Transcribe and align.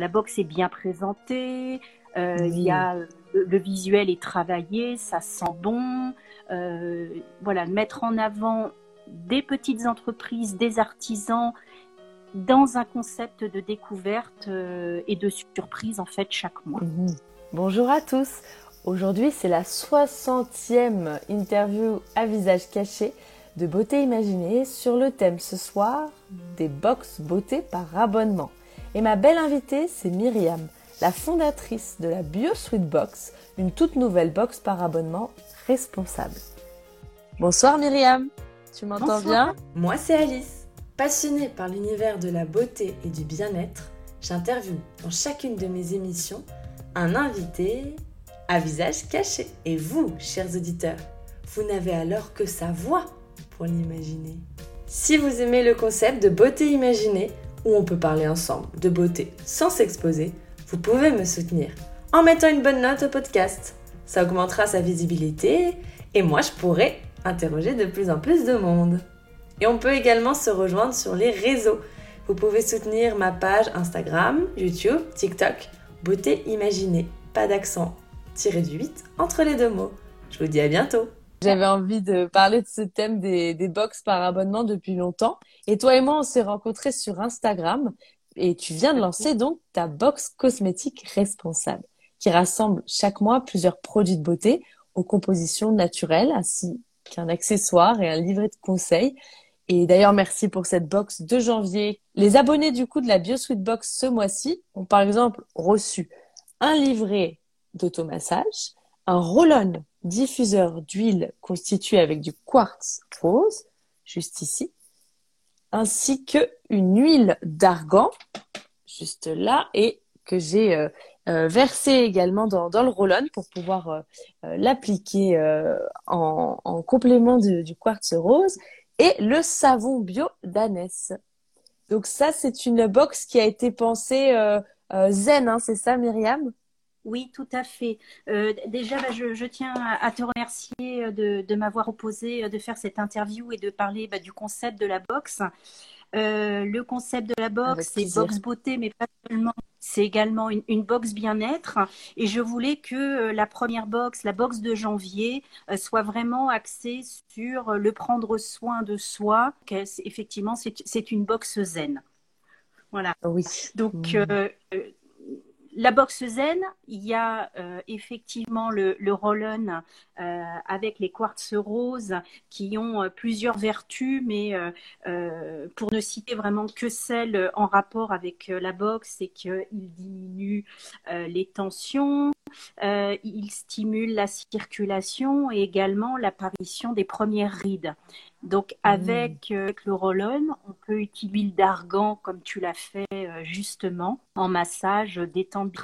la 0.00 0.08
box 0.08 0.38
est 0.38 0.44
bien 0.44 0.68
présentée, 0.68 1.80
il 2.16 2.58
y 2.58 2.70
a 2.70 2.96
le, 3.34 3.58
visuel 3.58 4.08
est 4.08 4.20
travaillé, 4.20 4.96
ça 4.96 5.20
sent 5.20 5.52
bon. 5.62 6.12
voilà, 7.42 7.66
mettre 7.66 8.04
en 8.04 8.16
avant 8.16 8.70
des 9.06 9.42
petites 9.42 9.86
entreprises, 9.86 10.56
des 10.56 10.78
artisans 10.78 11.52
dans 12.34 12.76
un 12.76 12.84
concept 12.84 13.44
de 13.44 13.60
découverte 13.60 14.48
et 14.48 15.16
de 15.16 15.28
surprise 15.28 16.00
en 16.00 16.06
fait 16.06 16.28
chaque 16.30 16.64
mois. 16.64 16.80
Mhm. 16.80 17.14
Bonjour 17.52 17.88
à 17.88 18.00
tous. 18.00 18.42
Aujourd'hui, 18.86 19.32
c'est 19.32 19.48
la 19.48 19.62
60e 19.62 21.18
interview 21.28 22.00
à 22.14 22.24
visage 22.24 22.70
caché 22.70 23.12
de 23.56 23.66
Beauté 23.66 24.00
Imaginée 24.00 24.64
sur 24.64 24.96
le 24.96 25.10
thème 25.10 25.40
ce 25.40 25.56
soir 25.56 26.08
des 26.56 26.68
box 26.68 27.20
beauté 27.20 27.62
par 27.62 27.98
abonnement. 27.98 28.50
Et 28.96 29.02
ma 29.02 29.14
belle 29.14 29.36
invitée, 29.36 29.88
c'est 29.88 30.08
Myriam, 30.08 30.68
la 31.02 31.12
fondatrice 31.12 31.96
de 32.00 32.08
la 32.08 32.22
Bio 32.22 32.52
Box, 32.78 33.34
une 33.58 33.70
toute 33.70 33.94
nouvelle 33.94 34.32
box 34.32 34.58
par 34.58 34.82
abonnement 34.82 35.30
responsable. 35.66 36.40
Bonsoir 37.38 37.76
Myriam, 37.76 38.30
tu 38.74 38.86
m'entends 38.86 39.20
bien? 39.20 39.54
Moi 39.74 39.98
c'est 39.98 40.14
Alice. 40.14 40.66
Passionnée 40.96 41.50
par 41.50 41.68
l'univers 41.68 42.18
de 42.18 42.30
la 42.30 42.46
beauté 42.46 42.94
et 43.04 43.10
du 43.10 43.22
bien-être, 43.24 43.90
j'interviewe 44.22 44.78
dans 45.04 45.10
chacune 45.10 45.56
de 45.56 45.66
mes 45.66 45.92
émissions 45.92 46.42
un 46.94 47.14
invité 47.16 47.96
à 48.48 48.60
visage 48.60 49.08
caché. 49.10 49.46
Et 49.66 49.76
vous, 49.76 50.14
chers 50.18 50.56
auditeurs, 50.56 50.96
vous 51.48 51.64
n'avez 51.64 51.92
alors 51.92 52.32
que 52.32 52.46
sa 52.46 52.72
voix 52.72 53.04
pour 53.50 53.66
l'imaginer. 53.66 54.38
Si 54.86 55.18
vous 55.18 55.42
aimez 55.42 55.62
le 55.62 55.74
concept 55.74 56.22
de 56.22 56.30
beauté 56.30 56.70
imaginée, 56.70 57.30
où 57.66 57.74
on 57.74 57.84
peut 57.84 57.98
parler 57.98 58.26
ensemble 58.26 58.68
de 58.80 58.88
beauté 58.88 59.32
sans 59.44 59.68
s'exposer, 59.68 60.32
vous 60.68 60.78
pouvez 60.78 61.10
me 61.10 61.24
soutenir 61.24 61.68
en 62.12 62.22
mettant 62.22 62.48
une 62.48 62.62
bonne 62.62 62.80
note 62.80 63.02
au 63.02 63.08
podcast. 63.08 63.74
Ça 64.06 64.22
augmentera 64.22 64.66
sa 64.66 64.80
visibilité 64.80 65.74
et 66.14 66.22
moi 66.22 66.40
je 66.40 66.52
pourrai 66.52 67.02
interroger 67.24 67.74
de 67.74 67.84
plus 67.84 68.08
en 68.08 68.18
plus 68.20 68.44
de 68.44 68.54
monde. 68.54 69.00
Et 69.60 69.66
on 69.66 69.78
peut 69.78 69.94
également 69.94 70.34
se 70.34 70.48
rejoindre 70.48 70.94
sur 70.94 71.16
les 71.16 71.30
réseaux. 71.30 71.80
Vous 72.28 72.34
pouvez 72.34 72.62
soutenir 72.62 73.16
ma 73.16 73.32
page 73.32 73.66
Instagram, 73.74 74.46
YouTube, 74.56 75.00
TikTok, 75.14 75.68
Beauté 76.04 76.44
Imaginée. 76.46 77.06
Pas 77.34 77.48
d'accent, 77.48 77.96
tiré 78.34 78.62
du 78.62 78.78
8 78.78 79.04
entre 79.18 79.42
les 79.42 79.56
deux 79.56 79.70
mots. 79.70 79.92
Je 80.30 80.38
vous 80.38 80.46
dis 80.46 80.60
à 80.60 80.68
bientôt. 80.68 81.08
J'avais 81.42 81.66
envie 81.66 82.00
de 82.00 82.26
parler 82.26 82.62
de 82.62 82.66
ce 82.66 82.82
thème 82.82 83.20
des, 83.20 83.54
des 83.54 83.68
box 83.68 84.02
par 84.02 84.22
abonnement 84.22 84.64
depuis 84.64 84.94
longtemps. 84.94 85.38
Et 85.66 85.78
toi 85.78 85.96
et 85.96 86.00
moi, 86.00 86.20
on 86.20 86.22
s'est 86.22 86.42
rencontrés 86.42 86.92
sur 86.92 87.20
Instagram 87.20 87.92
et 88.36 88.54
tu 88.54 88.74
viens 88.74 88.94
de 88.94 89.00
lancer 89.00 89.34
donc 89.34 89.60
ta 89.72 89.86
box 89.86 90.28
cosmétique 90.36 91.08
responsable 91.14 91.84
qui 92.18 92.30
rassemble 92.30 92.82
chaque 92.86 93.20
mois 93.20 93.40
plusieurs 93.44 93.80
produits 93.80 94.16
de 94.16 94.22
beauté 94.22 94.62
aux 94.94 95.04
compositions 95.04 95.72
naturelles 95.72 96.32
ainsi 96.34 96.80
qu'un 97.04 97.28
accessoire 97.28 98.00
et 98.00 98.08
un 98.08 98.20
livret 98.20 98.48
de 98.48 98.56
conseils. 98.60 99.14
Et 99.68 99.86
d'ailleurs, 99.86 100.12
merci 100.12 100.48
pour 100.48 100.66
cette 100.66 100.88
box 100.88 101.22
de 101.22 101.38
janvier. 101.38 102.00
Les 102.14 102.36
abonnés 102.36 102.72
du 102.72 102.86
coup 102.86 103.00
de 103.00 103.08
la 103.08 103.18
BioSweet 103.18 103.62
Box 103.62 103.98
ce 103.98 104.06
mois-ci 104.06 104.62
ont 104.74 104.84
par 104.84 105.00
exemple 105.00 105.44
reçu 105.54 106.08
un 106.60 106.74
livret 106.74 107.40
d'automassage, 107.74 108.74
un 109.06 109.20
roll-on 109.20 109.84
diffuseur 110.04 110.82
d'huile 110.82 111.32
constitué 111.40 111.98
avec 111.98 112.20
du 112.20 112.32
quartz 112.32 113.00
rose, 113.20 113.64
juste 114.04 114.40
ici, 114.40 114.72
ainsi 115.72 116.24
que 116.24 116.50
une 116.70 117.00
huile 117.00 117.36
d'argan, 117.42 118.10
juste 118.86 119.26
là, 119.26 119.68
et 119.74 120.00
que 120.24 120.38
j'ai 120.38 120.74
euh, 120.74 120.88
euh, 121.28 121.48
versé 121.48 121.92
également 121.92 122.46
dans, 122.46 122.70
dans 122.70 122.82
le 122.82 122.88
roll-on 122.88 123.26
pour 123.32 123.48
pouvoir 123.48 123.88
euh, 123.88 124.02
l'appliquer 124.42 125.38
en, 126.06 126.58
en, 126.64 126.82
complément 126.82 127.38
du 127.38 127.76
quartz 127.76 128.14
rose, 128.14 128.58
et 128.98 129.14
le 129.20 129.42
savon 129.42 130.00
bio 130.00 130.28
d'Anès. 130.42 131.12
Donc 131.90 132.06
ça, 132.06 132.32
c'est 132.32 132.66
une 132.66 132.86
box 132.86 133.26
qui 133.26 133.38
a 133.38 133.44
été 133.44 133.70
pensée 133.70 134.32
zen, 135.10 135.48
hein, 135.48 135.58
c'est 135.58 135.76
ça 135.76 135.96
Myriam? 135.96 136.52
Oui, 137.06 137.30
tout 137.32 137.48
à 137.52 137.62
fait. 137.62 137.98
Euh, 138.28 138.52
déjà, 138.66 139.00
bah, 139.00 139.12
je, 139.12 139.44
tiens 139.46 139.72
à, 140.00 140.10
te 140.10 140.22
remercier 140.24 141.04
euh, 141.04 141.42
de, 141.42 141.54
m'avoir 141.54 141.84
proposé 141.84 142.44
euh, 142.44 142.48
de 142.48 142.58
faire 142.58 142.76
cette 142.76 142.98
interview 142.98 143.52
et 143.52 143.56
de 143.56 143.70
parler 143.70 144.08
bah, 144.08 144.18
du 144.18 144.32
concept 144.32 144.80
de 144.80 144.86
la 144.86 144.98
boxe. 144.98 145.40
le 146.12 146.80
concept 146.82 147.28
de 147.28 147.34
la 147.38 147.48
boxe, 147.48 147.92
c'est 147.94 148.12
box 148.12 148.40
beauté, 148.40 148.76
mais 148.76 148.90
pas 148.90 149.06
seulement. 149.28 149.54
C'est 149.78 150.04
également 150.04 150.50
une, 150.50 150.64
une 150.66 150.82
box 150.82 151.14
bien-être. 151.14 151.78
Et 152.16 152.26
je 152.26 152.40
voulais 152.40 152.76
que 152.76 153.30
la 153.30 153.46
première 153.46 153.86
box, 153.86 154.24
la 154.24 154.32
box 154.32 154.60
de 154.60 154.74
janvier, 154.74 155.44
soit 155.76 156.02
vraiment 156.02 156.48
axée 156.48 157.02
sur 157.28 157.74
le 157.74 157.92
prendre 157.92 158.36
soin 158.36 158.82
de 158.82 158.96
soi. 158.96 159.52
Effectivement, 159.70 160.56
c'est 160.56 161.10
une 161.12 161.24
box 161.24 161.62
zen. 161.62 162.02
Voilà. 162.90 163.14
Oui. 163.22 163.44
Donc, 163.76 163.94
mmh 163.94 164.48
la 165.76 165.90
boxe 165.90 166.24
zen, 166.24 166.58
il 166.88 167.04
y 167.04 167.12
a 167.12 167.50
euh, 167.58 167.82
effectivement 167.86 168.70
le, 168.70 168.96
le 168.98 169.12
roll-on 169.12 169.82
euh, 170.18 170.42
avec 170.66 170.98
les 170.98 171.10
quartz 171.10 171.52
roses 171.54 172.14
qui 172.48 172.78
ont 172.78 173.02
euh, 173.02 173.10
plusieurs 173.10 173.58
vertus, 173.58 174.22
mais 174.24 174.54
pour 175.76 175.92
ne 175.92 176.00
citer 176.00 176.34
vraiment 176.34 176.66
que 176.66 176.88
celles 176.88 177.50
en 177.54 177.66
rapport 177.66 178.12
avec 178.12 178.48
la 178.48 178.72
boxe, 178.72 179.16
c'est 179.18 179.28
qu'il 179.28 179.66
diminue 179.72 180.64
les 181.08 181.46
tensions, 181.46 182.32
il 182.82 183.50
stimule 183.50 184.14
la 184.14 184.26
circulation 184.26 185.50
et 185.50 185.60
également 185.60 186.16
l'apparition 186.16 186.92
des 186.92 187.04
premières 187.04 187.52
rides. 187.52 187.94
Donc 188.42 188.72
mmh. 188.72 188.76
avec 188.82 189.48
le 189.50 189.94
roll-on, 189.94 190.56
on 190.68 190.72
peut 190.86 191.00
utiliser 191.00 191.32
l'huile 191.32 191.54
d'argan 191.54 192.16
comme 192.22 192.42
tu 192.42 192.60
l'as 192.60 192.74
fait 192.74 193.06
justement 193.42 194.20
en 194.34 194.48
massage 194.48 195.16
détendu 195.16 195.78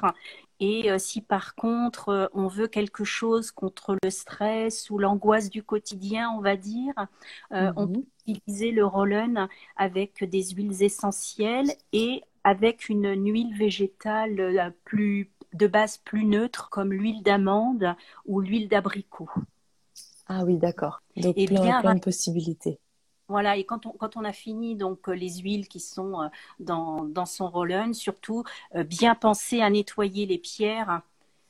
et 0.63 0.93
euh, 0.93 0.99
si 0.99 1.21
par 1.21 1.57
contre 1.57 2.11
euh, 2.11 2.27
on 2.35 2.47
veut 2.47 2.69
quelque 2.69 3.03
chose 3.03 3.51
contre 3.51 3.97
le 4.01 4.11
stress 4.11 4.91
ou 4.91 4.99
l'angoisse 4.99 5.51
du 5.51 5.65
quotidien, 5.65 6.31
on 6.31 6.41
va 6.41 6.57
dire, 6.57 6.95
euh, 7.53 7.73
on 7.75 7.89
mhm. 7.89 7.95
peut 7.95 8.05
utiliser 8.29 8.71
le 8.71 8.87
roll 8.87 9.13
avec 9.75 10.23
des 10.23 10.51
huiles 10.51 10.85
essentielles 10.85 11.73
et 11.93 12.23
avec 12.45 12.89
une, 12.89 13.13
huile 13.29 13.57
végétale 13.57 14.73
plus 14.85 15.33
de 15.53 15.67
base 15.67 15.99
plus 15.99 16.25
neutre 16.25 16.71
comme 16.71 16.93
l'huile 16.93 17.25
d'amande 17.25 17.97
ou 18.25 18.41
l'huile 18.41 18.69
d'abricot. 18.69 19.29
Ah 20.35 20.45
oui, 20.45 20.57
d'accord. 20.57 21.03
Donc 21.17 21.35
et 21.37 21.45
plein, 21.45 21.81
plein 21.81 21.95
de 21.95 22.01
possibilités. 22.01 22.79
Voilà, 23.29 23.57
et 23.57 23.65
quand 23.65 23.87
on, 23.87 23.91
quand 23.91 24.17
on 24.17 24.25
a 24.25 24.33
fini 24.33 24.77
donc 24.77 25.09
euh, 25.09 25.13
les 25.13 25.39
huiles 25.39 25.69
qui 25.69 25.81
sont 25.81 26.23
euh, 26.23 26.29
dans, 26.59 27.05
dans 27.05 27.27
son 27.27 27.49
roll-on, 27.49 27.93
surtout 27.93 28.45
euh, 28.75 28.83
bien 28.83 29.15
penser 29.15 29.61
à 29.61 29.69
nettoyer 29.69 30.27
les 30.27 30.39
pierres 30.39 31.03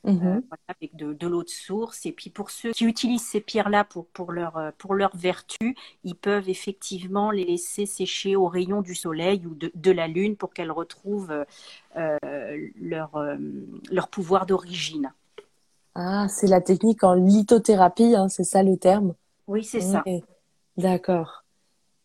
mhm. 0.03 0.43
avec 0.67 0.95
de, 0.95 1.13
de 1.13 1.27
l'eau 1.27 1.43
de 1.43 1.49
source. 1.49 2.05
Et 2.05 2.11
puis 2.11 2.29
pour 2.29 2.51
ceux 2.51 2.71
qui 2.71 2.85
utilisent 2.85 3.27
ces 3.27 3.41
pierres-là 3.41 3.85
pour, 3.85 4.05
pour, 4.07 4.33
leur, 4.33 4.73
pour 4.77 4.95
leur 4.95 5.15
vertu, 5.15 5.75
ils 6.03 6.15
peuvent 6.15 6.49
effectivement 6.49 7.31
les 7.31 7.45
laisser 7.45 7.85
sécher 7.85 8.35
au 8.35 8.47
rayon 8.47 8.81
du 8.81 8.95
soleil 8.95 9.45
ou 9.45 9.55
de, 9.55 9.71
de 9.73 9.91
la 9.91 10.07
lune 10.07 10.35
pour 10.35 10.53
qu'elles 10.53 10.71
retrouvent 10.71 11.45
leur, 11.95 13.11
leur 13.91 14.07
pouvoir 14.09 14.45
d'origine. 14.45 15.13
Ah, 15.95 16.27
c'est 16.29 16.47
la 16.47 16.61
technique 16.61 17.03
en 17.03 17.13
lithothérapie, 17.13 18.15
hein, 18.15 18.27
c'est 18.29 18.43
ça 18.43 18.63
le 18.63 18.77
terme 18.77 19.13
Oui, 19.47 19.63
c'est 19.63 19.81
ça. 19.81 20.03
D'accord. 20.77 21.43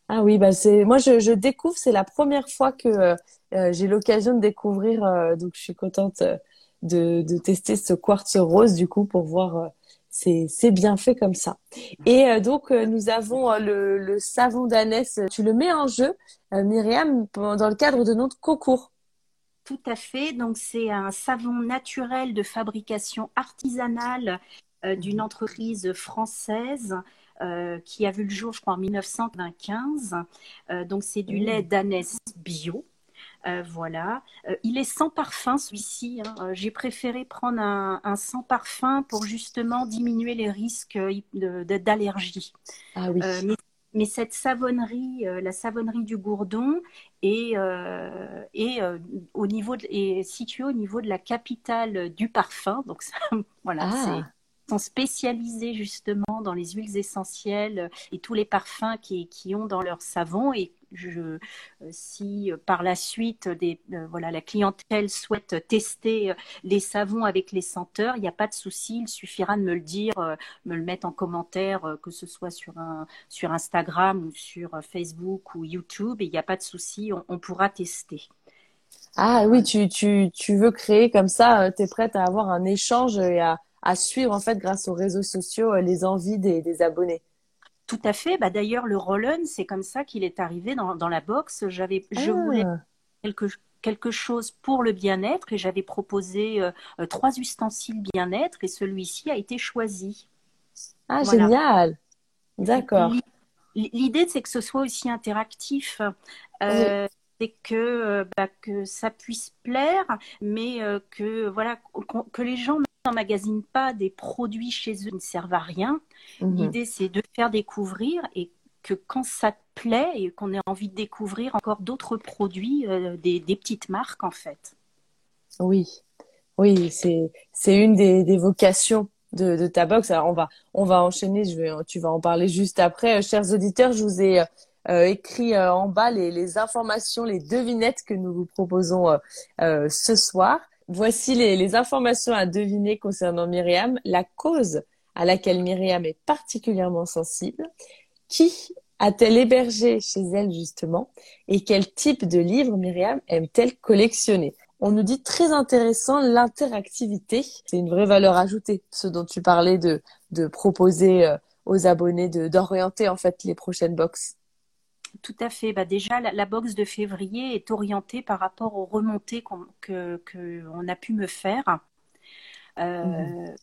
Ah 0.08 0.22
oui, 0.22 0.38
bah 0.38 0.52
c'est 0.52 0.84
moi 0.84 0.96
je, 0.98 1.20
je 1.20 1.32
découvre, 1.32 1.76
c'est 1.76 1.92
la 1.92 2.04
première 2.04 2.48
fois 2.48 2.72
que 2.72 2.88
euh, 2.88 3.72
j'ai 3.72 3.86
l'occasion 3.86 4.34
de 4.34 4.40
découvrir, 4.40 5.04
euh, 5.04 5.36
donc 5.36 5.50
je 5.54 5.60
suis 5.60 5.74
contente 5.74 6.22
euh, 6.22 6.38
de, 6.80 7.22
de 7.22 7.36
tester 7.38 7.76
ce 7.76 7.92
quartz 7.92 8.36
rose 8.36 8.74
du 8.74 8.88
coup 8.88 9.04
pour 9.04 9.24
voir 9.24 9.70
c'est 10.08 10.46
c'est 10.48 10.70
bien 10.70 10.96
fait 10.96 11.14
comme 11.14 11.34
ça. 11.34 11.58
Et 12.06 12.40
donc 12.40 12.70
nous 12.70 13.10
avons 13.10 13.58
le, 13.58 13.98
le 13.98 14.18
savon 14.18 14.66
d'Anès, 14.66 15.20
tu 15.30 15.42
le 15.42 15.52
mets 15.52 15.72
en 15.72 15.86
jeu, 15.86 16.14
Myriam, 16.52 17.26
dans 17.34 17.68
le 17.68 17.74
cadre 17.74 18.04
de 18.04 18.14
notre 18.14 18.40
concours. 18.40 18.92
Tout 19.68 19.80
à 19.86 19.96
fait. 19.96 20.32
Donc 20.32 20.56
c'est 20.56 20.90
un 20.90 21.10
savon 21.10 21.52
naturel 21.52 22.34
de 22.34 22.42
fabrication 22.42 23.30
artisanale 23.36 24.40
d'une 24.82 25.20
entreprise 25.20 25.92
française 25.92 26.96
euh, 27.40 27.78
qui 27.84 28.04
a 28.04 28.10
vu 28.10 28.24
le 28.24 28.30
jour, 28.30 28.52
je 28.52 28.60
crois, 28.60 28.74
en 28.74 28.78
1995. 28.78 30.16
Euh, 30.70 30.84
donc, 30.84 31.04
c'est 31.04 31.22
du 31.22 31.38
lait 31.38 31.62
mmh. 31.62 31.68
d'ânesse 31.68 32.18
bio. 32.36 32.84
Euh, 33.46 33.62
voilà. 33.68 34.22
il 34.64 34.76
est 34.78 34.84
sans 34.84 35.10
parfum, 35.10 35.56
celui-ci. 35.56 36.20
Hein. 36.24 36.50
J'ai 36.52 36.72
préféré 36.72 37.24
prendre 37.24 37.60
un, 37.60 38.16
sans 38.16 38.42
parfum 38.42 39.04
pour 39.04 39.24
justement 39.24 39.86
diminuer 39.86 40.34
les 40.34 40.50
risques 40.50 40.98
d'allergie. 41.32 42.52
Ah 42.96 43.10
oui. 43.12 43.20
mais 43.44 43.54
cette 44.06 44.32
savonnerie, 44.32 45.24
la 45.24 45.52
savonnerie 45.52 46.04
du 46.04 46.16
Gourdon, 46.16 46.80
est, 47.22 47.54
est, 48.54 48.80
au 49.34 49.46
niveau 49.46 49.74
est 49.88 50.22
située 50.22 50.64
au 50.64 50.72
niveau 50.72 51.00
de 51.00 51.08
la 51.08 51.18
capitale 51.18 52.14
du 52.14 52.28
parfum. 52.28 52.82
Donc 52.86 53.02
voilà, 53.64 53.88
ah. 53.92 54.32
Sont 54.68 54.78
spécialisés 54.78 55.74
justement 55.74 56.42
dans 56.42 56.52
les 56.52 56.72
huiles 56.72 56.96
essentielles 56.96 57.90
et 58.12 58.18
tous 58.18 58.34
les 58.34 58.44
parfums 58.44 58.98
qui, 59.00 59.54
ont 59.54 59.66
dans 59.66 59.80
leur 59.80 60.02
savon. 60.02 60.52
Et 60.52 60.72
je, 60.92 61.20
euh, 61.20 61.38
si 61.90 62.52
euh, 62.52 62.56
par 62.56 62.82
la 62.82 62.94
suite 62.94 63.46
euh, 63.46 64.06
voilà, 64.10 64.30
la 64.30 64.40
clientèle 64.40 65.08
souhaite 65.08 65.66
tester 65.68 66.34
les 66.64 66.80
savons 66.80 67.24
avec 67.24 67.52
les 67.52 67.62
senteurs, 67.62 68.16
il 68.16 68.20
n'y 68.20 68.28
a 68.28 68.32
pas 68.32 68.46
de 68.46 68.54
souci, 68.54 69.00
il 69.02 69.08
suffira 69.08 69.56
de 69.56 69.62
me 69.62 69.74
le 69.74 69.80
dire, 69.80 70.14
me 70.66 70.76
le 70.76 70.82
mettre 70.82 71.06
en 71.06 71.12
commentaire, 71.12 71.96
que 72.02 72.10
ce 72.10 72.26
soit 72.26 72.50
sur, 72.50 72.76
un, 72.78 73.06
sur 73.28 73.52
Instagram 73.52 74.24
ou 74.26 74.32
sur 74.34 74.70
Facebook 74.82 75.54
ou 75.54 75.64
YouTube, 75.64 76.20
et 76.20 76.26
il 76.26 76.30
n'y 76.30 76.38
a 76.38 76.42
pas 76.42 76.56
de 76.56 76.62
souci, 76.62 77.12
on, 77.12 77.24
on 77.28 77.38
pourra 77.38 77.70
tester. 77.70 78.28
Ah 79.16 79.46
oui, 79.48 79.62
tu, 79.62 79.88
tu, 79.88 80.30
tu 80.32 80.56
veux 80.56 80.70
créer 80.70 81.10
comme 81.10 81.28
ça, 81.28 81.72
tu 81.72 81.82
es 81.82 81.88
prête 81.88 82.16
à 82.16 82.24
avoir 82.24 82.50
un 82.50 82.64
échange 82.64 83.18
et 83.18 83.40
à, 83.40 83.58
à 83.82 83.94
suivre 83.96 84.32
en 84.32 84.40
fait 84.40 84.58
grâce 84.58 84.88
aux 84.88 84.94
réseaux 84.94 85.22
sociaux 85.22 85.72
euh, 85.72 85.80
les 85.80 86.04
envies 86.04 86.38
des, 86.38 86.82
abonnés. 86.82 87.22
Tout 87.86 88.00
à 88.04 88.12
fait. 88.12 88.38
Bah, 88.38 88.50
D'ailleurs, 88.50 88.86
le 88.86 88.96
roll 88.96 89.26
c'est 89.44 89.66
comme 89.66 89.82
ça 89.82 90.04
qu'il 90.04 90.24
est 90.24 90.40
arrivé 90.40 90.74
dans, 90.74 90.94
dans 90.94 91.08
la 91.08 91.20
box. 91.20 91.64
J'avais, 91.68 92.04
Je 92.10 92.30
voulais 92.30 92.64
ah. 92.64 92.80
quelque, 93.22 93.46
quelque 93.82 94.10
chose 94.10 94.50
pour 94.50 94.82
le 94.82 94.92
bien-être 94.92 95.52
et 95.52 95.58
j'avais 95.58 95.82
proposé 95.82 96.60
euh, 96.60 96.70
euh, 97.00 97.06
trois 97.06 97.38
ustensiles 97.38 98.02
bien-être 98.12 98.58
et 98.62 98.68
celui-ci 98.68 99.30
a 99.30 99.36
été 99.36 99.58
choisi. 99.58 100.28
Ah, 101.08 101.24
génial. 101.24 101.98
D'accord. 102.58 103.12
L'idée, 103.74 104.26
c'est 104.28 104.42
que 104.42 104.48
ce 104.48 104.60
soit 104.60 104.82
aussi 104.82 105.08
interactif. 105.08 106.02
c'est 106.60 107.54
que, 107.62 108.28
bah, 108.36 108.48
que 108.60 108.84
ça 108.84 109.10
puisse 109.10 109.54
plaire, 109.62 110.04
mais 110.40 110.80
que 111.10 111.48
voilà 111.48 111.78
que 112.32 112.42
les 112.42 112.56
gens 112.56 112.78
n'emmagasinent 113.08 113.64
pas 113.64 113.92
des 113.92 114.10
produits 114.10 114.70
chez 114.70 114.92
eux 114.92 115.10
qui 115.10 115.14
ne 115.14 115.20
servent 115.20 115.54
à 115.54 115.58
rien. 115.58 116.00
Mhm. 116.40 116.56
L'idée, 116.56 116.84
c'est 116.84 117.08
de 117.08 117.22
faire 117.34 117.50
découvrir 117.50 118.22
et 118.34 118.50
que 118.82 118.94
quand 118.94 119.24
ça 119.24 119.52
te 119.52 119.58
plaît 119.74 120.12
et 120.14 120.30
qu'on 120.30 120.52
ait 120.52 120.60
envie 120.66 120.88
de 120.88 120.94
découvrir 120.94 121.54
encore 121.54 121.80
d'autres 121.80 122.16
produits, 122.16 122.86
euh, 122.86 123.16
des, 123.16 123.40
petites 123.40 123.88
marques 123.88 124.24
en 124.24 124.30
fait. 124.30 124.76
Oui, 125.60 125.86
oui, 126.56 126.90
c'est 126.90 127.30
une 127.66 127.94
des, 127.94 128.36
vocations 128.36 129.08
de, 129.32 129.66
ta 129.66 129.86
box. 129.86 130.10
Alors 130.10 130.28
on 130.28 130.32
va 130.32 130.48
on 130.74 130.84
va 130.84 131.02
enchaîner. 131.02 131.44
Je 131.44 131.56
vais, 131.56 131.70
tu 131.86 132.00
vas 132.00 132.10
en 132.10 132.20
parler 132.20 132.48
juste 132.48 132.78
après, 132.78 133.18
euh, 133.18 133.22
chers 133.22 133.52
auditeurs. 133.52 133.92
Je 133.92 134.02
vous 134.02 134.20
ai 134.20 134.44
euh, 134.88 135.04
écrit 135.04 135.58
en 135.58 135.88
bas 135.88 136.10
les, 136.10 136.30
les, 136.30 136.56
informations, 136.56 137.24
les 137.24 137.40
devinettes 137.40 138.02
que 138.06 138.14
nous 138.14 138.32
vous 138.32 138.46
proposons 138.46 139.18
ce 139.58 140.16
soir. 140.16 140.60
Voici 140.88 141.34
les, 141.34 141.74
informations 141.74 142.32
à 142.32 142.46
deviner 142.46 142.98
concernant 142.98 143.46
Myriam. 143.46 144.00
La 144.06 144.24
cause 144.24 144.80
à 145.14 145.26
laquelle 145.26 145.62
Myriam 145.62 146.06
est 146.06 146.16
particulièrement 146.24 147.04
sensible. 147.04 147.70
Qui 148.28 148.74
a-t-elle 148.98 149.36
hébergé 149.36 150.00
chez 150.00 150.22
elle 150.32 150.50
justement 150.50 151.10
Et 151.46 151.62
quel 151.62 151.92
type 151.92 152.26
de 152.26 152.38
livres 152.38 152.76
Myriam 152.78 153.20
aime-t-elle 153.28 153.76
collectionner? 153.76 154.54
On 154.80 154.90
nous 154.90 155.02
dit 155.02 155.22
très 155.22 155.52
intéressant 155.52 156.20
l'interactivité. 156.20 157.44
C'est 157.66 157.76
une 157.76 157.90
vraie 157.90 158.06
valeur 158.06 158.36
ajoutée, 158.36 158.82
ce 158.90 159.08
dont 159.08 159.26
tu 159.26 159.42
parlais 159.42 159.76
de, 159.76 160.02
de 160.30 160.46
proposer 160.46 161.26
euh, 161.26 161.36
aux 161.66 161.86
abonnés 161.86 162.30
d'orienter 162.30 163.08
en 163.08 163.16
fait 163.16 163.44
les 163.44 163.54
prochaines 163.54 163.94
boxes. 163.94 164.36
Tout 165.22 165.36
à 165.40 165.50
fait. 165.50 165.72
Bah 165.72 165.84
déjà, 165.84 166.20
la, 166.20 166.46
box 166.46 166.74
de 166.74 166.84
février 166.84 167.54
est 167.54 167.70
orientée 167.70 168.22
par 168.22 168.38
rapport 168.40 168.76
aux 168.76 168.84
remontées 168.84 169.42
qu'on 169.42 169.66
que, 169.80 170.20
a 170.88 170.96
pu 170.96 171.12
me 171.12 171.26
faire. 171.26 171.80
Euh, 172.78 173.04
mmh. 173.04 173.54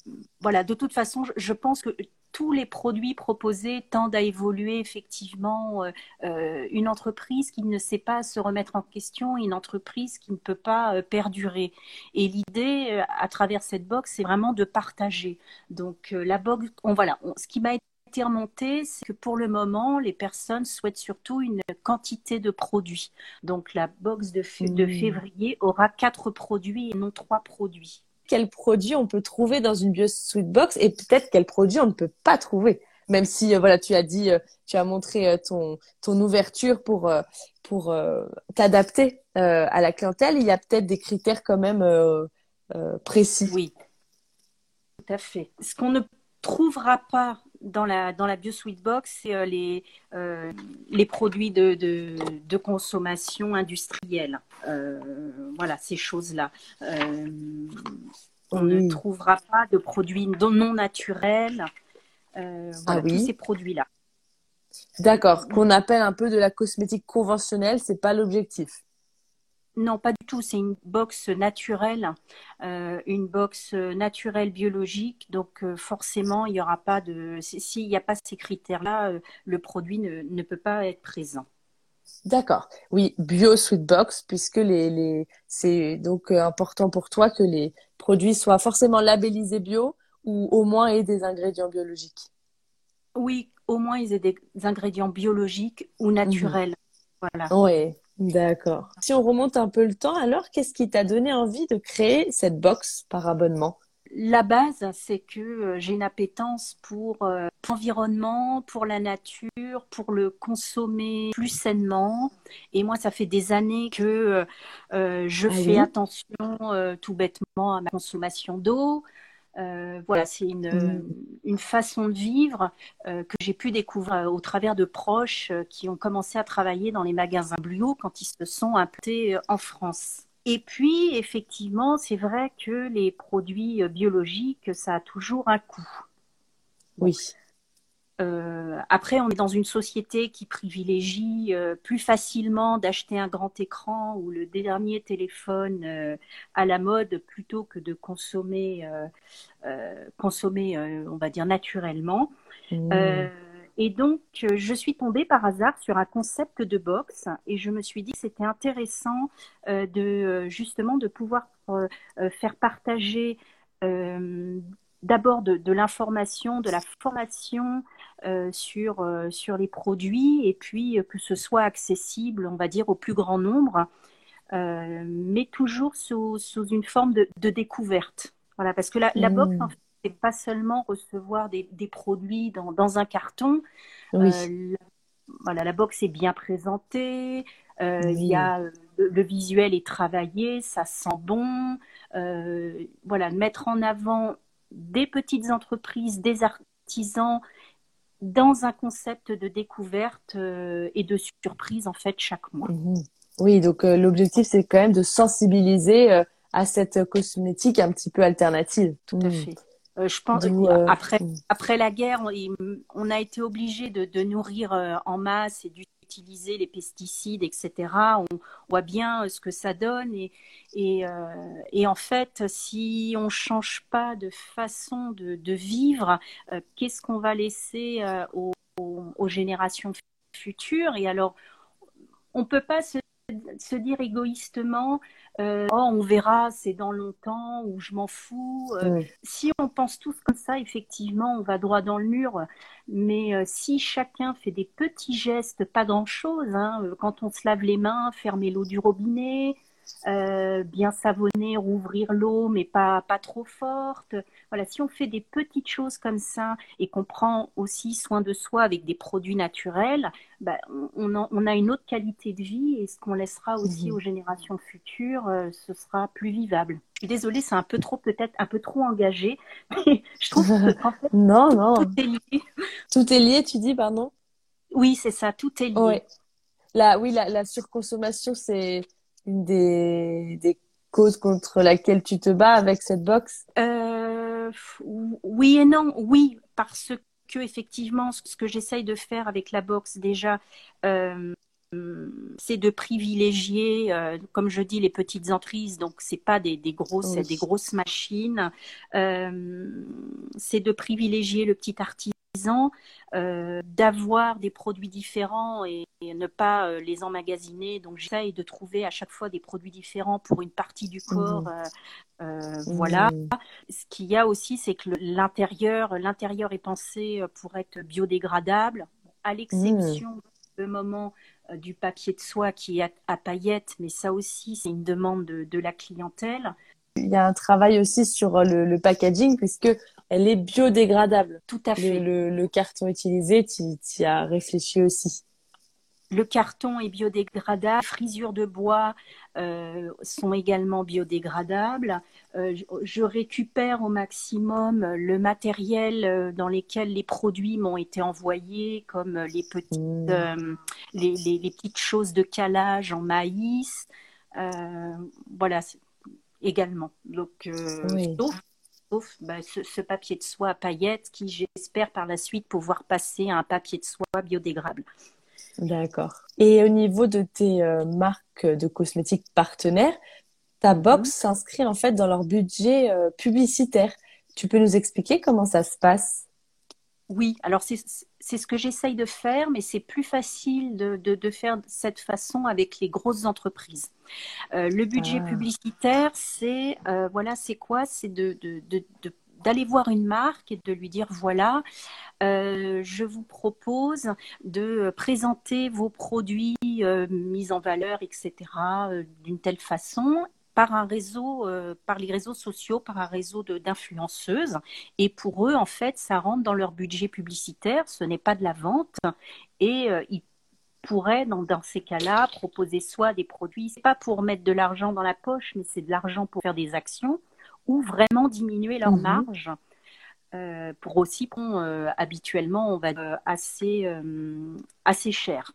Voilà, 0.42 0.64
de 0.64 0.74
toute 0.74 0.94
façon, 0.94 1.24
je 1.36 1.54
pense 1.54 1.82
que 1.82 1.96
tous 2.32 2.52
les 2.52 2.66
produits 2.66 3.16
proposés 3.16 3.88
tendent 3.90 4.16
à 4.16 4.22
évoluer 4.22 4.80
effectivement. 4.80 5.86
Euh, 5.86 5.92
euh, 6.24 6.68
une 6.72 6.90
entreprise 6.90 7.52
qui 7.52 7.64
ne 7.64 7.78
sait 7.78 7.98
pas 7.98 8.24
se 8.24 8.40
remettre 8.40 8.76
en 8.76 8.82
question, 8.82 9.38
une 9.38 9.54
entreprise 9.54 10.18
qui 10.18 10.32
ne 10.32 10.38
peut 10.38 10.56
pas 10.56 11.02
perdurer. 11.02 11.72
Et 12.14 12.28
l'idée, 12.28 13.04
à 13.18 13.28
travers 13.30 13.64
cette 13.64 13.88
box, 13.88 14.14
c'est 14.16 14.24
vraiment 14.24 14.54
de 14.54 14.66
partager. 14.66 15.40
Donc 15.70 16.12
la 16.12 16.38
box, 16.38 16.68
on, 16.84 16.94
voilà, 16.94 17.20
ce 17.38 17.48
qui 17.48 17.62
m'a 17.62 17.76
été 17.76 17.86
remonté, 18.24 18.86
c'est 18.86 19.06
que 19.06 19.14
pour 19.14 19.38
le 19.38 19.48
moment, 19.48 20.00
les 20.00 20.14
personnes 20.14 20.66
souhaitent 20.66 20.98
surtout 20.98 21.42
une 21.42 21.62
quantité 21.84 22.40
de 22.40 22.52
produits. 22.52 23.12
Donc 23.44 23.74
la 23.74 23.88
box 24.00 24.32
de, 24.32 24.42
de 24.42 24.86
mmh. 24.86 25.00
février 25.00 25.58
aura 25.62 25.90
quatre 25.90 26.32
produits 26.32 26.92
et 26.92 26.94
non 26.94 27.12
trois 27.12 27.42
produits. 27.42 28.04
Quels 28.28 28.50
produits 28.50 28.96
on 28.96 29.08
peut 29.08 29.22
trouver 29.22 29.62
dans 29.62 29.76
une 29.76 29.92
BioSweet 29.92 30.52
Box 30.52 30.78
et 30.78 30.90
peut-être 30.90 31.30
quels 31.30 31.46
produits 31.46 31.80
on 31.80 31.88
ne 31.88 31.92
peut 31.92 32.12
pas 32.24 32.38
trouver? 32.38 32.82
Même 33.08 33.26
si 33.26 33.54
euh, 33.54 33.60
voilà 33.60 33.78
tu 33.78 33.94
as 33.94 34.04
dit 34.04 34.32
euh, 34.32 34.40
tu 34.66 34.78
as 34.78 34.84
montré 34.84 35.28
euh, 35.28 35.38
ton 35.38 35.78
ton 36.02 36.20
ouverture 36.20 36.82
pour 36.84 37.12
pour 37.62 37.96
t'adapter 38.54 39.22
à 39.34 39.82
la 39.82 39.92
clientèle 39.92 40.38
il 40.38 40.44
y 40.44 40.52
a 40.52 40.58
peut-être 40.58 40.86
des 40.86 41.00
critères 41.00 41.44
quand 41.44 41.58
même 41.58 41.84
précis 43.04 43.50
oui 43.54 43.74
tout 45.00 45.14
à 45.14 45.18
fait 45.18 45.52
ce 45.60 45.74
qu'on 45.74 45.90
ne 45.90 46.02
trouvera 46.42 47.02
pas 47.12 47.40
dans 47.66 47.86
la, 47.86 48.14
dans 48.14 48.28
la 48.28 48.36
BioSweet 48.38 48.82
Box, 48.82 49.20
c'est 49.22 49.36
euh, 49.36 49.46
les, 49.46 49.84
euh, 50.14 50.54
les 50.90 51.06
produits 51.06 51.52
de, 51.52 51.74
de, 51.74 52.16
de 52.48 52.58
consommation 52.58 53.56
industrielle. 53.56 54.40
Euh, 54.68 55.00
voilà, 55.58 55.78
ces 55.78 55.98
choses-là. 55.98 56.52
on 58.52 58.62
ne 58.62 58.90
trouvera 58.90 59.38
pas 59.52 59.66
de 59.72 59.78
produits 59.78 60.28
non 60.28 60.74
naturels. 60.74 61.66
voilà, 62.34 62.72
ah 62.88 63.00
oui. 63.04 63.18
tous 63.18 63.26
ces 63.26 63.34
produits-là. 63.34 63.88
D'accord, 65.00 65.48
qu'on 65.48 65.70
appelle 65.70 66.02
un 66.02 66.14
peu 66.14 66.30
de 66.30 66.38
la 66.38 66.52
cosmétique 66.52 67.06
conventionnelle, 67.06 67.80
c'est 67.80 68.00
pas 68.00 68.14
l'objectif. 68.14 68.85
Non, 69.78 69.98
pas 69.98 70.12
du 70.12 70.26
tout. 70.26 70.42
C'est 70.42 70.58
une 70.58 70.76
box 70.84 71.30
naturelle, 71.30 72.14
euh, 72.64 73.02
une 73.06 73.28
box 73.28 73.74
naturelle 73.74 74.52
biologique. 74.52 75.28
Donc 75.30 75.64
euh, 75.64 75.76
forcément, 75.76 76.46
il 76.46 76.54
n'y 76.54 76.62
aura 76.62 76.78
pas 76.78 77.02
de. 77.02 77.40
S'il 77.42 77.88
n'y 77.88 77.98
a 77.98 78.02
pas 78.02 78.16
ces 78.24 78.38
critères-là, 78.38 79.10
euh, 79.10 79.20
le 79.46 79.60
produit 79.60 80.00
ne, 80.00 80.42
peut 80.44 80.58
pas 80.58 80.86
être 80.88 81.02
présent. 81.02 81.46
D'accord. 82.24 82.70
Oui, 82.92 83.16
bio 83.18 83.56
sweet 83.58 83.86
box, 83.86 84.24
puisque 84.28 84.58
les, 84.58 84.90
les... 84.90 85.28
c'est 85.48 85.98
donc 85.98 86.32
important 86.32 86.90
pour 86.90 87.10
toi 87.10 87.30
que 87.30 87.44
les 87.44 87.74
produits 87.98 88.36
soient 88.36 88.60
forcément 88.60 89.02
labellisés 89.02 89.60
bio 89.60 89.96
ou 90.24 90.48
au 90.52 90.64
moins 90.64 90.88
aient 90.88 91.04
des 91.04 91.24
ingrédients 91.24 91.70
biologiques. 91.70 92.30
Oui, 93.16 93.50
au 93.68 93.78
moins 93.78 93.98
ils 93.98 94.14
aient 94.14 94.20
des 94.20 94.36
ingrédients 94.64 95.10
biologiques 95.10 95.90
ou 96.00 96.12
naturels. 96.12 96.76
Voilà. 97.22 97.48
Oui, 97.52 97.96
D'accord. 98.18 98.90
Si 99.02 99.14
on 99.14 99.22
remonte 99.22 99.58
un 99.58 99.68
peu 99.68 99.86
le 99.86 99.94
temps, 99.94 100.16
alors 100.16 100.50
qu'est-ce 100.50 100.74
qui 100.74 100.90
t'a 100.90 101.04
donné 101.04 101.34
envie 101.34 101.68
de 101.68 101.78
créer 101.78 102.32
cette 102.32 102.60
box 102.60 103.06
par 103.10 103.28
abonnement? 103.28 103.78
La 104.18 104.44
base, 104.44 104.90
c'est 104.94 105.20
que 105.20 105.42
euh, 105.42 105.80
j'ai 105.80 105.94
une 105.94 106.04
appétence 106.04 106.78
pour 106.82 107.24
euh, 107.24 107.50
l'environnement, 107.68 108.62
pour 108.62 108.86
la 108.86 109.02
nature, 109.02 109.86
pour 109.90 110.14
le 110.14 110.30
consommer 110.30 111.32
plus 111.34 111.50
sainement. 111.50 112.32
Et 112.72 112.84
moi, 112.84 112.96
ça 112.96 113.12
fait 113.12 113.26
des 113.26 113.52
années 113.52 113.90
que 113.90 114.46
euh, 114.94 115.26
je 115.28 115.48
ah 115.50 115.52
fais 115.52 115.78
attention 115.78 116.96
tout 117.02 117.14
bêtement 117.14 117.76
à 117.76 117.82
ma 117.82 117.90
consommation 117.90 118.58
d'eau. 118.58 119.04
Euh, 119.58 120.02
voilà, 120.08 120.26
c'est 120.26 120.46
une, 120.46 120.70
mm. 120.70 121.04
une, 121.46 121.58
façon 121.58 122.10
de 122.10 122.14
vivre 122.14 122.72
euh, 123.08 123.24
que 123.24 123.38
j'ai 123.40 123.54
pu 123.54 123.72
découvrir 123.72 124.32
au 124.34 124.40
travers 124.42 124.76
de 124.76 124.84
proches 124.84 125.50
euh, 125.52 125.64
qui 125.64 125.88
ont 125.88 125.96
commencé 125.96 126.38
à 126.38 126.44
travailler 126.44 126.92
dans 126.92 127.04
les 127.04 127.14
magasins 127.14 127.56
bio 127.62 127.96
quand 127.96 128.20
ils 128.20 128.26
se 128.26 128.44
sont 128.44 128.76
implantés 128.76 129.38
en 129.48 129.58
France. 129.58 130.24
Et 130.46 130.60
puis, 130.60 131.16
effectivement, 131.16 131.98
c'est 131.98 132.18
vrai 132.18 132.52
que 132.64 132.90
les 132.90 133.12
produits 133.12 133.88
biologiques, 133.88 134.76
ça 134.76 134.96
a 134.96 135.00
toujours 135.00 135.48
un 135.48 135.58
coût. 135.58 135.88
Oui. 136.98 137.16
Euh, 138.22 138.80
après, 138.90 139.20
on 139.20 139.30
est 139.30 139.36
dans 139.36 139.50
une 139.50 139.66
société 139.66 140.30
qui 140.30 140.46
privilégie 140.46 141.54
euh, 141.54 141.76
plus 141.76 142.00
facilement 142.00 142.78
d'acheter 142.78 143.20
un 143.20 143.28
grand 143.28 143.60
écran 143.60 144.16
ou 144.16 144.32
le 144.32 144.46
dernier 144.46 145.02
téléphone 145.02 145.84
euh, 145.84 146.16
à 146.54 146.66
la 146.66 146.80
mode 146.80 147.18
plutôt 147.28 147.66
que 147.66 147.80
de 147.80 147.94
consommer, 147.94 148.88
consommer 150.18 150.78
on 150.78 151.18
va 151.18 151.30
dire 151.30 151.46
naturellement. 151.46 152.32
Mmh. 152.72 152.92
et 153.78 153.90
donc, 153.90 154.22
je 154.34 154.74
suis 154.74 154.96
tombée 154.96 155.26
par 155.26 155.44
hasard 155.46 155.78
sur 155.80 155.98
un 155.98 156.06
concept 156.06 156.62
de 156.62 156.78
box 156.78 157.28
et 157.48 157.58
je 157.58 157.70
me 157.70 157.82
suis 157.82 158.04
dit 158.04 158.14
que 158.14 158.18
c'était 158.18 158.46
intéressant 158.46 159.30
de 159.68 160.48
justement 160.48 160.98
de 160.98 161.08
pouvoir 161.08 161.48
faire 162.32 162.56
partager 162.56 163.38
d'abord 165.06 165.42
de, 165.42 165.58
de 165.58 165.72
l'information, 165.72 166.62
de 166.62 166.70
la 166.70 166.82
formation 167.00 167.84
sur, 168.52 169.08
sur 169.30 169.58
les 169.58 169.68
produits 169.68 170.48
et 170.48 170.54
puis 170.54 171.00
que 171.08 171.20
ce 171.20 171.36
soit 171.36 171.62
accessible, 171.62 172.48
on 172.48 172.56
va 172.56 172.68
dire, 172.68 172.90
au 172.90 172.96
plus 172.96 173.14
grand 173.14 173.38
nombre, 173.38 173.88
mais 174.52 175.48
toujours 175.52 175.96
sous, 175.96 176.40
sous 176.40 176.66
une 176.66 176.84
forme 176.84 177.14
de, 177.14 177.30
de, 177.40 177.50
découverte. 177.50 178.34
Voilà, 178.58 178.74
parce 178.74 178.90
que 178.90 179.00
la, 179.00 179.12
la 179.16 179.30
box, 179.30 179.56
mmh. 179.56 179.62
en 179.62 179.70
fait, 179.70 179.78
c'est 180.06 180.20
pas 180.20 180.32
seulement 180.32 180.86
recevoir 180.88 181.50
des, 181.50 181.68
des 181.72 181.88
produits 181.88 182.52
dans, 182.52 182.72
dans, 182.72 183.00
un 183.00 183.06
carton. 183.06 183.62
Oui. 184.14 184.30
La, 184.30 184.78
voilà, 185.44 185.64
la 185.64 185.74
box 185.74 186.04
est 186.04 186.08
bien 186.08 186.34
présentée, 186.34 187.46
euh, 187.82 188.02
oui. 188.06 188.14
il 188.16 188.28
y 188.28 188.36
a 188.36 188.60
le, 188.60 188.72
le, 188.98 189.22
visuel 189.24 189.74
est 189.74 189.86
travaillé, 189.86 190.62
ça 190.62 190.86
sent 190.86 191.10
bon. 191.20 191.78
Euh, 192.14 192.86
voilà, 193.06 193.32
mettre 193.32 193.68
en 193.68 193.82
avant 193.82 194.36
des 194.76 195.08
petites 195.08 195.50
entreprises, 195.50 196.22
des 196.22 196.44
artisans 196.44 197.40
dans 198.22 198.66
un 198.66 198.72
concept 198.72 199.32
de 199.32 199.48
découverte 199.48 200.36
euh, 200.36 200.90
et 200.96 201.04
de 201.04 201.18
surprise 201.18 201.88
en 201.88 201.94
fait 201.94 202.16
chaque 202.18 202.54
mois. 202.54 202.70
Mmh. 202.70 203.04
Oui, 203.40 203.60
donc 203.60 203.84
euh, 203.84 203.98
l'objectif 203.98 204.48
c'est 204.48 204.64
quand 204.64 204.80
même 204.80 204.94
de 204.94 205.04
sensibiliser 205.04 206.12
euh, 206.12 206.24
à 206.54 206.66
cette 206.66 207.04
cosmétique 207.06 207.80
un 207.80 207.92
petit 207.92 208.10
peu 208.10 208.24
alternative. 208.24 208.96
Tout 209.06 209.20
à 209.24 209.30
fait. 209.30 209.56
Je 209.98 210.22
pense 210.22 210.44
après 210.90 211.20
après 211.48 211.78
la 211.78 211.90
guerre, 211.90 212.22
on, 212.26 212.86
on 212.94 213.10
a 213.10 213.20
été 213.20 213.42
obligé 213.42 213.90
de, 213.90 214.04
de, 214.04 214.24
nourrir 214.24 215.02
en 215.06 215.18
masse 215.18 215.64
et 215.64 215.70
d'utiliser 216.06 216.58
les 216.58 216.68
pesticides, 216.68 217.44
etc. 217.44 217.72
On 218.32 218.40
voit 218.70 218.82
bien 218.82 219.28
ce 219.28 219.40
que 219.40 219.52
ça 219.52 219.74
donne 219.74 220.14
et 220.14 220.32
et, 220.74 221.04
et 221.72 221.88
en 221.88 221.96
fait, 221.96 222.44
si 222.48 223.16
on 223.18 223.30
change 223.30 223.86
pas 223.90 224.16
de 224.16 224.30
façon 224.30 225.12
de, 225.12 225.54
vivre, 225.54 226.20
qu'est-ce 226.76 227.02
qu'on 227.02 227.20
va 227.20 227.34
laisser 227.34 228.04
aux, 228.34 228.52
aux, 228.78 229.28
générations 229.30 229.94
futures? 230.36 230.96
Et 230.98 231.08
alors, 231.08 231.36
on 232.34 232.44
peut 232.44 232.62
pas 232.62 232.82
se 232.82 233.00
se 233.58 233.76
dire 233.76 234.00
égoïstement 234.02 235.00
euh, 235.40 235.68
oh 235.72 235.90
on 235.92 236.02
verra 236.02 236.52
c'est 236.52 236.74
dans 236.74 236.92
longtemps 236.92 237.64
ou 237.66 237.80
je 237.80 237.96
m'en 237.96 238.08
fous 238.08 238.72
euh, 238.76 239.00
oui. 239.00 239.08
si 239.24 239.52
on 239.58 239.68
pense 239.68 240.00
tous 240.00 240.16
comme 240.24 240.36
ça 240.36 240.60
effectivement 240.60 241.36
on 241.40 241.42
va 241.42 241.58
droit 241.58 241.82
dans 241.82 241.98
le 241.98 242.06
mur 242.06 242.46
mais 242.88 243.34
euh, 243.34 243.44
si 243.46 243.80
chacun 243.80 244.36
fait 244.36 244.52
des 244.52 244.66
petits 244.66 245.16
gestes 245.18 245.66
pas 245.66 245.86
grand 245.86 246.06
chose 246.06 246.54
hein, 246.54 246.84
quand 247.00 247.24
on 247.24 247.32
se 247.32 247.42
lave 247.46 247.62
les 247.62 247.78
mains 247.78 248.12
fermer 248.12 248.52
l'eau 248.52 248.66
du 248.66 248.78
robinet 248.78 249.56
euh, 250.08 250.64
bien 250.64 250.92
savonner, 250.92 251.58
rouvrir 251.58 252.14
l'eau, 252.14 252.48
mais 252.48 252.64
pas, 252.64 253.02
pas 253.08 253.20
trop 253.20 253.44
forte. 253.44 254.16
Voilà, 254.50 254.66
si 254.66 254.82
on 254.82 254.88
fait 254.88 255.08
des 255.08 255.22
petites 255.22 255.68
choses 255.68 255.98
comme 255.98 256.20
ça 256.20 256.58
et 256.80 256.88
qu'on 256.88 257.04
prend 257.04 257.50
aussi 257.56 257.94
soin 257.94 258.22
de 258.22 258.34
soi 258.34 258.64
avec 258.64 258.86
des 258.86 258.94
produits 258.94 259.36
naturels, 259.36 260.12
bah, 260.42 260.58
on, 260.96 261.16
en, 261.16 261.28
on, 261.32 261.48
a 261.48 261.56
une 261.56 261.72
autre 261.72 261.86
qualité 261.88 262.34
de 262.34 262.44
vie 262.44 262.78
et 262.80 262.88
ce 262.88 263.00
qu'on 263.00 263.14
laissera 263.14 263.56
aussi 263.56 263.90
mmh. 263.90 263.94
aux 263.94 264.00
générations 264.00 264.58
futures, 264.58 265.28
euh, 265.28 265.50
ce 265.52 265.74
sera 265.74 266.08
plus 266.10 266.30
vivable. 266.30 266.80
Désolée, 267.02 267.42
c'est 267.42 267.56
un 267.56 267.64
peu 267.64 267.80
trop, 267.80 267.98
peut-être 267.98 268.34
un 268.38 268.46
peu 268.46 268.60
trop 268.60 268.84
engagé, 268.84 269.38
mais 269.88 270.04
je 270.20 270.30
trouve 270.30 270.48
que 270.48 270.88
en 270.88 270.92
fait, 270.92 271.10
non, 271.14 271.54
non. 271.56 271.76
tout 271.76 271.92
est 271.98 272.04
lié. 272.04 272.44
Tout 272.92 273.14
est 273.14 273.20
lié, 273.20 273.44
tu 273.44 273.60
dis, 273.60 273.76
pardon? 273.76 274.12
Oui, 274.72 274.96
c'est 274.96 275.12
ça, 275.12 275.34
tout 275.34 275.64
est 275.64 275.70
lié. 275.70 275.76
Ouais. 275.76 276.06
La, 276.74 277.00
oui, 277.00 277.12
la, 277.12 277.30
la 277.30 277.46
surconsommation, 277.46 278.36
c'est 278.36 278.82
une 279.26 279.46
des, 279.46 280.40
des 280.42 280.58
causes 280.92 281.18
contre 281.18 281.62
laquelle 281.62 282.04
tu 282.04 282.20
te 282.20 282.30
bats 282.30 282.54
avec 282.54 282.82
cette 282.82 283.04
box 283.04 283.46
euh, 283.58 284.52
Oui 285.24 285.58
et 285.58 285.66
non. 285.66 285.94
Oui, 285.98 286.40
parce 286.56 286.94
que 287.28 287.40
effectivement, 287.40 288.12
ce 288.12 288.36
que 288.36 288.48
j'essaye 288.48 288.84
de 288.84 288.96
faire 288.96 289.28
avec 289.28 289.52
la 289.52 289.62
box 289.62 289.98
déjà, 289.98 290.40
euh, 290.86 291.34
c'est 292.38 292.58
de 292.58 292.70
privilégier, 292.70 293.92
euh, 293.92 294.18
comme 294.32 294.50
je 294.50 294.62
dis, 294.62 294.80
les 294.80 294.90
petites 294.90 295.32
entrises. 295.32 295.78
Donc, 295.78 295.96
c'est 296.00 296.18
pas 296.18 296.40
des, 296.40 296.58
des 296.58 296.74
grosses, 296.74 297.16
oui. 297.16 297.24
des 297.24 297.36
grosses 297.36 297.74
machines. 297.74 298.52
Euh, 298.94 299.86
c'est 300.38 300.60
de 300.60 300.72
privilégier 300.72 301.46
le 301.46 301.56
petit 301.56 301.76
euh, 303.14 303.62
d'avoir 303.64 304.40
des 304.40 304.50
produits 304.50 304.90
différents 304.90 305.64
et, 305.64 305.86
et 306.02 306.14
ne 306.14 306.28
pas 306.28 306.68
euh, 306.68 306.80
les 306.82 307.04
emmagasiner. 307.04 307.80
Donc 307.80 307.98
j'essaye 307.98 308.34
de 308.34 308.44
trouver 308.44 308.86
à 308.86 308.90
chaque 308.90 309.12
fois 309.12 309.30
des 309.30 309.40
produits 309.40 309.72
différents 309.72 310.20
pour 310.20 310.42
une 310.42 310.50
partie 310.50 310.90
du 310.90 311.02
corps. 311.02 311.44
Mmh. 311.44 311.64
Euh, 312.22 312.42
mmh. 312.42 312.74
Voilà. 312.74 313.10
Ce 313.70 313.86
qu'il 313.90 314.08
y 314.08 314.18
a 314.18 314.28
aussi, 314.28 314.58
c'est 314.58 314.76
que 314.76 314.90
l'intérieur, 315.00 315.98
l'intérieur 315.98 316.52
est 316.52 316.58
pensé 316.58 317.24
pour 317.42 317.56
être 317.56 317.80
biodégradable, 317.82 318.88
à 319.24 319.34
l'exception 319.34 320.10
mmh. 320.10 320.22
le 320.58 320.68
moment 320.68 321.14
du 321.54 321.74
papier 321.74 322.14
de 322.14 322.20
soie 322.20 322.52
qui 322.52 322.80
est 322.80 322.84
à, 322.84 322.90
à 323.08 323.18
paillettes, 323.18 323.76
mais 323.80 323.90
ça 323.90 324.12
aussi, 324.12 324.56
c'est 324.56 324.70
une 324.70 324.84
demande 324.84 325.26
de, 325.26 325.44
de, 325.44 325.60
la 325.60 325.72
clientèle. 325.72 326.56
Il 326.96 327.10
y 327.10 327.16
a 327.16 327.28
un 327.28 327.34
travail 327.34 327.80
aussi 327.80 328.06
sur 328.06 328.44
le, 328.44 328.66
le 328.66 328.80
packaging 328.80 329.38
puisque 329.38 329.70
elle 330.10 330.28
est 330.28 330.36
biodégradable. 330.36 331.42
Tout 331.48 331.62
à 331.66 331.76
fait. 331.76 332.00
Le, 332.00 332.30
le, 332.30 332.36
le 332.36 332.48
carton 332.48 332.88
utilisé, 332.88 333.46
tu 333.46 333.64
y 334.00 334.06
as 334.06 334.26
réfléchi 334.26 334.82
aussi. 334.82 335.24
Le 336.12 336.24
carton 336.24 336.80
est 336.80 336.90
biodégradable, 336.90 337.82
les 337.82 337.88
frisures 337.88 338.32
de 338.32 338.46
bois 338.46 338.96
euh, 339.38 339.92
sont 340.04 340.34
également 340.34 340.84
biodégradables. 340.84 342.02
Euh, 342.36 342.56
je 342.84 343.02
récupère 343.02 343.82
au 343.82 343.90
maximum 343.90 344.86
le 344.86 345.18
matériel 345.18 346.06
euh, 346.06 346.32
dans 346.32 346.48
lequel 346.48 346.94
les 346.94 347.04
produits 347.04 347.58
m'ont 347.58 347.76
été 347.78 348.04
envoyés, 348.04 348.86
comme 348.88 349.18
les 349.34 349.44
petites, 349.44 349.80
mmh. 349.80 350.10
euh, 350.10 350.56
les, 350.94 351.16
les, 351.16 351.40
les, 351.40 351.52
petites 351.52 351.80
choses 351.80 352.14
de 352.14 352.22
calage 352.22 352.94
en 352.94 353.02
maïs. 353.02 353.88
Voilà, 354.36 355.62
également. 356.42 356.92
Donc, 357.06 357.50
oui. 357.94 358.16
sauf 358.20 358.40
sauf 358.96 359.16
bah, 359.22 359.42
ce, 359.42 359.64
ce, 359.64 359.82
papier 359.82 360.16
de 360.16 360.24
soie 360.24 360.50
à 360.50 360.54
paillettes 360.54 361.10
qui, 361.12 361.28
j'espère 361.28 361.92
par 361.92 362.06
la 362.06 362.18
suite 362.18 362.48
pouvoir 362.48 362.84
passer 362.84 363.30
à 363.30 363.38
un 363.38 363.44
papier 363.44 363.78
de 363.78 363.86
soie 363.86 364.22
biodégradable. 364.24 364.84
D'accord. 365.58 366.14
Et 366.38 366.64
au 366.64 366.68
niveau 366.68 367.08
de 367.08 367.24
tes 367.34 367.64
euh, 367.64 367.86
marques 367.86 368.46
de 368.46 368.68
cosmétiques 368.68 369.26
partenaires, 369.34 369.96
ta 370.60 370.74
box 370.74 371.10
mmh. 371.10 371.12
s'inscrit 371.12 371.66
en 371.66 371.74
fait 371.74 371.94
dans 371.94 372.08
leur 372.08 372.24
budget 372.24 372.92
euh, 372.92 373.10
publicitaire. 373.18 373.94
Tu 374.36 374.48
peux 374.48 374.60
nous 374.60 374.76
expliquer 374.76 375.22
comment 375.22 375.46
ça 375.46 375.64
se 375.64 375.78
passe? 375.78 376.26
Oui, 377.08 377.38
alors 377.44 377.62
c'est 377.62 377.78
ce 378.38 378.48
que 378.48 378.58
j'essaye 378.58 378.96
de 378.96 379.06
faire, 379.06 379.52
mais 379.52 379.62
c'est 379.62 379.80
plus 379.80 380.04
facile 380.04 380.76
de, 380.76 380.96
de, 380.96 381.14
de, 381.14 381.30
faire 381.30 381.58
de 381.58 381.64
cette 381.68 382.00
façon 382.00 382.46
avec 382.46 382.80
les 382.80 382.90
grosses 382.90 383.26
entreprises. 383.26 383.92
Euh, 384.56 384.70
le 384.70 384.86
budget 384.86 385.20
ah. 385.22 385.30
publicitaire, 385.30 386.10
c'est 386.16 386.80
euh, 386.88 387.08
voilà, 387.10 387.36
c'est 387.36 387.56
quoi? 387.56 387.86
C'est 387.86 388.08
de, 388.08 388.40
d'aller 389.44 389.66
voir 389.66 389.90
une 389.90 390.06
marque 390.06 390.52
et 390.52 390.60
de 390.66 390.74
lui 390.74 390.90
dire 390.90 391.06
voilà, 391.12 391.62
euh, 392.24 392.82
je 392.84 393.04
vous 393.04 393.22
propose 393.22 394.10
de 394.44 394.92
présenter 394.98 395.70
vos 395.70 395.90
produits 395.90 396.58
mis 396.64 397.52
en 397.52 397.60
valeur, 397.60 398.00
etc., 398.02 398.34
d'une 399.24 399.40
telle 399.40 399.60
façon 399.60 400.26
par 400.56 400.74
un 400.74 400.86
réseau, 400.86 401.48
euh, 401.48 401.76
par 401.86 402.00
les 402.00 402.12
réseaux 402.12 402.34
sociaux, 402.34 402.80
par 402.80 402.98
un 402.98 403.06
réseau 403.06 403.44
d'influenceuses. 403.44 404.58
Et 404.98 405.10
pour 405.10 405.48
eux, 405.48 405.54
en 405.54 405.66
fait, 405.66 405.98
ça 405.98 406.20
rentre 406.20 406.44
dans 406.44 406.54
leur 406.54 406.72
budget 406.72 407.10
publicitaire. 407.10 407.88
Ce 407.88 408.04
n'est 408.06 408.18
pas 408.18 408.36
de 408.36 408.44
la 408.44 408.54
vente 408.54 408.96
et 409.60 409.92
euh, 409.92 410.04
ils 410.10 410.24
pourraient, 410.82 411.26
dans, 411.26 411.44
dans 411.44 411.62
ces 411.62 411.82
cas-là, 411.82 412.28
proposer 412.28 412.80
soit 412.80 413.14
des 413.14 413.24
produits, 413.24 413.70
c'est 413.70 413.82
pas 413.82 413.96
pour 413.96 414.22
mettre 414.22 414.44
de 414.44 414.52
l'argent 414.52 414.94
dans 414.94 415.02
la 415.04 415.14
poche, 415.16 415.54
mais 415.56 415.64
c'est 415.64 415.82
de 415.82 415.90
l'argent 415.92 416.26
pour 416.26 416.42
faire 416.42 416.54
des 416.54 416.74
actions 416.74 417.20
ou 417.68 417.82
vraiment 417.82 418.30
diminuer 418.30 418.80
leur 418.80 418.94
mmh. 418.94 419.02
marge. 419.02 419.52
Euh, 420.36 420.74
pour 420.80 420.98
aussi, 420.98 421.28
bon, 421.28 421.58
habituellement, 421.98 422.74
on 422.74 422.78
va 422.78 423.22
assez, 423.26 423.92
assez 424.86 425.12
cher. 425.12 425.52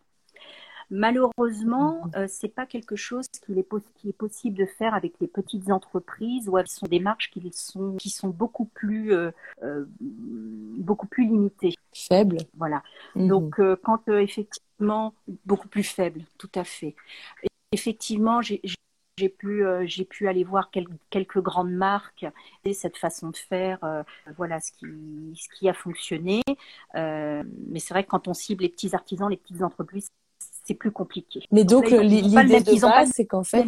Malheureusement, 0.90 2.02
euh, 2.16 2.26
c'est 2.28 2.48
pas 2.48 2.66
quelque 2.66 2.96
chose 2.96 3.26
qui 3.28 3.52
est, 3.52 3.66
qui 3.94 4.08
est, 4.08 4.12
possible 4.12 4.58
de 4.58 4.66
faire 4.66 4.94
avec 4.94 5.14
les 5.20 5.28
petites 5.28 5.70
entreprises 5.70 6.48
où 6.48 6.58
elles 6.58 6.68
sont 6.68 6.86
des 6.86 7.00
marges 7.00 7.30
qui 7.30 7.48
sont 7.52 7.96
qui 7.96 8.10
sont 8.10 8.28
beaucoup 8.28 8.64
plus 8.64 9.12
euh, 9.12 9.30
euh, 9.62 9.84
beaucoup 10.00 11.06
plus 11.06 11.26
limitées. 11.26 11.74
Faibles. 11.94 12.38
Voilà. 12.56 12.82
Mmh. 13.14 13.28
Donc 13.28 13.60
quand 13.82 14.08
effectivement 14.08 15.14
beaucoup 15.46 15.68
plus 15.68 15.84
faibles, 15.84 16.22
tout 16.38 16.50
à 16.54 16.64
fait. 16.64 16.96
Effectivement, 17.72 18.42
j'ai 18.42 18.60
j'ai 19.20 19.28
pu, 19.28 19.64
euh, 19.64 19.84
j'ai 19.86 20.04
pu 20.04 20.28
aller 20.28 20.44
voir 20.44 20.70
quel, 20.70 20.86
quelques 21.10 21.40
grandes 21.40 21.72
marques 21.72 22.26
et 22.64 22.72
cette 22.72 22.96
façon 22.96 23.28
de 23.28 23.36
faire, 23.36 23.78
euh, 23.84 24.02
voilà 24.36 24.60
ce 24.60 24.72
qui, 24.72 24.86
ce 25.34 25.48
qui 25.54 25.68
a 25.68 25.74
fonctionné. 25.74 26.40
Euh, 26.94 27.42
mais 27.68 27.80
c'est 27.80 27.92
vrai 27.92 28.04
que 28.04 28.08
quand 28.08 28.28
on 28.28 28.34
cible 28.34 28.62
les 28.62 28.70
petits 28.70 28.94
artisans, 28.94 29.28
les 29.28 29.36
petites 29.36 29.62
entreprises, 29.62 30.08
c'est 30.70 30.74
plus 30.76 30.92
compliqué. 30.92 31.42
Mais 31.50 31.64
donc, 31.64 31.90
donc 31.90 32.00
l'idée 32.00 32.60
de 32.60 32.80
base, 32.80 33.10
c'est 33.14 33.26
qu'en 33.26 33.42
fait, 33.42 33.66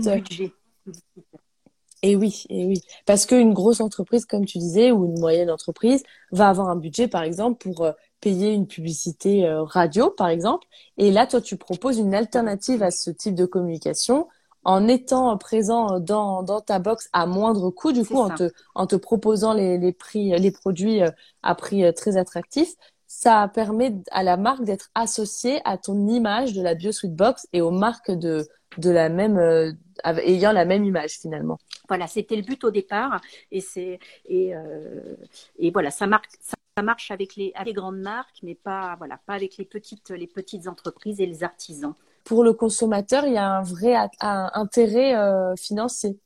Et 2.04 2.16
oui, 2.16 2.44
et 2.48 2.66
oui, 2.66 2.80
parce 3.06 3.26
qu'une 3.26 3.52
grosse 3.52 3.80
entreprise, 3.80 4.24
comme 4.24 4.44
tu 4.44 4.58
disais, 4.58 4.90
ou 4.90 5.04
une 5.04 5.20
moyenne 5.20 5.50
entreprise, 5.50 6.02
va 6.32 6.48
avoir 6.48 6.68
un 6.68 6.76
budget, 6.76 7.06
par 7.06 7.22
exemple, 7.22 7.58
pour 7.58 7.84
euh, 7.84 7.92
payer 8.20 8.52
une 8.52 8.66
publicité 8.66 9.46
euh, 9.46 9.62
radio, 9.62 10.10
par 10.10 10.28
exemple. 10.28 10.66
Et 10.96 11.12
là, 11.12 11.26
toi, 11.26 11.40
tu 11.40 11.56
proposes 11.56 11.98
une 11.98 12.14
alternative 12.14 12.82
à 12.82 12.90
ce 12.90 13.10
type 13.10 13.36
de 13.36 13.46
communication 13.46 14.28
en 14.64 14.86
étant 14.86 15.36
présent 15.38 15.98
dans, 15.98 16.42
dans 16.42 16.60
ta 16.60 16.78
box 16.78 17.08
à 17.12 17.26
moindre 17.26 17.70
coût, 17.70 17.92
du 17.92 18.04
coup, 18.04 18.18
en 18.18 18.30
te, 18.30 18.50
en 18.74 18.86
te 18.86 18.96
proposant 18.96 19.54
les, 19.54 19.78
les 19.78 19.92
prix, 19.92 20.30
les 20.30 20.50
produits 20.52 21.02
euh, 21.02 21.10
à 21.42 21.54
prix 21.54 21.84
très 21.94 22.16
attractifs. 22.16 22.74
Ça 23.14 23.46
permet 23.52 23.92
à 24.10 24.22
la 24.22 24.38
marque 24.38 24.64
d'être 24.64 24.90
associée 24.94 25.60
à 25.66 25.76
ton 25.76 26.08
image 26.08 26.54
de 26.54 26.62
la 26.62 26.74
BioSweet 26.74 27.14
Box 27.14 27.46
et 27.52 27.60
aux 27.60 27.70
marques 27.70 28.10
de, 28.10 28.48
de 28.78 28.90
la 28.90 29.10
même, 29.10 29.38
ayant 30.04 30.52
la 30.52 30.64
même 30.64 30.82
image 30.82 31.18
finalement. 31.20 31.58
Voilà, 31.88 32.06
c'était 32.06 32.36
le 32.36 32.42
but 32.42 32.64
au 32.64 32.70
départ. 32.70 33.20
Et, 33.50 33.60
c'est, 33.60 33.98
et, 34.24 34.56
euh, 34.56 35.14
et 35.58 35.70
voilà, 35.70 35.90
ça, 35.90 36.06
marque, 36.06 36.30
ça, 36.40 36.82
marche 36.82 37.10
avec 37.10 37.36
les, 37.36 37.52
avec 37.54 37.66
les, 37.66 37.72
grandes 37.74 38.00
marques, 38.00 38.38
mais 38.42 38.54
pas, 38.54 38.96
voilà, 38.96 39.20
pas 39.26 39.34
avec 39.34 39.58
les 39.58 39.66
petites, 39.66 40.08
les 40.08 40.26
petites 40.26 40.66
entreprises 40.68 41.20
et 41.20 41.26
les 41.26 41.44
artisans. 41.44 41.92
Pour 42.24 42.44
le 42.44 42.54
consommateur, 42.54 43.26
il 43.26 43.34
y 43.34 43.36
a 43.36 43.46
un 43.46 43.62
vrai 43.62 43.94
intérêt 44.22 45.14
euh, 45.14 45.54
financier. 45.56 46.18